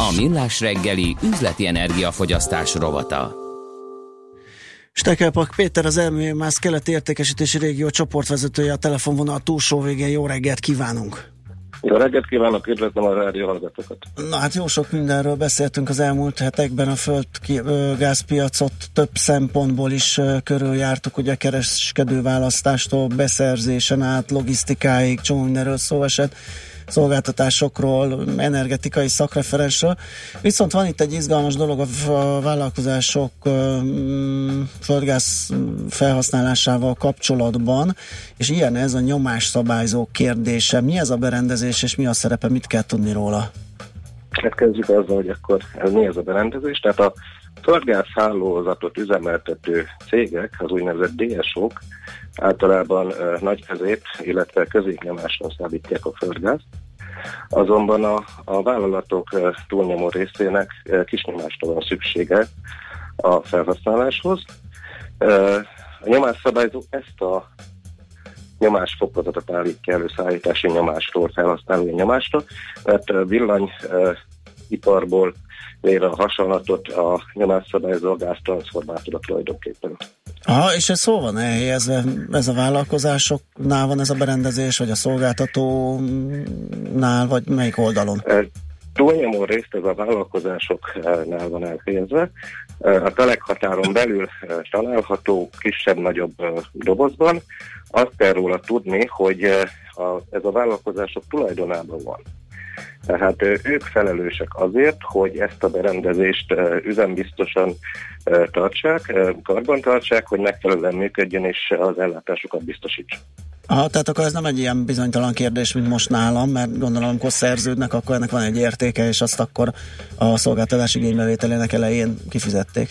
A 0.00 0.12
Millás 0.16 0.60
reggeli 0.60 1.16
üzleti 1.22 1.66
energiafogyasztás 1.66 2.74
rovata. 2.74 3.34
Stekelpak 4.92 5.50
Péter, 5.56 5.86
az 5.86 5.96
Elműmász 5.96 6.58
keleti 6.58 6.92
értékesítési 6.92 7.58
régió 7.58 7.90
csoportvezetője 7.90 8.72
a 8.72 8.76
telefonvonal 8.76 9.40
túlsó 9.40 9.80
végén. 9.80 10.08
Jó 10.08 10.26
reggelt 10.26 10.58
kívánunk! 10.60 11.30
Jó 11.82 11.96
reggelt 11.96 12.26
kívánok, 12.26 12.66
üdvözlöm 12.66 13.04
a 13.04 13.14
rádió 13.14 13.46
hallgatókat. 13.46 13.98
Na 14.30 14.36
hát 14.36 14.54
jó 14.54 14.66
sok 14.66 14.90
mindenről 14.90 15.34
beszéltünk 15.34 15.88
az 15.88 16.00
elmúlt 16.00 16.38
hetekben, 16.38 16.88
a 16.88 16.94
földgázpiacot 16.94 18.72
több 18.92 19.10
szempontból 19.12 19.90
is 19.90 20.20
körüljártuk, 20.44 21.16
ugye 21.16 21.34
kereskedő 21.34 22.22
választástól, 22.22 23.06
beszerzésen 23.06 24.02
át, 24.02 24.30
logisztikáig, 24.30 25.20
csomó 25.20 25.42
mindenről 25.42 25.76
szó 25.76 26.02
esett 26.02 26.34
szolgáltatásokról, 26.88 28.24
energetikai 28.36 29.08
szakreferensről. 29.08 29.96
Viszont 30.42 30.72
van 30.72 30.86
itt 30.86 31.00
egy 31.00 31.12
izgalmas 31.12 31.56
dolog 31.56 31.80
a 31.80 32.40
vállalkozások 32.40 33.32
mm, 33.48 34.62
földgáz 34.80 35.50
felhasználásával 35.88 36.94
kapcsolatban, 36.94 37.96
és 38.36 38.48
ilyen 38.50 38.76
ez 38.76 38.94
a 38.94 39.00
nyomásszabályzó 39.00 40.08
kérdése. 40.12 40.80
Mi 40.80 40.98
ez 40.98 41.10
a 41.10 41.16
berendezés, 41.16 41.82
és 41.82 41.96
mi 41.96 42.06
a 42.06 42.12
szerepe, 42.12 42.48
mit 42.48 42.66
kell 42.66 42.82
tudni 42.82 43.12
róla? 43.12 43.50
Hát 44.30 44.54
kezdjük 44.54 44.88
azzal, 44.88 45.16
hogy 45.16 45.28
akkor 45.28 45.60
ez 45.78 45.92
mi 45.92 46.06
ez 46.06 46.16
a 46.16 46.22
berendezés. 46.22 46.78
Tehát 46.78 47.00
a 47.00 47.12
földgáz 47.62 48.06
hálózatot 48.14 48.98
üzemeltető 48.98 49.86
cégek, 50.08 50.54
az 50.58 50.70
úgynevezett 50.70 51.14
DSO-k 51.14 51.80
általában 52.40 53.12
nagy 53.40 53.66
közép, 53.66 54.02
illetve 54.20 54.64
középnyomásra 54.64 55.46
szállítják 55.58 56.04
a 56.04 56.12
földgázt. 56.16 56.64
Azonban 57.48 58.04
a, 58.04 58.24
a 58.44 58.62
vállalatok 58.62 59.28
túlnyomó 59.68 60.08
részének 60.08 60.70
kisnyomásra 61.04 61.72
van 61.72 61.80
szüksége 61.80 62.46
a 63.16 63.40
felhasználáshoz. 63.40 64.44
A 66.00 66.08
nyomásszabályzó 66.08 66.82
ezt 66.90 67.20
a 67.20 67.48
nyomásfokozatot 68.58 69.50
állítja 69.50 69.94
elő 69.94 70.06
szállítási 70.16 70.70
nyomástól 70.70 71.30
felhasználói 71.34 71.92
nyomásra, 71.92 72.42
tehát 72.82 73.10
uh, 73.10 73.28
villanyiparból 73.28 75.34
véve 75.80 76.06
a 76.06 76.16
hasonlatot 76.16 76.88
a 76.88 77.22
nyomásszabályozó 77.32 78.10
a 78.10 78.16
gáztranszformátora 78.16 79.18
tulajdonképpen. 79.18 79.96
Aha, 80.42 80.74
és 80.74 80.88
ez 80.88 81.04
hol 81.04 81.20
van 81.20 81.38
elhelyezve? 81.38 82.04
Ez 82.32 82.48
a 82.48 82.52
vállalkozásoknál 82.52 83.86
van 83.86 84.00
ez 84.00 84.10
a 84.10 84.14
berendezés, 84.14 84.78
vagy 84.78 84.90
a 84.90 84.94
szolgáltatónál, 84.94 87.26
vagy 87.28 87.48
melyik 87.48 87.78
oldalon? 87.78 88.22
Túlnyomó 88.94 89.44
részt 89.44 89.74
ez 89.74 89.84
a 89.84 89.94
vállalkozásoknál 89.94 91.48
van 91.48 91.66
elhelyezve. 91.66 92.30
A 92.78 93.12
telekhatáron 93.12 93.92
belül 93.92 94.28
eh, 94.40 94.56
található 94.70 95.48
kisebb-nagyobb 95.58 96.32
eh, 96.36 96.52
dobozban. 96.72 97.40
Azt 97.90 98.12
kell 98.16 98.32
róla 98.32 98.60
tudni, 98.60 99.06
hogy 99.06 99.42
eh, 99.42 99.62
ez 100.30 100.44
a 100.44 100.50
vállalkozások 100.50 101.22
tulajdonában 101.28 101.98
van. 102.04 102.20
Tehát 103.06 103.42
ők 103.42 103.82
felelősek 103.82 104.48
azért, 104.50 104.96
hogy 105.00 105.38
ezt 105.38 105.62
a 105.64 105.68
berendezést 105.68 106.54
üzembiztosan 106.84 107.74
tartsák, 108.50 109.00
ö, 109.08 109.30
karban 109.42 109.80
tartsák, 109.80 110.26
hogy 110.26 110.40
megfelelően 110.40 110.94
működjön 110.94 111.44
és 111.44 111.74
az 111.78 111.98
ellátásukat 111.98 112.64
biztosítsa. 112.64 113.16
Aha, 113.66 113.88
tehát 113.88 114.08
akkor 114.08 114.24
ez 114.24 114.32
nem 114.32 114.44
egy 114.44 114.58
ilyen 114.58 114.84
bizonytalan 114.84 115.32
kérdés, 115.32 115.72
mint 115.72 115.88
most 115.88 116.10
nálam, 116.10 116.50
mert 116.50 116.78
gondolom, 116.78 117.08
amikor 117.08 117.30
szerződnek, 117.32 117.92
akkor 117.92 118.14
ennek 118.14 118.30
van 118.30 118.42
egy 118.42 118.56
értéke, 118.56 119.08
és 119.08 119.20
azt 119.20 119.40
akkor 119.40 119.72
a 120.18 120.36
szolgáltatás 120.36 120.94
igénybevételének 120.94 121.72
elején 121.72 122.16
kifizették. 122.30 122.90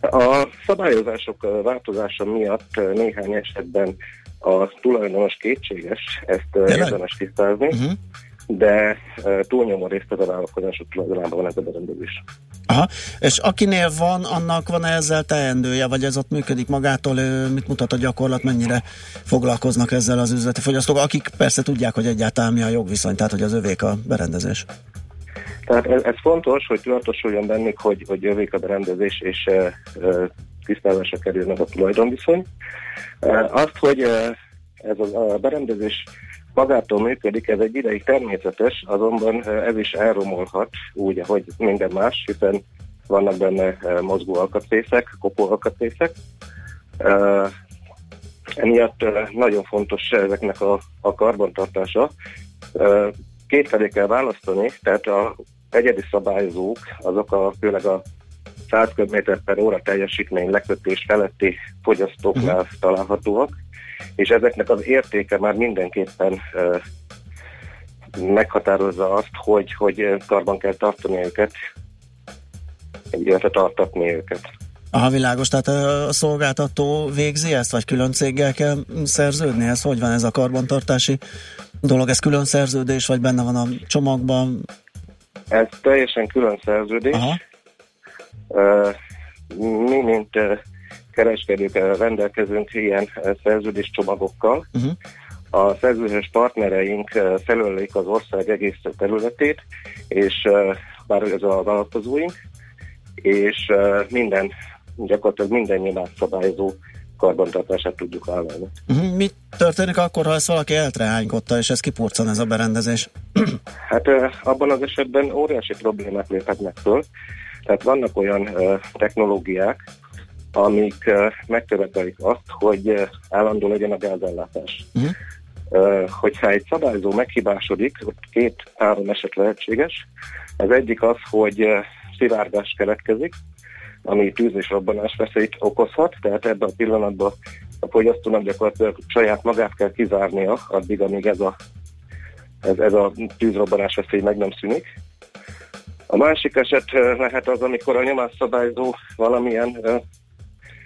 A 0.00 0.48
szabályozások 0.66 1.62
változása 1.62 2.24
miatt 2.24 2.80
néhány 2.94 3.32
esetben 3.32 3.96
a 4.38 4.66
tulajdonos 4.80 5.36
kétséges, 5.40 6.00
ezt 6.26 6.48
Tényleg? 6.52 6.78
érdemes 6.78 7.14
tisztázni, 7.18 7.66
Uh-huh. 7.66 7.92
De 8.48 8.96
túlnyomó 9.42 9.86
részt 9.86 10.06
ez 10.08 10.18
a 10.20 10.26
vállalkozások 10.26 10.86
tulajdonában 10.90 11.38
van 11.38 11.46
ez 11.46 11.56
a 11.56 11.60
berendezés. 11.60 12.22
Aha, 12.66 12.88
és 13.18 13.38
akinél 13.38 13.90
van, 13.98 14.24
annak 14.24 14.68
van 14.68 14.84
ezzel 14.84 15.22
teendője, 15.22 15.86
vagy 15.86 16.04
ez 16.04 16.16
ott 16.16 16.30
működik 16.30 16.68
magától, 16.68 17.14
mit 17.54 17.68
mutat 17.68 17.92
a 17.92 17.96
gyakorlat, 17.96 18.42
mennyire 18.42 18.82
foglalkoznak 19.24 19.92
ezzel 19.92 20.18
az 20.18 20.32
üzleti 20.32 20.60
fogyasztók, 20.60 20.96
akik 20.96 21.28
persze 21.36 21.62
tudják, 21.62 21.94
hogy 21.94 22.06
egyáltalán 22.06 22.52
mi 22.52 22.62
a 22.62 22.68
jogviszony, 22.68 23.16
tehát 23.16 23.32
hogy 23.32 23.42
az 23.42 23.52
övék 23.52 23.82
a 23.82 23.96
berendezés. 24.06 24.64
Tehát 25.64 25.86
ez, 25.86 26.02
ez 26.02 26.14
fontos, 26.20 26.66
hogy 26.66 26.80
tudatosuljon 26.80 27.46
bennük, 27.46 27.80
hogy, 27.80 28.04
hogy 28.06 28.22
jövék 28.22 28.52
a 28.52 28.58
berendezés, 28.58 29.20
és 29.20 29.46
e, 29.46 29.52
e, 29.52 29.72
tisztázásra 30.64 31.18
kerülnek 31.18 31.60
a 31.60 31.64
tulajdonviszony. 31.64 32.44
E, 33.20 33.44
azt, 33.44 33.76
hogy 33.78 34.00
e, 34.00 34.36
ez 34.74 34.98
a, 34.98 35.32
a 35.32 35.38
berendezés 35.38 36.04
magától 36.58 37.00
működik, 37.00 37.48
ez 37.48 37.58
egy 37.58 37.74
ideig 37.74 38.04
természetes, 38.04 38.84
azonban 38.86 39.44
ez 39.44 39.78
is 39.78 39.92
elromolhat 39.92 40.68
úgy, 40.94 41.18
ahogy 41.18 41.44
minden 41.58 41.90
más, 41.94 42.22
hiszen 42.26 42.62
vannak 43.06 43.36
benne 43.36 43.76
mozgó 44.00 44.34
alkatrészek, 44.36 45.08
kopó 45.20 45.50
alkatrészek. 45.50 46.10
Emiatt 48.56 49.04
nagyon 49.32 49.62
fontos 49.62 50.10
ezeknek 50.10 50.60
a, 50.60 50.80
a 51.00 51.14
karbantartása. 51.14 52.10
E, 52.74 53.10
kétfelé 53.48 53.88
kell 53.88 54.06
választani, 54.06 54.70
tehát 54.82 55.06
a 55.06 55.36
egyedi 55.70 56.02
szabályozók, 56.10 56.78
azok 56.98 57.32
a, 57.32 57.52
főleg 57.60 57.84
a 57.84 58.02
100 58.70 58.92
km 58.94 59.16
per 59.44 59.58
óra 59.58 59.80
teljesítmény 59.82 60.50
lekötés 60.50 61.04
feletti 61.08 61.56
fogyasztóknál 61.82 62.60
uh-huh. 62.60 62.78
találhatóak, 62.80 63.50
és 64.16 64.28
ezeknek 64.28 64.70
az 64.70 64.86
értéke 64.86 65.38
már 65.38 65.54
mindenképpen 65.54 66.40
meghatározza 68.18 69.12
azt, 69.12 69.30
hogy, 69.32 69.74
hogy 69.74 70.16
karban 70.26 70.58
kell 70.58 70.74
tartani 70.74 71.24
őket, 71.24 71.52
illetve 73.10 73.50
tartatni 73.50 74.14
őket. 74.14 74.40
Aha, 74.90 75.10
világos, 75.10 75.48
tehát 75.48 75.68
a 75.68 76.12
szolgáltató 76.12 77.10
végzi 77.14 77.54
ezt, 77.54 77.70
vagy 77.70 77.84
külön 77.84 78.12
céggel 78.12 78.52
kell 78.52 78.76
szerződni? 79.04 79.66
Ez 79.66 79.82
hogy 79.82 80.00
van 80.00 80.10
ez 80.10 80.22
a 80.22 80.30
karbantartási 80.30 81.18
dolog? 81.80 82.08
Ez 82.08 82.18
külön 82.18 82.44
szerződés, 82.44 83.06
vagy 83.06 83.20
benne 83.20 83.42
van 83.42 83.56
a 83.56 83.66
csomagban? 83.86 84.64
Ez 85.48 85.66
teljesen 85.82 86.26
külön 86.26 86.60
szerződés. 86.64 87.14
Aha. 87.14 87.38
Uh, 88.48 88.94
mi, 89.88 90.02
mint 90.02 90.36
uh, 90.36 90.58
kereskedők 91.18 91.74
uh, 91.74 91.98
rendelkezünk 91.98 92.74
ilyen 92.74 93.08
uh, 93.16 93.36
szerződés 93.44 93.90
csomagokkal. 93.90 94.66
Uh-huh. 94.72 94.92
A 95.50 95.74
szerződés 95.74 96.28
partnereink 96.32 97.10
uh, 97.14 97.40
felölelik 97.44 97.94
az 97.94 98.06
ország 98.06 98.48
egész 98.48 98.80
területét, 98.98 99.62
és 100.08 100.34
bár 101.06 101.22
ez 101.22 101.42
a 101.42 101.62
vállalkozóink, 101.62 102.32
és 103.14 103.72
minden, 104.08 104.52
gyakorlatilag 104.96 105.50
minden 105.50 105.78
nyilván 105.78 106.06
szabályozó 106.18 106.70
karbantartását 107.16 107.96
tudjuk 107.96 108.24
vállalni. 108.24 108.66
Uh-huh. 108.88 109.16
Mi 109.16 109.28
történik 109.56 109.96
akkor, 109.96 110.26
ha 110.26 110.34
ezt 110.34 110.46
valaki 110.46 110.74
eltrehánykodta, 110.74 111.58
és 111.58 111.70
ez 111.70 111.80
kipurcan 111.80 112.28
ez 112.28 112.38
a 112.38 112.44
berendezés? 112.44 113.10
Hát 113.88 114.06
abban 114.42 114.70
az 114.70 114.82
esetben 114.82 115.30
óriási 115.30 115.74
problémák 115.78 116.28
léphetnek 116.28 116.76
föl. 116.76 117.02
Tehát 117.64 117.82
vannak 117.82 118.16
olyan 118.16 118.48
technológiák, 118.92 119.82
amik 120.64 121.10
megkövetelik 121.46 122.16
azt, 122.18 122.42
hogy 122.46 123.08
állandó 123.30 123.68
legyen 123.68 123.92
a 123.92 123.96
gázellátás. 123.96 124.84
Uh-huh. 124.94 125.10
Uh, 125.70 126.08
hogyha 126.08 126.48
egy 126.48 126.64
szabályzó 126.70 127.12
meghibásodik, 127.12 127.96
ott 128.04 128.18
két-három 128.30 129.08
eset 129.08 129.34
lehetséges. 129.34 130.08
Az 130.56 130.70
egyik 130.70 131.02
az, 131.02 131.16
hogy 131.30 131.66
szivárgás 132.18 132.74
keletkezik, 132.76 133.34
ami 134.02 134.32
tűz 134.32 134.54
és 134.54 134.70
robbanás 134.70 135.14
veszélyt 135.16 135.56
okozhat, 135.58 136.14
tehát 136.20 136.46
ebben 136.46 136.68
a 136.68 136.74
pillanatban 136.76 137.32
a 137.80 137.86
fogyasztónak 137.86 138.42
gyakorlatilag 138.42 138.96
saját 139.06 139.42
magát 139.42 139.74
kell 139.74 139.92
kizárnia 139.92 140.58
addig, 140.68 141.00
amíg 141.00 141.26
ez 141.26 141.40
a, 141.40 141.56
ez, 142.60 142.78
ez 142.78 142.92
a 142.92 143.12
tűzrobbanás 143.38 143.94
veszély 143.94 144.20
meg 144.20 144.36
nem 144.36 144.50
szűnik. 144.60 144.86
A 146.06 146.16
másik 146.16 146.56
eset 146.56 146.84
eh, 146.86 147.16
lehet 147.16 147.48
az, 147.48 147.62
amikor 147.62 147.96
a 147.96 148.02
nyomásszabályzó 148.02 148.94
valamilyen 149.16 149.78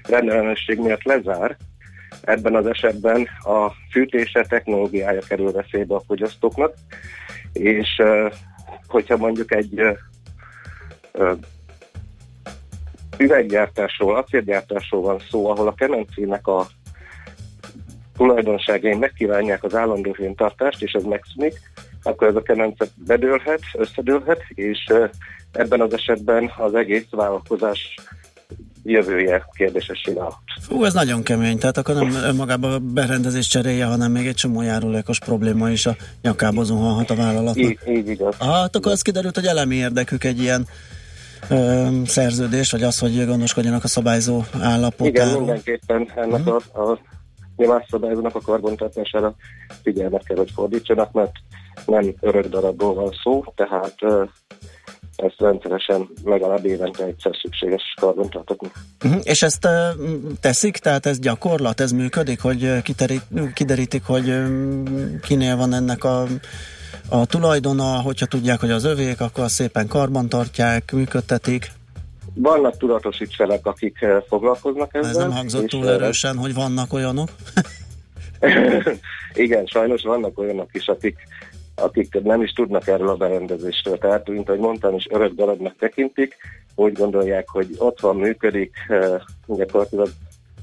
rendellenesség 0.08 0.78
miatt 0.78 1.02
lezár. 1.02 1.56
Ebben 2.20 2.54
az 2.54 2.66
esetben 2.66 3.28
a 3.38 3.70
fűtése 3.90 4.42
technológiája 4.42 5.20
kerül 5.28 5.52
veszélybe 5.52 5.94
a 5.94 6.02
fogyasztóknak, 6.06 6.74
és 7.52 8.02
hogyha 8.86 9.16
mondjuk 9.16 9.54
egy 9.54 9.82
üveggyártásról, 13.18 14.16
acélgyártásról 14.16 15.02
van 15.02 15.18
szó, 15.30 15.50
ahol 15.50 15.66
a 15.68 15.74
kemencének 15.74 16.46
a 16.46 16.66
tulajdonságai 18.16 18.94
megkívánják 18.94 19.64
az 19.64 19.74
állandó 19.74 20.16
tartást, 20.36 20.82
és 20.82 20.92
ez 20.92 21.02
megszűnik, 21.02 21.54
akkor 22.02 22.28
ez 22.28 22.36
a 22.36 22.42
kemence 22.42 22.84
bedőlhet, 23.06 23.60
összedőlhet, 23.74 24.42
és 24.48 24.92
ebben 25.52 25.80
az 25.80 25.92
esetben 25.92 26.52
az 26.56 26.74
egész 26.74 27.06
vállalkozás 27.10 27.94
jövője 28.84 29.46
kérdésessé 29.52 30.12
válhat. 30.12 30.38
Fú, 30.60 30.84
ez 30.84 30.94
nagyon 30.94 31.22
kemény, 31.22 31.58
tehát 31.58 31.76
akkor 31.76 31.94
nem 31.94 32.14
önmagában 32.24 32.72
a 32.72 32.78
berendezés 32.78 33.46
cseréje, 33.46 33.84
hanem 33.84 34.12
még 34.12 34.26
egy 34.26 34.34
csomó 34.34 34.62
járulékos 34.62 35.18
probléma 35.18 35.70
is 35.70 35.86
a 35.86 35.96
nyakába 36.22 36.62
zuhanhat 36.62 37.10
a 37.10 37.14
vállalatnak. 37.14 37.56
Így, 37.56 37.78
így 37.86 38.08
igaz. 38.08 38.34
Ah, 38.38 38.48
hát 38.48 38.76
akkor 38.76 38.92
az 38.92 39.02
kiderült, 39.02 39.34
hogy 39.34 39.46
elemi 39.46 39.74
érdekük 39.74 40.24
egy 40.24 40.40
ilyen 40.40 40.66
ö, 41.48 41.86
szerződés, 42.04 42.70
vagy 42.70 42.82
az, 42.82 42.98
hogy 42.98 43.26
gondoskodjanak 43.26 43.84
a 43.84 43.88
szabályzó 43.88 44.42
állapotáról. 44.60 45.30
Igen, 45.32 45.38
mindenképpen 45.38 46.08
ennek 46.14 46.46
uh-huh. 46.46 46.62
a, 46.72 46.90
a 46.90 46.98
nyomásszabályzónak 47.56 48.34
a 48.34 48.40
karbontartására 48.40 49.34
figyelmet 49.82 50.24
kell, 50.24 50.36
hogy 50.36 50.50
fordítsanak, 50.54 51.12
mert 51.12 51.32
nem 51.86 52.14
örök 52.20 52.46
darabból 52.46 52.94
van 52.94 53.10
szó, 53.22 53.44
tehát 53.56 53.94
ezt 55.22 55.40
rendszeresen 55.40 56.08
legalább 56.24 56.64
évente 56.64 57.04
egyszer 57.04 57.32
szükséges 57.42 57.94
karbontartatni. 58.00 58.68
Uh-huh. 59.04 59.20
És 59.24 59.42
ezt 59.42 59.66
uh, 59.66 59.72
teszik, 60.40 60.76
tehát 60.76 61.06
ez 61.06 61.18
gyakorlat, 61.18 61.80
ez 61.80 61.92
működik, 61.92 62.40
hogy 62.40 62.82
kiterít, 62.82 63.22
kiderítik, 63.54 64.04
hogy 64.04 64.28
um, 64.28 65.20
kinél 65.20 65.56
van 65.56 65.72
ennek 65.72 66.04
a 66.04 66.26
a 67.08 67.26
tulajdona, 67.26 68.00
hogyha 68.00 68.26
tudják, 68.26 68.60
hogy 68.60 68.70
az 68.70 68.84
övék, 68.84 69.20
akkor 69.20 69.50
szépen 69.50 69.88
karbantartják, 69.88 70.92
működtetik. 70.92 71.70
Vannak 72.34 72.76
tudatos 72.76 73.20
ügyfelek, 73.20 73.66
akik 73.66 74.06
foglalkoznak 74.28 74.94
ezzel. 74.94 75.10
Ez 75.10 75.16
nem 75.16 75.30
hangzott 75.30 75.66
túl 75.66 75.88
erősen, 75.88 76.36
hogy 76.36 76.54
vannak 76.54 76.92
olyanok? 76.92 77.28
Igen, 79.34 79.66
sajnos 79.66 80.02
vannak 80.02 80.38
olyanok 80.38 80.68
is, 80.72 80.86
akik, 80.86 81.16
akik 81.74 82.22
nem 82.22 82.42
is 82.42 82.52
tudnak 82.52 82.86
erről 82.86 83.08
a 83.08 83.16
berendezésről. 83.16 83.98
Tehát, 83.98 84.28
mint 84.28 84.48
ahogy 84.48 84.60
mondtam 84.60 84.94
is, 84.94 85.06
örök 85.10 85.34
darabnak 85.34 85.76
tekintik, 85.78 86.36
úgy 86.74 86.92
gondolják, 86.92 87.48
hogy 87.48 87.66
ott 87.78 88.00
van, 88.00 88.16
működik, 88.16 88.76
gyakorlatilag 89.46 90.08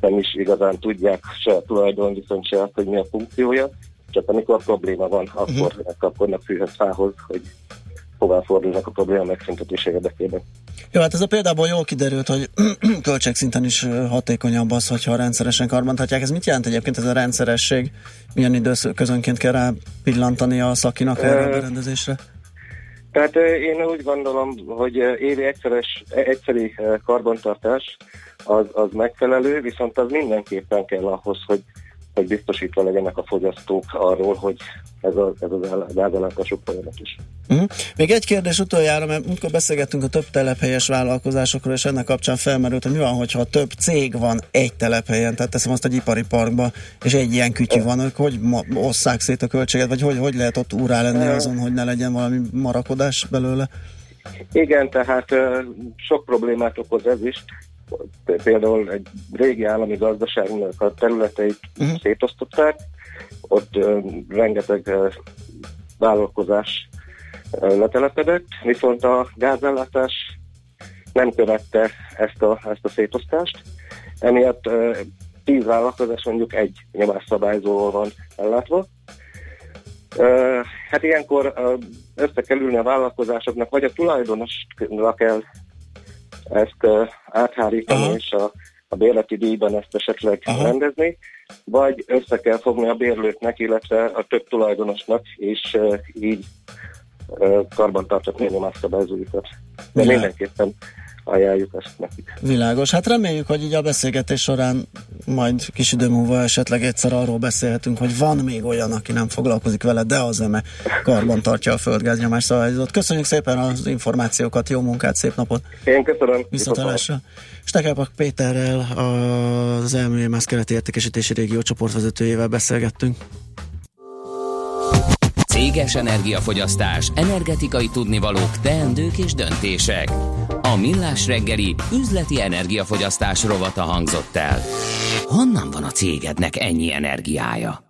nem 0.02 0.18
is 0.18 0.36
igazán 0.36 0.80
tudják 0.80 1.24
se 1.44 1.52
a 1.52 1.62
tulajdon, 1.62 2.14
viszont 2.14 2.48
se 2.48 2.62
azt, 2.62 2.74
hogy 2.74 2.86
mi 2.86 2.98
a 2.98 3.06
funkciója, 3.06 3.70
csak 4.10 4.30
amikor 4.30 4.64
probléma 4.64 5.08
van, 5.08 5.30
akkor 5.34 5.50
uh-huh. 5.50 5.98
kapkodnak 5.98 6.42
fűhez 6.44 6.76
fához, 6.76 7.14
hogy 7.28 7.42
hová 8.20 8.42
fordulnak 8.46 8.88
a 8.88 8.92
probléma 8.92 9.24
megszüntetése 9.24 9.92
érdekében. 9.92 10.42
Jó, 10.92 11.02
hát 11.02 11.14
ez 11.14 11.22
a 11.22 11.28
példából 11.28 11.68
jól 11.68 11.84
kiderült, 11.84 12.28
hogy 12.28 12.50
költségszinten 13.02 13.64
is 13.64 13.88
hatékonyabb 14.10 14.72
az, 14.72 14.88
hogyha 14.88 15.16
rendszeresen 15.16 15.68
karbantartják. 15.68 16.22
Ez 16.22 16.30
mit 16.30 16.46
jelent 16.46 16.66
egyébként 16.66 16.98
ez 16.98 17.06
a 17.06 17.14
rendszeresség? 17.14 17.92
Milyen 18.36 18.54
időközönként 18.54 19.38
kell 19.38 19.52
rá 19.52 19.72
pillantani 20.04 20.62
a 20.62 20.76
szakinak 20.76 21.24
erre 21.24 21.46
a 21.46 21.50
berendezésre? 21.50 22.16
Tehát 23.12 23.36
én 23.36 23.86
úgy 23.86 24.04
gondolom, 24.04 24.68
hogy 24.68 24.96
évi 24.96 25.44
egyszeres, 25.44 26.04
egyszeri 26.10 26.74
ö, 26.78 26.96
karbantartás 27.06 27.98
az, 28.44 28.66
az 28.72 28.90
megfelelő, 28.92 29.62
viszont 29.62 29.98
az 29.98 30.12
mindenképpen 30.12 30.86
kell 30.86 31.06
ahhoz, 31.06 31.38
hogy, 31.46 31.64
hogy 32.20 32.28
biztosítva 32.28 32.84
legyenek 32.84 33.18
a 33.18 33.24
fogyasztók 33.28 33.84
arról, 33.92 34.36
hogy 34.36 34.58
ez, 35.02 35.16
a, 35.16 35.34
ez 35.40 35.52
az 35.52 35.72
áll- 35.72 35.94
gázellátásuk 35.94 36.60
folyamatos. 36.66 37.16
Uh-huh. 37.50 37.68
Még 37.96 38.12
egy 38.12 38.26
kérdés 38.26 38.60
utoljára, 38.60 39.06
mert 39.06 39.26
múltkor 39.26 39.50
beszélgettünk 39.50 40.04
a 40.04 40.08
több 40.08 40.26
telephelyes 40.32 40.88
vállalkozásokról, 40.88 41.74
és 41.74 41.86
ennek 41.86 42.06
kapcsán 42.06 42.36
felmerült, 42.36 42.84
hogy 42.84 42.92
mi 42.92 42.98
van, 42.98 43.14
hogyha 43.14 43.44
több 43.44 43.72
cég 43.72 44.20
van 44.20 44.40
egy 44.52 44.74
telephelyen, 44.74 45.36
tehát 45.36 45.52
teszem 45.52 45.72
azt 45.72 45.86
egy 45.86 45.94
ipari 45.94 46.24
parkba, 46.30 46.72
és 47.04 47.14
egy 47.14 47.34
ilyen 47.34 47.52
kütyű 47.52 47.82
van, 47.82 48.00
ők 48.00 48.16
hogy 48.16 48.40
ma- 48.42 48.66
osszák 48.74 49.20
szét 49.20 49.42
a 49.42 49.48
költséget, 49.48 49.88
vagy 49.88 50.02
hogy, 50.02 50.18
hogy 50.18 50.36
lehet 50.36 50.58
ott 50.58 50.74
úrá 50.74 51.02
lenni 51.02 51.28
azon, 51.28 51.58
hogy 51.58 51.74
ne 51.74 51.84
legyen 51.84 52.14
valami 52.14 52.40
marakodás 52.52 53.28
belőle? 53.32 53.70
Igen, 54.52 54.90
tehát 54.90 55.36
sok 55.96 56.26
problémát 56.26 56.78
okoz 56.78 57.06
ez 57.06 57.26
is. 57.26 57.44
Például 58.44 58.92
egy 58.92 59.08
régi 59.32 59.64
állami 59.64 59.96
gazdaságnak 59.96 60.82
a 60.82 60.94
területeit 60.94 61.60
uh-huh. 61.80 62.00
szétosztották, 62.00 62.80
ott 63.48 63.76
ö, 63.76 64.00
rengeteg 64.30 64.88
ö, 64.88 65.08
vállalkozás 65.98 66.90
ö, 67.60 67.78
letelepedett, 67.78 68.48
viszont 68.64 69.04
a 69.04 69.28
gázellátás 69.36 70.14
nem 71.14 71.32
követte 71.32 71.92
ezt 72.16 72.42
a, 72.42 72.60
ezt 72.64 72.86
a 72.86 72.90
szétosztást, 72.90 73.62
emiatt 74.20 74.68
ö, 74.68 74.98
tíz 75.44 75.66
vállalkozás 75.66 76.26
mondjuk 76.26 76.54
egy 76.54 76.78
nyomásszabályzóval 76.92 77.92
van 77.92 78.10
ellátva, 78.36 78.86
Ö, 80.18 80.60
Hát 80.90 81.04
ilyenkor 81.04 81.54
ö, 81.56 81.74
össze 82.16 82.42
kell 82.42 82.58
ülni 82.58 82.78
a 82.78 82.84
vállalkozásoknak, 82.84 83.70
vagy 83.70 83.84
a 83.84 83.94
tulajdonosnak 83.94 85.16
kell 85.16 85.42
ezt 86.50 87.10
áthárítani, 87.26 88.04
Aha. 88.04 88.16
és 88.16 88.32
a, 88.32 88.52
a 88.88 88.96
bérleti 88.96 89.38
díjban 89.38 89.76
ezt 89.76 89.96
esetleg 89.96 90.42
Aha. 90.46 90.64
rendezni, 90.64 91.18
vagy 91.64 92.04
össze 92.08 92.40
kell 92.40 92.58
fogni 92.58 92.90
a 92.90 92.94
bérlőknek, 92.94 93.60
illetve 93.60 94.06
a 94.06 94.26
több 94.30 94.48
tulajdonosnak, 94.48 95.26
és 95.36 95.78
így 96.14 96.46
karbantartatni 97.76 98.48
a 98.48 98.50
nyomásszabályzójukat. 98.50 99.48
De 99.94 100.06
mindenképpen 100.06 100.74
ajánljuk 101.24 101.70
ezt 101.78 102.00
nekik. 102.00 102.34
Világos. 102.42 102.92
Hát 102.92 103.08
reméljük, 103.08 103.48
hogy 103.48 103.64
így 103.64 103.74
a 103.74 103.82
beszélgetés 103.82 104.42
során 104.42 104.88
majd 105.30 105.66
kis 105.74 105.92
idő 105.92 106.08
múlva 106.08 106.42
esetleg 106.42 106.84
egyszer 106.84 107.14
arról 107.14 107.38
beszélhetünk, 107.38 107.98
hogy 107.98 108.18
van 108.18 108.38
még 108.38 108.66
olyan, 108.66 108.92
aki 108.92 109.12
nem 109.12 109.28
foglalkozik 109.28 109.84
vele, 109.84 110.04
de 110.04 110.20
az 110.20 110.42
eme 110.42 110.64
karban 111.04 111.42
tartja 111.42 111.74
a 111.74 111.78
földgáznyomás 111.78 112.44
szabályozót. 112.44 112.92
Köszönjük 112.92 113.26
szépen 113.26 113.58
az 113.58 113.88
információkat, 113.88 114.70
jó 114.70 114.82
munkát, 114.82 115.16
szép 115.16 115.36
napot! 115.36 115.62
Én 115.84 116.04
köszönöm. 116.04 116.46
Viszontlátásra! 116.50 117.22
Stekelpak 117.64 118.12
Péterrel, 118.16 118.88
az 119.84 119.94
EMS 119.94 120.46
keleti 120.46 120.74
értékesítési 120.74 121.34
régió 121.34 121.62
csoportvezetőjével 121.62 122.48
beszélgettünk. 122.48 123.18
Céges 125.60 125.96
energiafogyasztás, 125.96 127.12
energetikai 127.16 127.90
tudnivalók, 127.90 128.60
teendők 128.62 129.18
és 129.18 129.34
döntések. 129.34 130.12
A 130.62 130.76
Millás 130.76 131.28
reggeli 131.28 131.76
üzleti 131.94 132.42
energiafogyasztás 132.42 133.44
rovata 133.44 133.82
hangzott 133.82 134.36
el. 134.36 134.62
Honnan 135.24 135.72
van 135.72 135.84
a 135.84 135.90
cégednek 135.90 136.60
ennyi 136.60 136.94
energiája? 136.94 137.84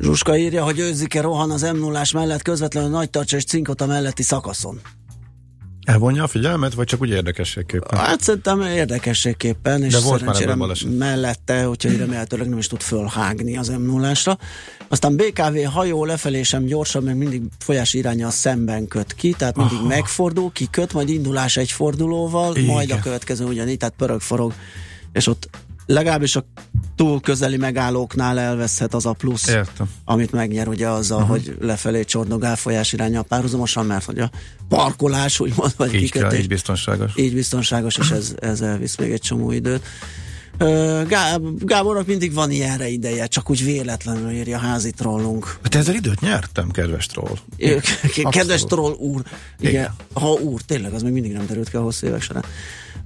Zsuska 0.00 0.36
írja, 0.36 0.64
hogy 0.64 0.78
őzike 0.78 1.20
rohan 1.20 1.50
az 1.50 1.62
m 1.62 1.78
0 1.78 2.02
mellett 2.12 2.42
közvetlenül 2.42 2.90
nagy 2.90 3.10
tartsa 3.10 3.36
és 3.36 3.44
cinkota 3.44 3.86
melletti 3.86 4.22
szakaszon. 4.22 4.80
Elvonja 5.88 6.22
a 6.22 6.26
figyelmet, 6.26 6.74
vagy 6.74 6.86
csak 6.86 7.00
úgy 7.00 7.10
érdekességképpen? 7.10 7.98
Hát 7.98 8.20
szerintem 8.20 8.60
érdekességképpen, 8.60 9.82
és 9.82 9.92
De 9.92 9.98
volt 10.00 10.10
már 10.24 10.34
szerencsére 10.34 10.54
baleset. 10.54 10.98
mellette, 10.98 11.68
úgyhogy 11.68 11.96
remélhetőleg 11.96 12.48
nem 12.48 12.58
is 12.58 12.66
tud 12.66 12.80
fölhágni 12.80 13.56
az 13.56 13.68
m 13.68 13.82
0 13.82 14.12
Aztán 14.88 15.16
BKV 15.16 15.64
hajó 15.64 16.04
lefelé 16.04 16.42
sem 16.42 16.64
gyorsabb, 16.64 17.04
mert 17.04 17.16
mindig 17.16 17.42
folyás 17.58 17.94
iránya 17.94 18.30
szemben 18.30 18.88
köt 18.88 19.14
ki, 19.14 19.34
tehát 19.38 19.56
mindig 19.56 19.78
Aha. 19.78 19.86
megfordul, 19.86 20.52
kiköt, 20.52 20.92
majd 20.92 21.08
indulás 21.08 21.56
egy 21.56 21.70
fordulóval, 21.70 22.56
Igen. 22.56 22.74
majd 22.74 22.90
a 22.90 22.98
következő 22.98 23.44
ugyanígy, 23.44 23.76
tehát 23.76 23.94
pörög, 23.96 24.20
forog, 24.20 24.52
és 25.12 25.26
ott 25.26 25.48
legalábbis 25.88 26.36
a 26.36 26.44
túl 26.96 27.20
közeli 27.20 27.56
megállóknál 27.56 28.38
elveszhet 28.38 28.94
az 28.94 29.06
a 29.06 29.12
plusz, 29.12 29.48
Értem. 29.48 29.90
amit 30.04 30.32
megnyer 30.32 30.68
ugye 30.68 30.88
azzal, 30.88 31.20
uh-huh. 31.20 31.36
hogy 31.36 31.56
lefelé 31.60 32.04
csordogál 32.04 32.56
folyás 32.56 32.92
iránya 32.92 33.22
párhuzamosan, 33.22 33.86
mert 33.86 34.04
hogy 34.04 34.18
a 34.18 34.30
parkolás, 34.68 35.40
úgymond, 35.40 35.72
vagy 35.76 35.94
Így, 35.94 36.10
kell, 36.10 36.22
kikötés 36.22 36.38
így 36.40 36.48
biztonságos. 36.48 37.12
így 37.16 37.34
biztonságos, 37.34 37.96
és 37.96 38.10
ez, 38.10 38.34
ez 38.40 38.60
elvisz 38.60 38.96
még 38.96 39.12
egy 39.12 39.20
csomó 39.20 39.52
időt. 39.52 39.82
Ö, 40.58 41.02
Gá- 41.06 41.64
Gábornak 41.64 42.06
mindig 42.06 42.32
van 42.32 42.50
ilyenre 42.50 42.88
ideje, 42.88 43.26
csak 43.26 43.50
úgy 43.50 43.64
véletlenül 43.64 44.30
írja 44.30 44.56
a 44.56 44.60
házi 44.60 44.90
trollunk. 44.90 45.58
Hát 45.62 45.74
ezzel 45.74 45.94
időt 45.94 46.20
nyertem, 46.20 46.70
kedves 46.70 47.06
troll. 47.06 47.36
Kedves 48.30 48.64
troll 48.64 48.92
úr, 48.92 49.22
igen, 49.58 49.72
Igen. 49.72 49.94
ha 50.12 50.32
úr, 50.32 50.60
tényleg, 50.60 50.92
az 50.92 51.02
még 51.02 51.12
mindig 51.12 51.32
nem 51.32 51.46
derült 51.46 51.70
ki 51.70 51.76
a 51.76 51.80
hosszú 51.80 52.06
évek 52.06 52.22
során. 52.22 52.44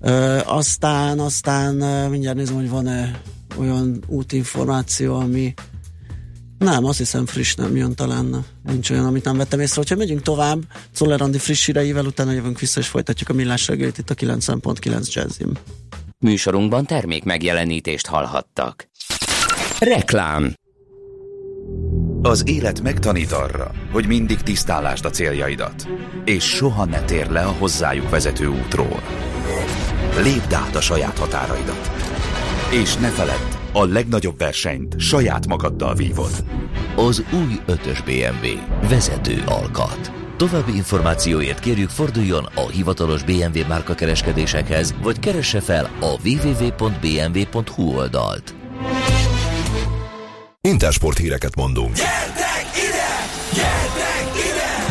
Ö, 0.02 0.38
aztán, 0.44 1.18
aztán 1.18 1.74
mindjárt 2.10 2.36
nézem, 2.36 2.54
hogy 2.54 2.70
van-e 2.70 3.20
olyan 3.56 4.04
útinformáció, 4.06 5.14
ami 5.14 5.54
nem, 6.58 6.84
azt 6.84 6.98
hiszem 6.98 7.26
friss 7.26 7.54
nem 7.54 7.76
jön 7.76 7.94
talán, 7.94 8.44
nincs 8.64 8.90
olyan, 8.90 9.06
amit 9.06 9.24
nem 9.24 9.36
vettem 9.36 9.60
észre. 9.60 9.76
Hogyha 9.76 9.96
megyünk 9.96 10.22
tovább, 10.22 10.62
Czoller 10.92 11.20
Andi 11.20 11.38
friss 11.38 11.66
híreivel, 11.66 12.06
utána 12.06 12.32
jövünk 12.32 12.58
vissza 12.58 12.80
és 12.80 12.86
folytatjuk 12.86 13.28
a 13.28 13.32
millás 13.32 13.68
reggelit 13.68 13.98
itt 13.98 14.10
a 14.10 14.14
90.9 14.14 15.12
Jazzim. 15.12 15.52
Műsorunkban 16.18 16.86
termék 16.86 17.24
megjelenítést 17.24 18.06
hallhattak. 18.06 18.88
Reklám 19.78 20.54
Az 22.22 22.48
élet 22.48 22.80
megtanít 22.80 23.32
arra, 23.32 23.70
hogy 23.92 24.06
mindig 24.06 24.40
tisztálásd 24.40 25.04
a 25.04 25.10
céljaidat, 25.10 25.88
és 26.24 26.44
soha 26.44 26.84
ne 26.84 27.00
tér 27.00 27.30
le 27.30 27.40
a 27.40 27.54
hozzájuk 27.58 28.10
vezető 28.10 28.46
útról. 28.46 29.02
Lépd 30.20 30.52
át 30.52 30.76
a 30.76 30.80
saját 30.80 31.18
határaidat. 31.18 31.90
És 32.70 32.96
ne 32.96 33.08
feledd, 33.08 33.52
a 33.72 33.84
legnagyobb 33.84 34.38
versenyt 34.38 35.00
saját 35.00 35.46
magaddal 35.46 35.94
vívod. 35.94 36.44
Az 36.96 37.24
új 37.32 37.60
5-ös 37.66 37.98
BMW. 38.04 38.46
Vezető 38.88 39.42
alkat. 39.46 40.12
További 40.36 40.74
információért 40.76 41.60
kérjük 41.60 41.90
forduljon 41.90 42.44
a 42.54 42.68
hivatalos 42.68 43.22
BMW 43.22 43.66
márkakereskedésekhez, 43.68 44.94
vagy 45.02 45.18
keresse 45.18 45.60
fel 45.60 45.90
a 46.00 46.28
www.bmw.hu 46.28 47.96
oldalt. 47.96 48.54
Intersport 50.60 51.18
híreket 51.18 51.56
mondunk. 51.56 51.96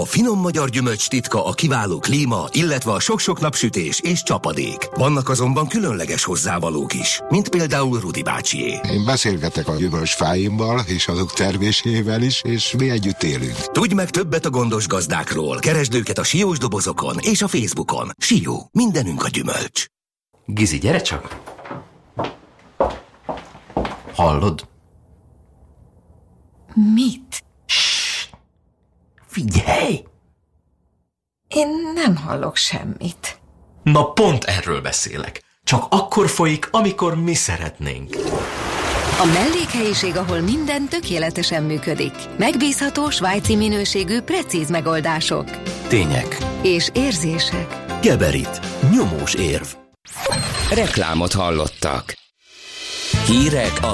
A 0.00 0.04
finom 0.04 0.40
magyar 0.40 0.68
gyümölcs 0.68 1.08
titka 1.08 1.46
a 1.46 1.52
kiváló 1.52 1.98
klíma, 1.98 2.48
illetve 2.52 2.92
a 2.92 3.00
sok-sok 3.00 3.40
napsütés 3.40 4.00
és 4.00 4.22
csapadék. 4.22 4.88
Vannak 4.94 5.28
azonban 5.28 5.68
különleges 5.68 6.24
hozzávalók 6.24 6.94
is, 6.94 7.20
mint 7.28 7.48
például 7.48 8.00
Rudi 8.00 8.22
bácsié. 8.22 8.80
Én 8.90 9.04
beszélgetek 9.04 9.68
a 9.68 9.76
gyümölcsfáimmal 9.76 10.84
és 10.86 11.08
azok 11.08 11.32
termésével 11.32 12.22
is, 12.22 12.42
és 12.42 12.74
mi 12.78 12.90
együtt 12.90 13.22
élünk. 13.22 13.56
Tudj 13.56 13.94
meg 13.94 14.10
többet 14.10 14.44
a 14.44 14.50
gondos 14.50 14.86
gazdákról. 14.86 15.58
Keresd 15.58 15.94
őket 15.94 16.18
a 16.18 16.24
siós 16.24 16.58
dobozokon 16.58 17.18
és 17.20 17.42
a 17.42 17.48
Facebookon. 17.48 18.10
Sió, 18.18 18.68
mindenünk 18.72 19.24
a 19.24 19.28
gyümölcs. 19.28 19.84
Gizi, 20.46 20.78
gyere 20.78 21.00
csak! 21.00 21.36
Hallod? 24.14 24.68
Mit? 26.94 27.43
Figyelj! 29.34 30.04
Én 31.48 31.68
nem 31.94 32.16
hallok 32.16 32.56
semmit. 32.56 33.38
Na 33.82 34.12
pont 34.12 34.44
erről 34.44 34.80
beszélek. 34.80 35.42
Csak 35.64 35.86
akkor 35.90 36.28
folyik, 36.28 36.68
amikor 36.70 37.22
mi 37.22 37.34
szeretnénk. 37.34 38.16
A 39.20 39.24
mellékhelyiség, 39.24 40.16
ahol 40.16 40.40
minden 40.40 40.88
tökéletesen 40.88 41.62
működik. 41.62 42.12
Megbízható 42.38 43.10
svájci 43.10 43.56
minőségű, 43.56 44.20
precíz 44.20 44.70
megoldások. 44.70 45.50
Tények. 45.88 46.38
És 46.62 46.90
érzések. 46.92 47.98
Geberit. 48.02 48.60
Nyomós 48.90 49.34
érv. 49.34 49.66
Reklámot 50.70 51.32
hallottak. 51.32 52.14
Hírek 53.26 53.78
a 53.82 53.92